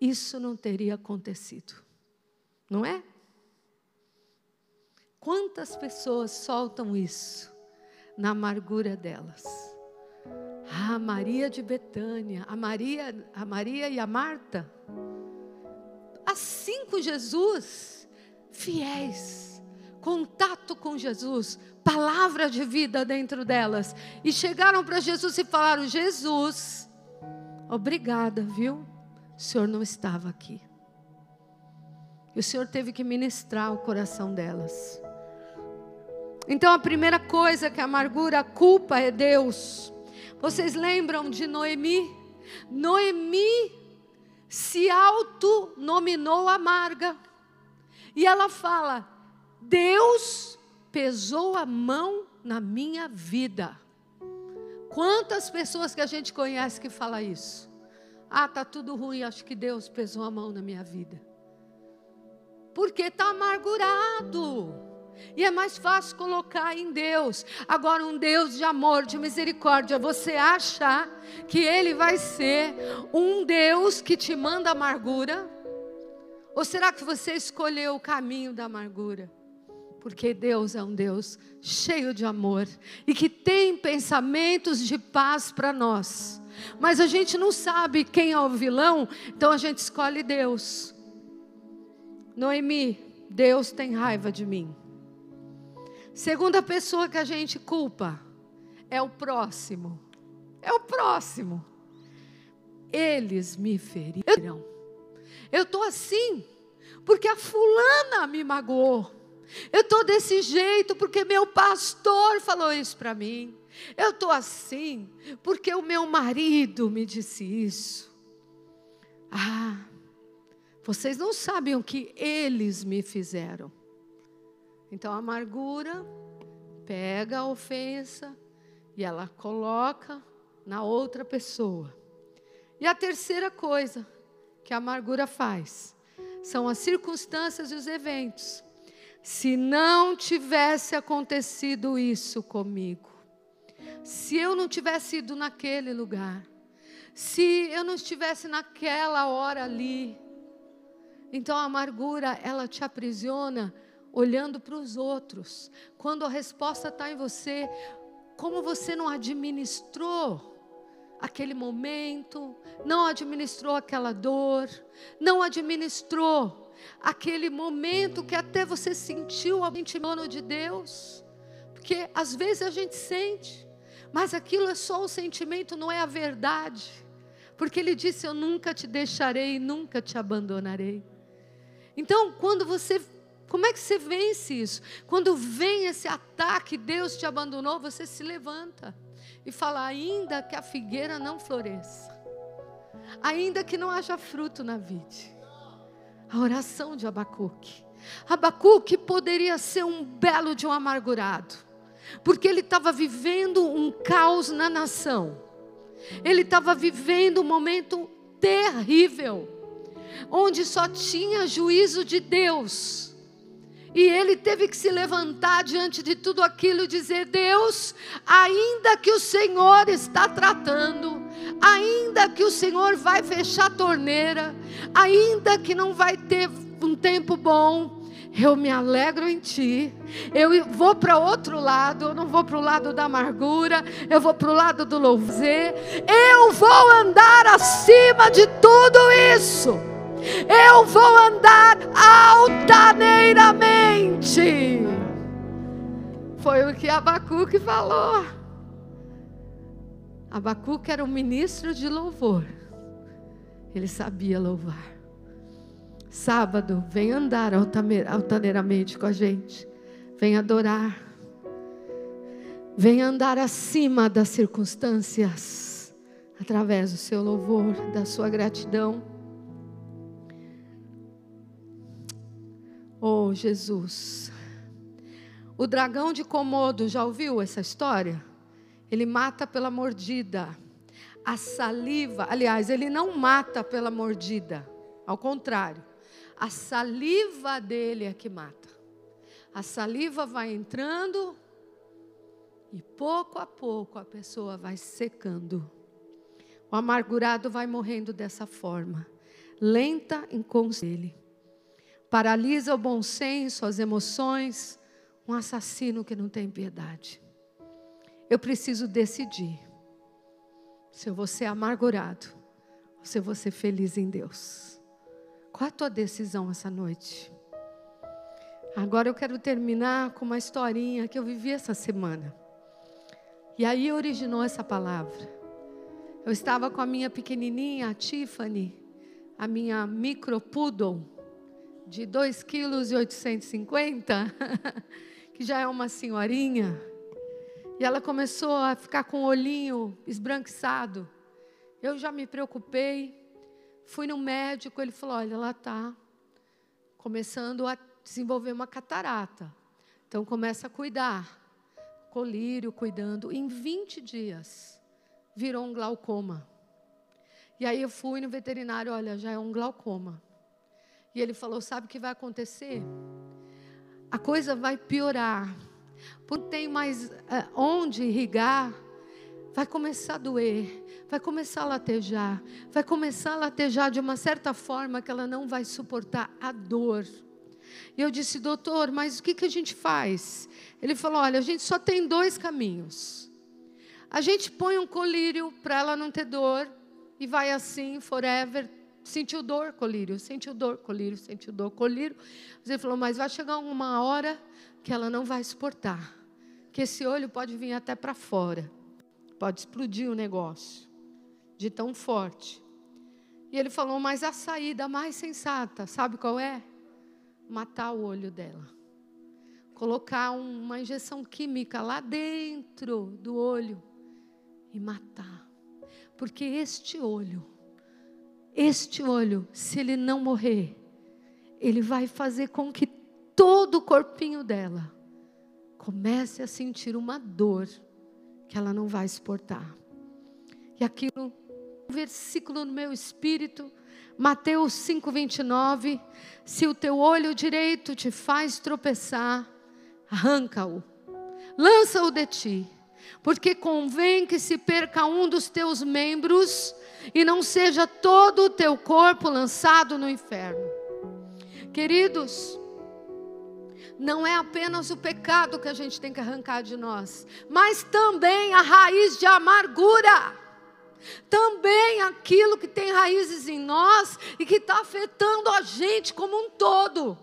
isso 0.00 0.40
não 0.40 0.56
teria 0.56 0.96
acontecido. 0.96 1.74
Não 2.68 2.84
é? 2.84 3.02
Quantas 5.20 5.76
pessoas 5.76 6.32
soltam 6.32 6.96
isso 6.96 7.52
na 8.18 8.30
amargura 8.30 8.96
delas? 8.96 9.73
Ah, 10.70 10.98
Maria 10.98 11.50
de 11.50 11.62
Betânia, 11.62 12.44
a 12.48 12.56
Maria, 12.56 13.14
a 13.34 13.44
Maria 13.44 13.88
e 13.88 13.98
a 13.98 14.06
Marta. 14.06 14.70
Assim 16.24 16.86
com 16.86 17.00
Jesus, 17.00 18.08
fiéis, 18.50 19.62
contato 20.00 20.74
com 20.74 20.96
Jesus, 20.96 21.58
palavra 21.82 22.48
de 22.48 22.64
vida 22.64 23.04
dentro 23.04 23.44
delas. 23.44 23.94
E 24.24 24.32
chegaram 24.32 24.84
para 24.84 25.00
Jesus 25.00 25.36
e 25.38 25.44
falaram: 25.44 25.86
Jesus, 25.86 26.90
obrigada, 27.68 28.42
viu? 28.42 28.86
O 29.36 29.40
Senhor 29.40 29.68
não 29.68 29.82
estava 29.82 30.28
aqui. 30.28 30.60
E 32.34 32.40
o 32.40 32.42
Senhor 32.42 32.66
teve 32.66 32.92
que 32.92 33.04
ministrar 33.04 33.72
o 33.72 33.78
coração 33.78 34.34
delas. 34.34 35.00
Então 36.48 36.72
a 36.72 36.78
primeira 36.78 37.18
coisa 37.18 37.70
que 37.70 37.80
a 37.80 37.84
amargura, 37.84 38.40
a 38.40 38.44
culpa 38.44 38.98
é 38.98 39.10
Deus. 39.10 39.93
Vocês 40.44 40.74
lembram 40.74 41.30
de 41.30 41.46
Noemi? 41.46 42.14
Noemi 42.70 43.72
se 44.46 44.90
autonominou 44.90 46.46
amarga. 46.50 47.16
E 48.14 48.26
ela 48.26 48.50
fala: 48.50 49.08
Deus 49.58 50.58
pesou 50.92 51.56
a 51.56 51.64
mão 51.64 52.26
na 52.44 52.60
minha 52.60 53.08
vida. 53.08 53.80
Quantas 54.90 55.48
pessoas 55.48 55.94
que 55.94 56.02
a 56.02 56.06
gente 56.06 56.30
conhece 56.30 56.78
que 56.78 56.90
fala 56.90 57.22
isso? 57.22 57.72
Ah, 58.28 58.46
tá 58.46 58.66
tudo 58.66 58.94
ruim, 58.96 59.22
acho 59.22 59.46
que 59.46 59.54
Deus 59.54 59.88
pesou 59.88 60.24
a 60.24 60.30
mão 60.30 60.52
na 60.52 60.60
minha 60.60 60.84
vida. 60.84 61.18
Porque 62.74 63.04
está 63.04 63.30
amargurado. 63.30 64.83
E 65.36 65.44
é 65.44 65.50
mais 65.50 65.76
fácil 65.78 66.16
colocar 66.16 66.76
em 66.76 66.92
Deus. 66.92 67.44
Agora, 67.66 68.04
um 68.04 68.16
Deus 68.16 68.56
de 68.56 68.64
amor, 68.64 69.06
de 69.06 69.18
misericórdia, 69.18 69.98
você 69.98 70.32
acha 70.32 71.08
que 71.48 71.58
Ele 71.58 71.94
vai 71.94 72.18
ser 72.18 72.74
um 73.12 73.44
Deus 73.44 74.00
que 74.00 74.16
te 74.16 74.34
manda 74.36 74.70
amargura? 74.70 75.48
Ou 76.54 76.64
será 76.64 76.92
que 76.92 77.04
você 77.04 77.32
escolheu 77.32 77.96
o 77.96 78.00
caminho 78.00 78.52
da 78.52 78.64
amargura? 78.64 79.30
Porque 80.00 80.34
Deus 80.34 80.74
é 80.74 80.82
um 80.82 80.94
Deus 80.94 81.38
cheio 81.62 82.12
de 82.12 82.24
amor 82.24 82.68
e 83.06 83.14
que 83.14 83.28
tem 83.28 83.76
pensamentos 83.76 84.86
de 84.86 84.98
paz 84.98 85.50
para 85.50 85.72
nós. 85.72 86.42
Mas 86.78 87.00
a 87.00 87.06
gente 87.06 87.38
não 87.38 87.50
sabe 87.50 88.04
quem 88.04 88.32
é 88.32 88.38
o 88.38 88.50
vilão, 88.50 89.08
então 89.28 89.50
a 89.50 89.56
gente 89.56 89.78
escolhe 89.78 90.22
Deus. 90.22 90.94
Noemi, 92.36 92.98
Deus 93.30 93.72
tem 93.72 93.94
raiva 93.94 94.30
de 94.30 94.44
mim. 94.44 94.74
Segunda 96.14 96.62
pessoa 96.62 97.08
que 97.08 97.18
a 97.18 97.24
gente 97.24 97.58
culpa 97.58 98.22
é 98.88 99.02
o 99.02 99.10
próximo. 99.10 100.00
É 100.62 100.72
o 100.72 100.78
próximo. 100.78 101.64
Eles 102.92 103.56
me 103.56 103.76
feriram. 103.76 104.64
Eu 105.50 105.64
estou 105.64 105.82
assim 105.82 106.46
porque 107.04 107.26
a 107.26 107.36
fulana 107.36 108.28
me 108.28 108.44
magoou. 108.44 109.12
Eu 109.72 109.80
estou 109.80 110.04
desse 110.04 110.40
jeito 110.40 110.94
porque 110.94 111.24
meu 111.24 111.48
pastor 111.48 112.40
falou 112.40 112.72
isso 112.72 112.96
para 112.96 113.12
mim. 113.12 113.58
Eu 113.96 114.10
estou 114.10 114.30
assim 114.30 115.10
porque 115.42 115.74
o 115.74 115.82
meu 115.82 116.06
marido 116.06 116.88
me 116.88 117.04
disse 117.04 117.44
isso. 117.44 118.14
Ah, 119.32 119.84
vocês 120.84 121.18
não 121.18 121.32
sabem 121.32 121.74
o 121.74 121.82
que 121.82 122.14
eles 122.16 122.84
me 122.84 123.02
fizeram. 123.02 123.70
Então 124.94 125.12
a 125.12 125.16
amargura 125.16 126.06
pega 126.86 127.38
a 127.38 127.46
ofensa 127.48 128.32
e 128.96 129.02
ela 129.02 129.26
coloca 129.26 130.22
na 130.64 130.84
outra 130.84 131.24
pessoa. 131.24 131.92
E 132.80 132.86
a 132.86 132.94
terceira 132.94 133.50
coisa, 133.50 134.06
que 134.62 134.72
a 134.72 134.76
amargura 134.76 135.26
faz 135.26 135.96
são 136.44 136.68
as 136.68 136.78
circunstâncias 136.78 137.72
e 137.72 137.74
os 137.74 137.88
eventos. 137.88 138.62
Se 139.20 139.56
não 139.56 140.16
tivesse 140.16 140.94
acontecido 140.94 141.98
isso 141.98 142.40
comigo, 142.40 143.10
se 144.04 144.36
eu 144.36 144.54
não 144.54 144.68
tivesse 144.68 145.16
ido 145.16 145.34
naquele 145.34 145.92
lugar, 145.92 146.46
se 147.12 147.68
eu 147.72 147.82
não 147.82 147.94
estivesse 147.94 148.46
naquela 148.46 149.26
hora 149.26 149.64
ali, 149.64 150.16
então 151.32 151.56
a 151.56 151.64
amargura 151.64 152.38
ela 152.44 152.68
te 152.68 152.84
aprisiona 152.84 153.74
olhando 154.14 154.60
para 154.60 154.76
os 154.76 154.96
outros. 154.96 155.70
Quando 155.98 156.24
a 156.24 156.28
resposta 156.28 156.88
está 156.88 157.10
em 157.10 157.16
você, 157.16 157.68
como 158.36 158.62
você 158.62 158.94
não 158.94 159.08
administrou 159.08 160.52
aquele 161.20 161.54
momento, 161.54 162.56
não 162.84 163.06
administrou 163.06 163.74
aquela 163.74 164.12
dor, 164.12 164.68
não 165.20 165.42
administrou 165.42 166.72
aquele 167.00 167.50
momento 167.50 168.24
que 168.24 168.34
até 168.34 168.64
você 168.64 168.94
sentiu 168.94 169.58
o 169.58 169.64
abandono 169.64 170.28
de 170.28 170.40
Deus. 170.40 171.24
Porque 171.72 172.08
às 172.14 172.36
vezes 172.36 172.62
a 172.62 172.70
gente 172.70 172.94
sente, 172.94 173.66
mas 174.12 174.32
aquilo 174.32 174.68
é 174.68 174.74
só 174.74 175.02
o 175.02 175.08
sentimento, 175.08 175.76
não 175.76 175.90
é 175.90 176.00
a 176.00 176.06
verdade. 176.06 177.04
Porque 177.56 177.80
ele 177.80 177.94
disse: 177.94 178.26
Eu 178.26 178.34
nunca 178.34 178.72
te 178.72 178.86
deixarei, 178.86 179.58
nunca 179.58 180.00
te 180.00 180.18
abandonarei. 180.18 181.04
Então, 181.96 182.32
quando 182.32 182.64
você 182.66 183.00
como 183.48 183.66
é 183.66 183.72
que 183.72 183.78
você 183.78 183.98
vence 183.98 184.54
isso? 184.54 184.82
Quando 185.06 185.36
vem 185.36 185.86
esse 185.86 186.08
ataque, 186.08 186.76
Deus 186.76 187.16
te 187.16 187.26
abandonou, 187.26 187.78
você 187.78 188.06
se 188.06 188.22
levanta 188.22 188.94
e 189.44 189.52
fala: 189.52 189.84
ainda 189.84 190.42
que 190.42 190.56
a 190.56 190.62
figueira 190.62 191.18
não 191.18 191.38
floresça, 191.38 192.18
ainda 193.22 193.62
que 193.62 193.76
não 193.76 193.90
haja 193.90 194.16
fruto 194.16 194.64
na 194.64 194.76
vide. 194.76 195.34
A 196.30 196.38
oração 196.38 196.96
de 196.96 197.06
Abacuque. 197.06 197.84
Abacuque 198.28 198.98
poderia 198.98 199.56
ser 199.56 199.84
um 199.84 200.04
belo 200.04 200.54
de 200.54 200.66
um 200.66 200.72
amargurado, 200.72 201.54
porque 202.22 202.48
ele 202.48 202.60
estava 202.60 202.92
vivendo 202.92 203.66
um 203.66 203.90
caos 203.90 204.50
na 204.50 204.68
nação, 204.68 205.40
ele 206.24 206.42
estava 206.42 206.74
vivendo 206.74 207.40
um 207.40 207.44
momento 207.44 208.10
terrível, 208.40 209.48
onde 210.30 210.64
só 210.64 210.88
tinha 210.88 211.46
juízo 211.46 212.04
de 212.04 212.20
Deus. 212.20 213.13
E 213.94 214.02
ele 214.02 214.36
teve 214.36 214.66
que 214.66 214.76
se 214.76 214.90
levantar 214.90 215.62
diante 215.62 216.02
de 216.02 216.16
tudo 216.16 216.42
aquilo 216.42 216.84
e 216.84 216.88
dizer: 216.88 217.26
Deus, 217.26 217.94
ainda 218.26 218.96
que 218.96 219.12
o 219.12 219.20
Senhor 219.20 219.88
está 219.88 220.28
tratando, 220.28 221.22
ainda 221.60 222.28
que 222.28 222.42
o 222.42 222.50
Senhor 222.50 222.96
vai 222.96 223.22
fechar 223.22 223.66
a 223.66 223.70
torneira, 223.70 224.54
ainda 224.92 225.56
que 225.58 225.74
não 225.74 225.94
vai 225.94 226.16
ter 226.16 226.50
um 226.82 226.96
tempo 226.96 227.36
bom, 227.36 228.04
eu 228.36 228.56
me 228.56 228.68
alegro 228.68 229.28
em 229.28 229.38
ti. 229.38 229.94
Eu 230.34 230.64
vou 230.66 230.96
para 230.96 231.16
outro 231.16 231.60
lado, 231.60 232.06
eu 232.06 232.14
não 232.14 232.26
vou 232.26 232.42
para 232.42 232.58
o 232.58 232.60
lado 232.60 232.92
da 232.92 233.04
amargura, 233.04 233.84
eu 234.10 234.20
vou 234.20 234.34
para 234.34 234.50
o 234.50 234.54
lado 234.54 234.84
do 234.84 234.98
louvor. 234.98 235.44
Eu 235.44 236.52
vou 236.52 236.90
andar 236.92 237.46
acima 237.46 238.28
de 238.30 238.44
tudo 238.60 238.98
isso. 239.36 239.93
Eu 240.48 240.86
vou 240.86 241.18
andar 241.18 241.76
altaneiramente. 241.94 244.80
Foi 246.38 246.64
o 246.70 246.74
que 246.74 246.88
Abacuque 246.88 247.58
falou. 247.58 248.24
Abacuque 250.30 250.90
era 250.90 251.04
um 251.04 251.08
ministro 251.08 251.74
de 251.74 251.86
louvor. 251.88 252.44
Ele 253.74 253.88
sabia 253.88 254.38
louvar. 254.38 254.94
Sábado, 256.10 256.84
vem 256.90 257.12
andar 257.12 257.52
altaneiramente 257.54 258.98
com 258.98 259.06
a 259.06 259.12
gente. 259.12 259.66
Vem 260.18 260.36
adorar. 260.36 261.02
Vem 262.76 263.00
andar 263.02 263.38
acima 263.38 264.08
das 264.08 264.28
circunstâncias. 264.28 265.94
Através 266.40 266.92
do 266.92 266.98
seu 266.98 267.22
louvor, 267.22 267.74
da 267.92 268.04
sua 268.04 268.28
gratidão. 268.28 269.13
Oh, 273.06 273.34
Jesus. 273.34 274.32
O 275.58 275.66
dragão 275.66 276.10
de 276.10 276.24
Komodo, 276.24 276.88
já 276.88 277.04
ouviu 277.04 277.38
essa 277.38 277.60
história? 277.60 278.24
Ele 278.90 279.04
mata 279.04 279.46
pela 279.46 279.70
mordida. 279.70 280.58
A 281.22 281.36
saliva, 281.36 282.26
aliás, 282.30 282.70
ele 282.70 282.88
não 282.88 283.14
mata 283.14 283.62
pela 283.62 283.90
mordida, 283.90 284.66
ao 285.06 285.18
contrário. 285.18 285.84
A 286.34 286.48
saliva 286.48 287.60
dele 287.60 288.04
é 288.04 288.14
que 288.14 288.30
mata. 288.30 288.70
A 289.52 289.62
saliva 289.62 290.24
vai 290.24 290.54
entrando 290.54 291.36
e 292.72 292.80
pouco 292.80 293.38
a 293.38 293.44
pouco 293.44 293.98
a 293.98 294.04
pessoa 294.06 294.56
vai 294.56 294.78
secando. 294.78 295.70
O 296.72 296.74
amargurado 296.74 297.50
vai 297.50 297.66
morrendo 297.66 298.14
dessa 298.14 298.46
forma, 298.46 299.06
lenta 299.60 300.26
em 300.30 300.42
dele 300.80 301.22
paralisa 302.14 302.72
o 302.72 302.78
bom 302.78 303.02
senso, 303.02 303.66
as 303.66 303.80
emoções, 303.80 304.78
um 305.26 305.32
assassino 305.32 306.04
que 306.04 306.14
não 306.14 306.28
tem 306.28 306.48
piedade. 306.48 307.20
Eu 308.30 308.38
preciso 308.38 308.86
decidir 308.86 309.58
se 310.92 311.10
eu 311.10 311.14
vou 311.14 311.26
ser 311.26 311.46
amargurado 311.46 312.28
ou 312.98 313.04
se 313.04 313.18
eu 313.18 313.22
vou 313.24 313.34
ser 313.34 313.50
feliz 313.50 313.98
em 313.98 314.08
Deus. 314.08 314.80
Qual 315.50 315.66
a 315.66 315.72
tua 315.72 315.90
decisão 315.90 316.48
essa 316.52 316.70
noite? 316.70 317.32
Agora 318.76 319.08
eu 319.08 319.14
quero 319.14 319.36
terminar 319.36 320.10
com 320.10 320.24
uma 320.24 320.38
historinha 320.38 321.08
que 321.08 321.18
eu 321.18 321.24
vivi 321.24 321.50
essa 321.50 321.74
semana. 321.74 322.32
E 323.58 323.64
aí 323.64 323.90
originou 323.90 324.44
essa 324.44 324.62
palavra. 324.62 325.28
Eu 326.24 326.30
estava 326.30 326.70
com 326.70 326.80
a 326.80 326.86
minha 326.86 327.10
pequenininha, 327.10 327.88
a 327.88 327.94
Tiffany, 327.94 328.72
a 329.36 329.48
minha 329.48 329.84
micro 329.84 330.40
poodle, 330.40 331.12
de 331.86 332.06
2 332.06 332.42
quilos 332.42 332.90
e 332.90 332.96
850, 332.96 334.34
que 335.34 335.44
já 335.44 335.60
é 335.60 335.66
uma 335.66 335.88
senhorinha, 335.88 336.80
e 337.78 337.84
ela 337.84 338.00
começou 338.00 338.56
a 338.56 338.74
ficar 338.74 339.04
com 339.04 339.24
o 339.24 339.26
olhinho 339.26 339.98
esbranquiçado. 340.06 341.08
Eu 341.82 341.98
já 341.98 342.12
me 342.12 342.26
preocupei, 342.26 343.14
fui 343.84 344.06
no 344.06 344.16
médico, 344.16 344.80
ele 344.80 344.92
falou: 344.92 345.16
olha, 345.16 345.34
ela 345.34 345.50
está 345.50 345.94
começando 346.96 347.66
a 347.66 347.76
desenvolver 348.02 348.52
uma 348.52 348.66
catarata. 348.66 349.52
Então 350.08 350.24
começa 350.24 350.68
a 350.68 350.70
cuidar. 350.70 351.42
Colírio, 352.10 352.70
cuidando. 352.70 353.32
Em 353.32 353.48
20 353.48 354.00
dias, 354.00 354.80
virou 355.34 355.64
um 355.64 355.72
glaucoma. 355.72 356.48
E 357.58 357.66
aí 357.66 357.82
eu 357.82 357.88
fui 357.88 358.20
no 358.20 358.28
veterinário, 358.28 358.92
olha, 358.92 359.18
já 359.18 359.32
é 359.32 359.38
um 359.38 359.50
glaucoma. 359.50 360.22
E 361.14 361.20
ele 361.20 361.34
falou: 361.34 361.60
Sabe 361.60 361.86
o 361.86 361.88
que 361.88 361.98
vai 361.98 362.10
acontecer? 362.10 362.82
A 364.10 364.18
coisa 364.18 364.54
vai 364.54 364.76
piorar. 364.76 365.54
Porque 366.26 366.48
tem 366.48 366.68
mais 366.68 367.10
é, 367.10 367.46
onde 367.54 368.02
irrigar, 368.02 368.74
vai 369.54 369.64
começar 369.64 370.16
a 370.16 370.18
doer, 370.18 370.84
vai 371.08 371.20
começar 371.20 371.62
a 371.62 371.66
latejar, 371.66 372.42
vai 372.70 372.82
começar 372.82 373.32
a 373.32 373.36
latejar 373.36 373.90
de 373.90 374.00
uma 374.00 374.16
certa 374.16 374.52
forma 374.52 375.00
que 375.00 375.10
ela 375.10 375.26
não 375.26 375.46
vai 375.46 375.64
suportar 375.64 376.30
a 376.40 376.52
dor. 376.52 377.06
E 377.96 378.02
eu 378.02 378.10
disse, 378.10 378.38
doutor, 378.38 378.90
mas 378.90 379.18
o 379.18 379.22
que, 379.22 379.34
que 379.34 379.44
a 379.44 379.48
gente 379.48 379.74
faz? 379.74 380.48
Ele 380.82 380.94
falou: 380.94 381.20
olha, 381.20 381.38
a 381.38 381.42
gente 381.42 381.62
só 381.62 381.78
tem 381.78 382.06
dois 382.06 382.36
caminhos. 382.36 383.30
A 384.10 384.20
gente 384.20 384.50
põe 384.50 384.78
um 384.78 384.86
colírio 384.86 385.52
para 385.62 385.78
ela 385.78 385.96
não 385.96 386.10
ter 386.10 386.24
dor 386.24 386.68
e 387.18 387.26
vai 387.26 387.50
assim, 387.50 388.00
forever, 388.00 388.70
Sentiu 389.04 389.42
dor, 389.42 389.74
colírio, 389.74 390.18
sentiu 390.18 390.54
dor, 390.54 390.78
colírio, 390.78 391.18
sentiu 391.18 391.52
dor, 391.52 391.70
colírio. 391.70 392.16
Ele 392.66 392.78
falou, 392.78 392.96
mas 392.96 393.18
vai 393.18 393.28
chegar 393.28 393.58
uma 393.58 394.02
hora 394.02 394.42
que 394.82 394.92
ela 394.92 395.10
não 395.10 395.26
vai 395.26 395.44
suportar. 395.44 396.16
Que 396.72 396.82
esse 396.82 397.06
olho 397.06 397.28
pode 397.28 397.54
vir 397.54 397.74
até 397.74 397.94
para 397.94 398.14
fora. 398.14 398.72
Pode 399.38 399.60
explodir 399.60 400.10
o 400.10 400.14
negócio. 400.14 400.88
De 401.58 401.68
tão 401.68 401.94
forte. 401.94 402.62
E 403.52 403.58
ele 403.58 403.68
falou, 403.68 404.00
mas 404.00 404.22
a 404.22 404.32
saída 404.32 404.88
mais 404.88 405.14
sensata, 405.14 405.86
sabe 405.86 406.16
qual 406.16 406.40
é? 406.40 406.64
Matar 407.48 407.92
o 407.92 408.04
olho 408.04 408.30
dela. 408.30 408.66
Colocar 409.74 410.30
uma 410.30 410.80
injeção 410.80 411.22
química 411.22 411.82
lá 411.82 412.00
dentro 412.00 413.18
do 413.20 413.36
olho 413.36 413.82
e 414.72 414.80
matar. 414.80 415.46
Porque 416.16 416.44
este 416.44 416.98
olho 416.98 417.53
este 418.54 419.02
olho, 419.02 419.46
se 419.52 419.80
ele 419.80 419.96
não 419.96 420.20
morrer, 420.20 420.76
ele 421.60 421.80
vai 421.80 422.06
fazer 422.06 422.48
com 422.48 422.72
que 422.72 422.86
todo 423.34 423.76
o 423.76 423.82
corpinho 423.82 424.44
dela 424.44 424.92
comece 425.78 426.42
a 426.42 426.46
sentir 426.46 426.96
uma 426.96 427.18
dor 427.18 427.68
que 428.48 428.56
ela 428.56 428.72
não 428.72 428.86
vai 428.86 429.08
suportar. 429.08 429.76
E 430.78 430.84
aquilo 430.84 431.32
versículo 431.88 432.64
no 432.64 432.72
meu 432.72 432.92
espírito, 432.92 433.70
Mateus 434.16 434.72
5:29, 434.72 436.00
se 436.44 436.66
o 436.66 436.74
teu 436.74 436.98
olho 436.98 437.34
direito 437.34 437.94
te 437.94 438.10
faz 438.10 438.58
tropeçar, 438.58 439.48
arranca-o. 440.10 440.82
Lança-o 441.56 442.10
de 442.10 442.26
ti, 442.26 442.70
porque 443.22 443.54
convém 443.54 444.26
que 444.26 444.38
se 444.38 444.58
perca 444.58 445.06
um 445.06 445.28
dos 445.28 445.48
teus 445.48 445.82
membros 445.82 446.74
e 447.12 447.24
não 447.24 447.42
seja 447.42 447.86
todo 447.86 448.44
o 448.44 448.50
teu 448.50 448.76
corpo 448.76 449.28
lançado 449.28 449.98
no 449.98 450.08
inferno. 450.08 450.64
Queridos, 451.72 452.58
não 453.98 454.26
é 454.26 454.36
apenas 454.36 454.90
o 454.90 454.96
pecado 454.96 455.58
que 455.58 455.68
a 455.68 455.74
gente 455.74 456.00
tem 456.00 456.12
que 456.12 456.20
arrancar 456.20 456.62
de 456.62 456.76
nós, 456.76 457.26
mas 457.48 457.82
também 457.82 458.54
a 458.54 458.60
raiz 458.60 459.18
de 459.18 459.26
amargura. 459.26 460.44
Também 461.28 462.00
aquilo 462.00 462.56
que 462.56 462.66
tem 462.66 462.90
raízes 462.90 463.46
em 463.46 463.58
nós 463.58 464.18
e 464.38 464.46
que 464.46 464.56
está 464.56 464.80
afetando 464.80 465.50
a 465.50 465.60
gente 465.60 466.14
como 466.14 466.34
um 466.34 466.50
todo. 466.50 467.18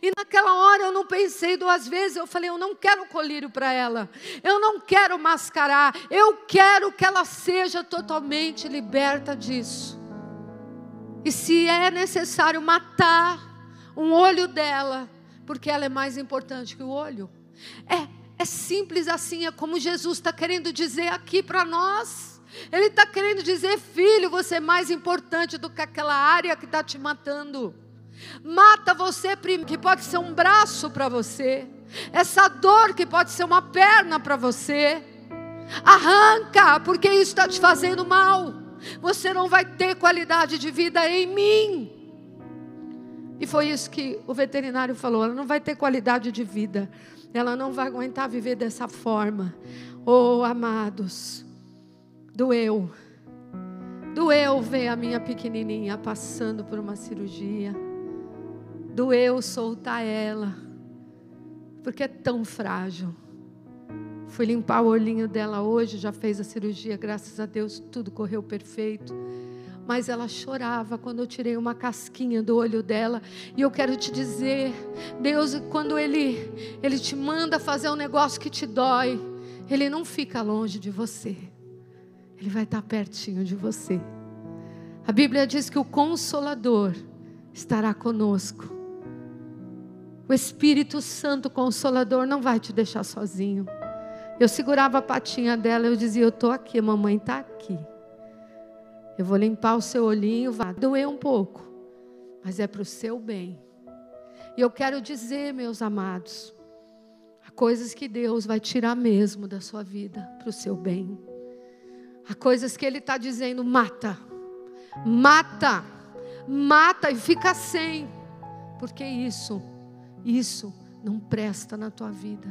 E 0.00 0.10
naquela 0.16 0.54
hora 0.54 0.84
eu 0.84 0.92
não 0.92 1.06
pensei 1.06 1.56
duas 1.56 1.86
vezes, 1.86 2.16
eu 2.16 2.26
falei: 2.26 2.50
eu 2.50 2.58
não 2.58 2.74
quero 2.74 3.06
colírio 3.06 3.50
para 3.50 3.72
ela, 3.72 4.08
eu 4.42 4.60
não 4.60 4.80
quero 4.80 5.18
mascarar, 5.18 5.94
eu 6.10 6.38
quero 6.46 6.92
que 6.92 7.04
ela 7.04 7.24
seja 7.24 7.84
totalmente 7.84 8.68
liberta 8.68 9.36
disso. 9.36 9.98
E 11.24 11.32
se 11.32 11.66
é 11.66 11.90
necessário 11.90 12.60
matar 12.60 13.38
um 13.96 14.12
olho 14.12 14.46
dela, 14.46 15.08
porque 15.46 15.70
ela 15.70 15.84
é 15.84 15.88
mais 15.88 16.18
importante 16.18 16.76
que 16.76 16.82
o 16.82 16.88
olho, 16.88 17.30
é, 17.86 18.08
é 18.38 18.44
simples 18.44 19.08
assim, 19.08 19.46
é 19.46 19.52
como 19.52 19.78
Jesus 19.78 20.18
está 20.18 20.32
querendo 20.32 20.72
dizer 20.72 21.08
aqui 21.08 21.42
para 21.42 21.64
nós. 21.64 22.34
Ele 22.70 22.86
está 22.86 23.06
querendo 23.06 23.42
dizer, 23.42 23.78
filho, 23.78 24.30
você 24.30 24.56
é 24.56 24.60
mais 24.60 24.90
importante 24.90 25.58
do 25.58 25.68
que 25.68 25.80
aquela 25.80 26.14
área 26.14 26.54
que 26.54 26.66
está 26.66 26.84
te 26.84 26.98
matando. 26.98 27.74
Mata 28.42 28.94
você, 28.94 29.36
que 29.66 29.78
pode 29.78 30.04
ser 30.04 30.18
um 30.18 30.32
braço 30.32 30.90
para 30.90 31.08
você. 31.08 31.66
Essa 32.12 32.48
dor 32.48 32.94
que 32.94 33.06
pode 33.06 33.30
ser 33.30 33.44
uma 33.44 33.62
perna 33.62 34.18
para 34.18 34.36
você. 34.36 35.02
Arranca, 35.84 36.80
porque 36.80 37.08
isso 37.08 37.30
está 37.32 37.48
te 37.48 37.60
fazendo 37.60 38.04
mal. 38.04 38.52
Você 39.00 39.32
não 39.32 39.48
vai 39.48 39.64
ter 39.64 39.94
qualidade 39.96 40.58
de 40.58 40.70
vida 40.70 41.08
em 41.08 41.26
mim. 41.26 41.90
E 43.40 43.46
foi 43.46 43.68
isso 43.68 43.90
que 43.90 44.20
o 44.26 44.34
veterinário 44.34 44.94
falou: 44.94 45.24
ela 45.24 45.34
não 45.34 45.46
vai 45.46 45.60
ter 45.60 45.76
qualidade 45.76 46.30
de 46.30 46.44
vida. 46.44 46.90
Ela 47.32 47.56
não 47.56 47.72
vai 47.72 47.86
aguentar 47.88 48.28
viver 48.28 48.54
dessa 48.54 48.86
forma. 48.86 49.54
Oh, 50.06 50.42
amados, 50.44 51.44
doeu. 52.32 52.90
Doeu 54.14 54.60
ver 54.60 54.88
a 54.88 54.94
minha 54.94 55.18
pequenininha 55.18 55.98
passando 55.98 56.62
por 56.62 56.78
uma 56.78 56.94
cirurgia 56.94 57.74
doeu 58.94 59.42
soltar 59.42 60.04
ela, 60.04 60.56
porque 61.82 62.04
é 62.04 62.08
tão 62.08 62.44
frágil. 62.44 63.12
Fui 64.28 64.46
limpar 64.46 64.82
o 64.82 64.86
olhinho 64.86 65.26
dela 65.26 65.62
hoje, 65.62 65.98
já 65.98 66.12
fez 66.12 66.40
a 66.40 66.44
cirurgia, 66.44 66.96
graças 66.96 67.40
a 67.40 67.46
Deus, 67.46 67.80
tudo 67.90 68.10
correu 68.10 68.42
perfeito. 68.42 69.12
Mas 69.86 70.08
ela 70.08 70.28
chorava 70.28 70.96
quando 70.96 71.18
eu 71.18 71.26
tirei 71.26 71.56
uma 71.56 71.74
casquinha 71.74 72.42
do 72.42 72.56
olho 72.56 72.82
dela. 72.82 73.20
E 73.54 73.60
eu 73.60 73.70
quero 73.70 73.96
te 73.96 74.10
dizer, 74.10 74.72
Deus, 75.20 75.60
quando 75.70 75.98
Ele, 75.98 76.50
Ele 76.82 76.98
te 76.98 77.14
manda 77.14 77.58
fazer 77.58 77.90
um 77.90 77.94
negócio 77.94 78.40
que 78.40 78.48
te 78.48 78.64
dói, 78.64 79.20
Ele 79.68 79.90
não 79.90 80.04
fica 80.04 80.40
longe 80.40 80.78
de 80.78 80.90
você. 80.90 81.36
Ele 82.38 82.48
vai 82.48 82.62
estar 82.62 82.80
pertinho 82.80 83.44
de 83.44 83.54
você. 83.54 84.00
A 85.06 85.12
Bíblia 85.12 85.46
diz 85.46 85.68
que 85.68 85.78
o 85.78 85.84
Consolador 85.84 86.94
estará 87.52 87.92
conosco 87.92 88.73
o 90.28 90.32
Espírito 90.32 91.00
Santo 91.02 91.50
Consolador 91.50 92.26
não 92.26 92.40
vai 92.40 92.58
te 92.58 92.72
deixar 92.72 93.04
sozinho. 93.04 93.66
Eu 94.40 94.48
segurava 94.48 94.98
a 94.98 95.02
patinha 95.02 95.56
dela, 95.56 95.86
eu 95.86 95.96
dizia: 95.96 96.22
Eu 96.22 96.30
estou 96.30 96.50
aqui, 96.50 96.80
mamãe 96.80 97.16
está 97.16 97.38
aqui. 97.38 97.78
Eu 99.18 99.24
vou 99.24 99.36
limpar 99.36 99.76
o 99.76 99.82
seu 99.82 100.04
olhinho, 100.04 100.50
vai 100.50 100.74
doer 100.74 101.06
um 101.06 101.16
pouco, 101.16 101.62
mas 102.42 102.58
é 102.58 102.66
para 102.66 102.82
o 102.82 102.84
seu 102.84 103.18
bem. 103.18 103.60
E 104.56 104.60
eu 104.60 104.70
quero 104.70 105.00
dizer, 105.00 105.52
meus 105.52 105.82
amados, 105.82 106.52
há 107.46 107.50
coisas 107.52 107.94
que 107.94 108.08
Deus 108.08 108.44
vai 108.44 108.58
tirar 108.58 108.96
mesmo 108.96 109.46
da 109.46 109.60
sua 109.60 109.84
vida 109.84 110.20
para 110.38 110.48
o 110.48 110.52
seu 110.52 110.74
bem. 110.74 111.18
Há 112.28 112.34
coisas 112.34 112.76
que 112.76 112.84
Ele 112.84 112.98
está 112.98 113.18
dizendo: 113.18 113.62
mata, 113.62 114.18
mata, 115.04 115.84
mata 116.48 117.10
e 117.10 117.14
fica 117.14 117.54
sem, 117.54 118.08
porque 118.80 119.04
isso 119.04 119.62
isso 120.24 120.72
não 121.02 121.20
presta 121.20 121.76
na 121.76 121.90
tua 121.90 122.10
vida, 122.10 122.48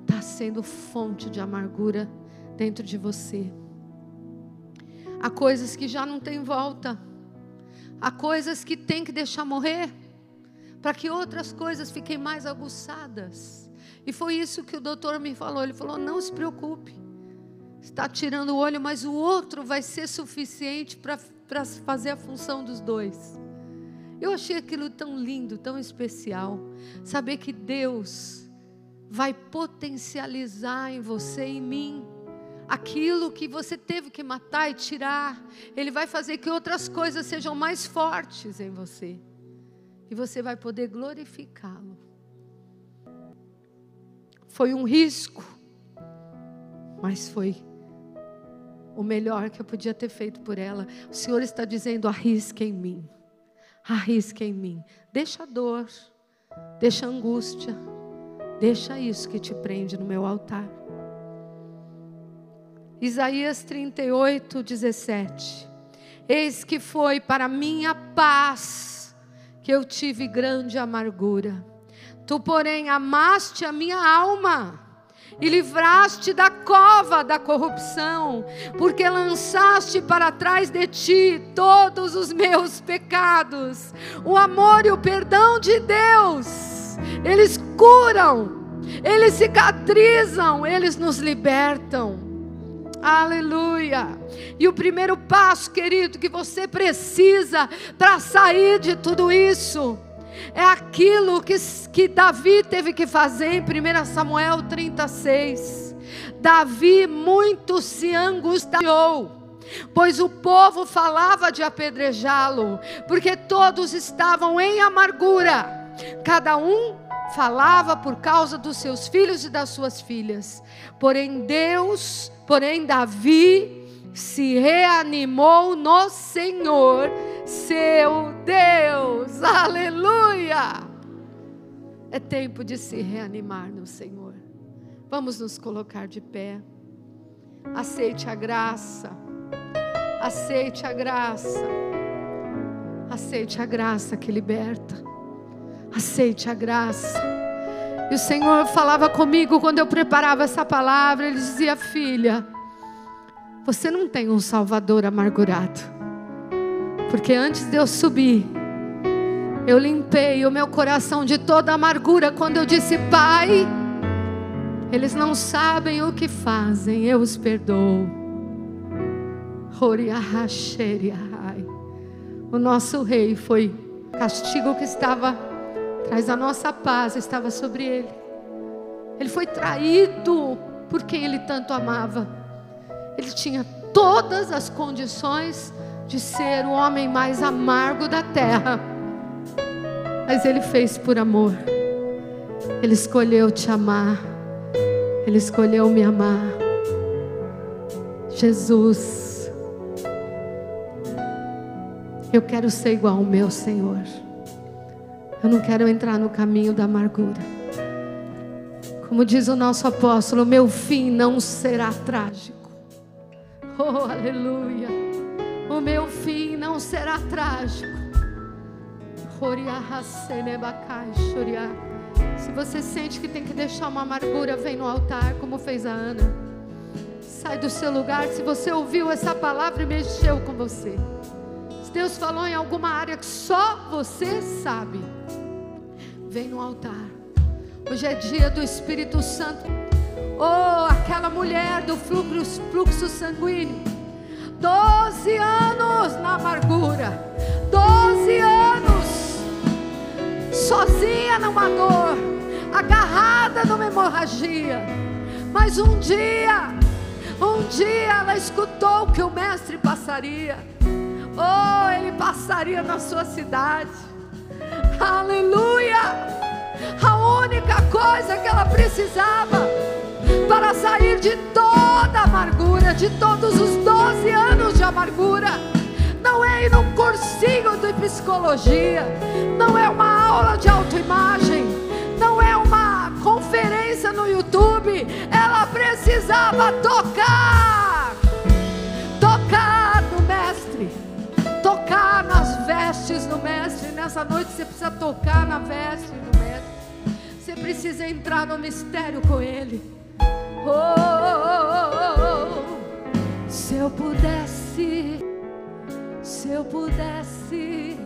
está 0.00 0.20
sendo 0.20 0.62
fonte 0.62 1.30
de 1.30 1.40
amargura 1.40 2.10
dentro 2.56 2.84
de 2.84 2.98
você. 2.98 3.52
Há 5.20 5.30
coisas 5.30 5.76
que 5.76 5.86
já 5.86 6.04
não 6.04 6.18
tem 6.18 6.42
volta, 6.42 6.98
há 8.00 8.10
coisas 8.10 8.64
que 8.64 8.76
tem 8.76 9.04
que 9.04 9.12
deixar 9.12 9.44
morrer, 9.44 9.90
para 10.82 10.92
que 10.92 11.08
outras 11.08 11.52
coisas 11.52 11.90
fiquem 11.90 12.18
mais 12.18 12.44
aguçadas. 12.44 13.70
E 14.06 14.12
foi 14.12 14.34
isso 14.34 14.64
que 14.64 14.76
o 14.76 14.80
doutor 14.80 15.18
me 15.18 15.34
falou. 15.34 15.62
Ele 15.62 15.72
falou: 15.72 15.96
não 15.96 16.20
se 16.20 16.30
preocupe, 16.30 16.94
está 17.80 18.08
tirando 18.08 18.50
o 18.50 18.56
olho, 18.56 18.80
mas 18.80 19.04
o 19.04 19.12
outro 19.12 19.62
vai 19.62 19.80
ser 19.80 20.06
suficiente 20.06 20.96
para 20.96 21.64
fazer 21.64 22.10
a 22.10 22.16
função 22.16 22.64
dos 22.64 22.80
dois. 22.80 23.38
Eu 24.24 24.32
achei 24.32 24.56
aquilo 24.56 24.88
tão 24.88 25.18
lindo, 25.18 25.58
tão 25.58 25.78
especial. 25.78 26.58
Saber 27.04 27.36
que 27.36 27.52
Deus 27.52 28.50
vai 29.10 29.34
potencializar 29.34 30.90
em 30.90 30.98
você 30.98 31.46
e 31.46 31.58
em 31.58 31.60
mim 31.60 32.06
aquilo 32.66 33.30
que 33.30 33.46
você 33.46 33.76
teve 33.76 34.08
que 34.08 34.22
matar 34.22 34.70
e 34.70 34.72
tirar. 34.72 35.46
Ele 35.76 35.90
vai 35.90 36.06
fazer 36.06 36.38
que 36.38 36.48
outras 36.48 36.88
coisas 36.88 37.26
sejam 37.26 37.54
mais 37.54 37.84
fortes 37.84 38.60
em 38.60 38.70
você. 38.70 39.20
E 40.10 40.14
você 40.14 40.40
vai 40.40 40.56
poder 40.56 40.88
glorificá-lo. 40.88 41.98
Foi 44.48 44.72
um 44.72 44.84
risco, 44.84 45.44
mas 47.02 47.28
foi 47.28 47.56
o 48.96 49.02
melhor 49.02 49.50
que 49.50 49.60
eu 49.60 49.66
podia 49.66 49.92
ter 49.92 50.08
feito 50.08 50.40
por 50.40 50.56
ela. 50.56 50.86
O 51.10 51.14
Senhor 51.14 51.42
está 51.42 51.66
dizendo: 51.66 52.08
arrisque 52.08 52.64
em 52.64 52.72
mim 52.72 53.13
arrisca 53.86 54.44
em 54.44 54.52
mim. 54.52 54.82
Deixa 55.12 55.42
a 55.42 55.46
dor, 55.46 55.86
deixa 56.80 57.06
a 57.06 57.08
angústia, 57.08 57.76
deixa 58.60 58.98
isso 58.98 59.28
que 59.28 59.38
te 59.38 59.54
prende 59.54 59.98
no 59.98 60.04
meu 60.04 60.24
altar. 60.24 60.68
Isaías 63.00 63.62
38, 63.62 64.62
17. 64.62 65.68
Eis 66.28 66.64
que 66.64 66.80
foi 66.80 67.20
para 67.20 67.46
minha 67.48 67.94
paz 67.94 69.14
que 69.62 69.70
eu 69.70 69.84
tive 69.84 70.26
grande 70.26 70.78
amargura. 70.78 71.64
Tu, 72.26 72.40
porém, 72.40 72.88
amaste 72.88 73.64
a 73.64 73.72
minha 73.72 73.98
alma 73.98 74.83
e 75.40 75.48
livraste 75.48 76.32
da 76.32 76.50
cova 76.50 77.22
da 77.22 77.38
corrupção, 77.38 78.44
porque 78.78 79.08
lançaste 79.08 80.00
para 80.00 80.30
trás 80.30 80.70
de 80.70 80.86
ti 80.86 81.42
todos 81.54 82.14
os 82.14 82.32
meus 82.32 82.80
pecados. 82.80 83.92
O 84.24 84.36
amor 84.36 84.86
e 84.86 84.90
o 84.90 84.98
perdão 84.98 85.58
de 85.58 85.80
Deus, 85.80 86.96
eles 87.24 87.58
curam, 87.76 88.64
eles 89.02 89.34
cicatrizam, 89.34 90.66
eles 90.66 90.96
nos 90.96 91.18
libertam. 91.18 92.18
Aleluia. 93.02 94.18
E 94.58 94.66
o 94.66 94.72
primeiro 94.72 95.16
passo, 95.16 95.70
querido, 95.70 96.18
que 96.18 96.28
você 96.28 96.66
precisa 96.66 97.68
para 97.98 98.18
sair 98.18 98.78
de 98.78 98.96
tudo 98.96 99.30
isso 99.30 99.98
é 100.54 100.62
aquilo 100.62 101.42
que, 101.42 101.56
que 101.92 102.08
Davi 102.08 102.62
teve 102.64 102.92
que 102.92 103.06
fazer 103.06 103.46
em 103.46 103.60
1 103.60 104.04
Samuel 104.04 104.62
36. 104.62 105.94
Davi 106.40 107.06
muito 107.06 107.80
se 107.80 108.14
angustiou, 108.14 109.58
pois 109.94 110.20
o 110.20 110.28
povo 110.28 110.84
falava 110.84 111.50
de 111.50 111.62
apedrejá-lo, 111.62 112.78
porque 113.08 113.36
todos 113.36 113.94
estavam 113.94 114.60
em 114.60 114.80
amargura, 114.80 115.90
cada 116.24 116.56
um 116.56 116.96
falava 117.34 117.96
por 117.96 118.16
causa 118.16 118.58
dos 118.58 118.76
seus 118.76 119.08
filhos 119.08 119.44
e 119.44 119.50
das 119.50 119.70
suas 119.70 120.00
filhas. 120.00 120.62
Porém, 121.00 121.46
Deus, 121.46 122.30
porém, 122.46 122.84
Davi 122.84 123.83
se 124.14 124.58
reanimou 124.58 125.74
no 125.74 126.08
Senhor 126.08 127.10
seu 127.44 128.32
Deus. 128.44 129.42
Aleluia! 129.42 130.84
É 132.10 132.20
tempo 132.20 132.62
de 132.62 132.78
se 132.78 133.02
reanimar 133.02 133.68
no 133.72 133.86
Senhor. 133.86 134.34
Vamos 135.10 135.40
nos 135.40 135.58
colocar 135.58 136.06
de 136.06 136.20
pé. 136.20 136.62
Aceite 137.74 138.30
a 138.30 138.34
graça. 138.36 139.10
Aceite 140.20 140.86
a 140.86 140.92
graça. 140.92 141.64
Aceite 143.10 143.60
a 143.60 143.66
graça 143.66 144.16
que 144.16 144.30
liberta. 144.30 144.94
Aceite 145.94 146.48
a 146.48 146.54
graça. 146.54 147.20
E 148.10 148.14
o 148.14 148.18
Senhor 148.18 148.66
falava 148.66 149.08
comigo 149.08 149.60
quando 149.60 149.80
eu 149.80 149.86
preparava 149.86 150.44
essa 150.44 150.64
palavra. 150.64 151.26
Ele 151.26 151.36
dizia: 151.36 151.74
Filha, 151.74 152.46
você 153.64 153.90
não 153.90 154.06
tem 154.06 154.28
um 154.28 154.40
Salvador 154.40 155.06
amargurado. 155.06 155.80
Porque 157.10 157.32
antes 157.32 157.64
de 157.70 157.76
eu 157.76 157.86
subir, 157.86 158.44
eu 159.66 159.78
limpei 159.78 160.44
o 160.44 160.50
meu 160.50 160.66
coração 160.66 161.24
de 161.24 161.38
toda 161.38 161.72
amargura 161.72 162.30
quando 162.30 162.58
eu 162.58 162.66
disse: 162.66 162.98
Pai, 163.10 163.66
eles 164.92 165.14
não 165.14 165.34
sabem 165.34 166.02
o 166.02 166.12
que 166.12 166.28
fazem, 166.28 167.04
eu 167.04 167.20
os 167.20 167.36
perdoo. 167.36 168.06
O 172.52 172.58
nosso 172.58 173.02
rei 173.02 173.34
foi 173.34 173.74
castigo 174.18 174.74
que 174.74 174.84
estava 174.84 175.36
traz 176.04 176.28
a 176.28 176.36
nossa 176.36 176.72
paz, 176.72 177.16
estava 177.16 177.50
sobre 177.50 177.84
ele. 177.84 178.08
Ele 179.18 179.28
foi 179.28 179.46
traído 179.46 180.58
por 180.90 181.02
quem 181.02 181.24
ele 181.24 181.38
tanto 181.40 181.72
amava. 181.72 182.43
Ele 183.16 183.30
tinha 183.30 183.64
todas 183.92 184.50
as 184.50 184.68
condições 184.68 185.72
de 186.06 186.18
ser 186.20 186.66
o 186.66 186.70
homem 186.70 187.08
mais 187.08 187.42
amargo 187.42 188.08
da 188.08 188.22
terra. 188.22 188.80
Mas 190.26 190.44
ele 190.44 190.60
fez 190.60 190.98
por 190.98 191.18
amor. 191.18 191.54
Ele 192.82 192.94
escolheu 192.94 193.50
te 193.50 193.70
amar. 193.70 194.20
Ele 195.26 195.38
escolheu 195.38 195.88
me 195.88 196.02
amar. 196.02 196.54
Jesus, 198.30 199.50
eu 202.32 202.42
quero 202.42 202.68
ser 202.68 202.92
igual 202.92 203.18
ao 203.18 203.24
meu 203.24 203.50
Senhor. 203.50 204.02
Eu 205.42 205.48
não 205.48 205.60
quero 205.60 205.86
entrar 205.86 206.18
no 206.18 206.28
caminho 206.28 206.72
da 206.72 206.84
amargura. 206.84 207.40
Como 209.08 209.24
diz 209.24 209.46
o 209.46 209.54
nosso 209.54 209.86
apóstolo, 209.86 210.44
meu 210.44 210.66
fim 210.68 211.10
não 211.10 211.38
será 211.38 211.92
trágico. 212.04 212.63
Oh, 213.76 214.10
aleluia. 214.10 214.88
O 215.68 215.80
meu 215.80 216.06
fim 216.06 216.56
não 216.56 216.78
será 216.78 217.18
trágico. 217.18 217.92
Se 222.38 222.52
você 222.52 222.80
sente 222.80 223.20
que 223.20 223.28
tem 223.28 223.44
que 223.44 223.52
deixar 223.52 223.88
uma 223.88 224.02
amargura, 224.02 224.56
vem 224.56 224.76
no 224.76 224.86
altar, 224.86 225.34
como 225.34 225.58
fez 225.58 225.84
a 225.84 225.90
Ana. 225.90 226.22
Sai 227.20 227.58
do 227.58 227.68
seu 227.68 227.90
lugar. 227.90 228.26
Se 228.28 228.42
você 228.42 228.70
ouviu 228.70 229.10
essa 229.10 229.34
palavra 229.34 229.82
e 229.82 229.86
mexeu 229.86 230.40
com 230.40 230.52
você. 230.52 230.96
Se 231.84 231.90
Deus 231.90 232.16
falou 232.16 232.46
em 232.46 232.54
alguma 232.54 232.88
área 232.88 233.16
que 233.16 233.26
só 233.26 233.88
você 233.90 234.40
sabe 234.40 235.00
vem 236.28 236.48
no 236.48 236.60
altar. 236.60 237.06
Hoje 237.90 238.06
é 238.06 238.14
dia 238.14 238.50
do 238.50 238.62
Espírito 238.62 239.20
Santo. 239.20 239.73
Oh, 240.38 240.86
aquela 240.90 241.30
mulher 241.30 241.82
do 241.82 241.96
fluxo, 241.96 242.60
fluxo 242.70 243.08
sanguíneo. 243.08 243.82
Doze 244.58 245.36
anos 245.36 246.14
na 246.20 246.34
amargura. 246.34 247.10
Doze 247.70 248.38
anos. 248.38 249.38
Sozinha 250.52 251.38
numa 251.38 251.68
dor. 251.68 252.16
Agarrada 252.72 253.64
numa 253.64 253.86
hemorragia. 253.86 254.82
Mas 255.52 255.78
um 255.78 255.98
dia, 256.00 256.74
um 257.40 257.62
dia 257.68 258.20
ela 258.20 258.36
escutou 258.36 259.06
que 259.08 259.22
o 259.22 259.30
mestre 259.30 259.78
passaria. 259.78 260.58
Oh, 261.36 261.90
ele 261.90 262.12
passaria 262.12 262.82
na 262.82 262.98
sua 262.98 263.24
cidade. 263.24 263.90
Aleluia! 264.98 266.34
A 267.02 267.16
única 267.40 267.82
coisa 267.82 268.36
que 268.36 268.48
ela 268.48 268.64
precisava 268.64 269.68
para 270.48 270.74
sair 270.74 271.20
de 271.20 271.36
toda 271.52 272.20
amargura, 272.22 272.94
de 272.94 273.08
todos 273.18 273.60
os 273.60 273.84
12 273.84 274.30
anos 274.30 274.74
de 274.74 274.82
amargura, 274.82 275.50
não 276.22 276.44
é 276.44 276.66
ir 276.66 276.70
num 276.70 276.92
cursinho 276.92 277.76
de 277.76 277.92
psicologia, 277.94 279.06
não 279.58 279.78
é 279.78 279.88
uma 279.88 280.28
aula 280.28 280.56
de 280.56 280.68
autoimagem, 280.68 281.64
não 282.18 282.40
é 282.40 282.56
uma 282.56 283.12
conferência 283.22 284.12
no 284.12 284.26
YouTube, 284.26 285.06
ela 285.30 285.66
precisava 285.66 286.72
tocar, 286.74 288.14
tocar 289.20 290.02
no 290.12 290.22
Mestre, 290.22 290.90
tocar 291.62 292.24
nas 292.24 292.66
vestes 292.66 293.26
do 293.26 293.38
Mestre 293.38 293.88
nessa 294.04 294.22
noite 294.22 294.50
você 294.50 294.64
precisa 294.66 294.90
tocar 294.90 295.46
na 295.46 295.58
veste 295.58 296.10
do 296.10 296.38
mestre. 296.38 297.14
Você 297.40 297.52
precisa 297.54 298.06
entrar 298.06 298.46
no 298.46 298.58
mistério 298.58 299.22
com 299.22 299.40
ele. 299.40 299.80
Oh, 300.66 300.70
se 303.48 303.74
eu 303.74 303.90
pudesse, 303.90 305.18
se 306.22 306.48
eu 306.48 306.64
pudesse 306.64 307.98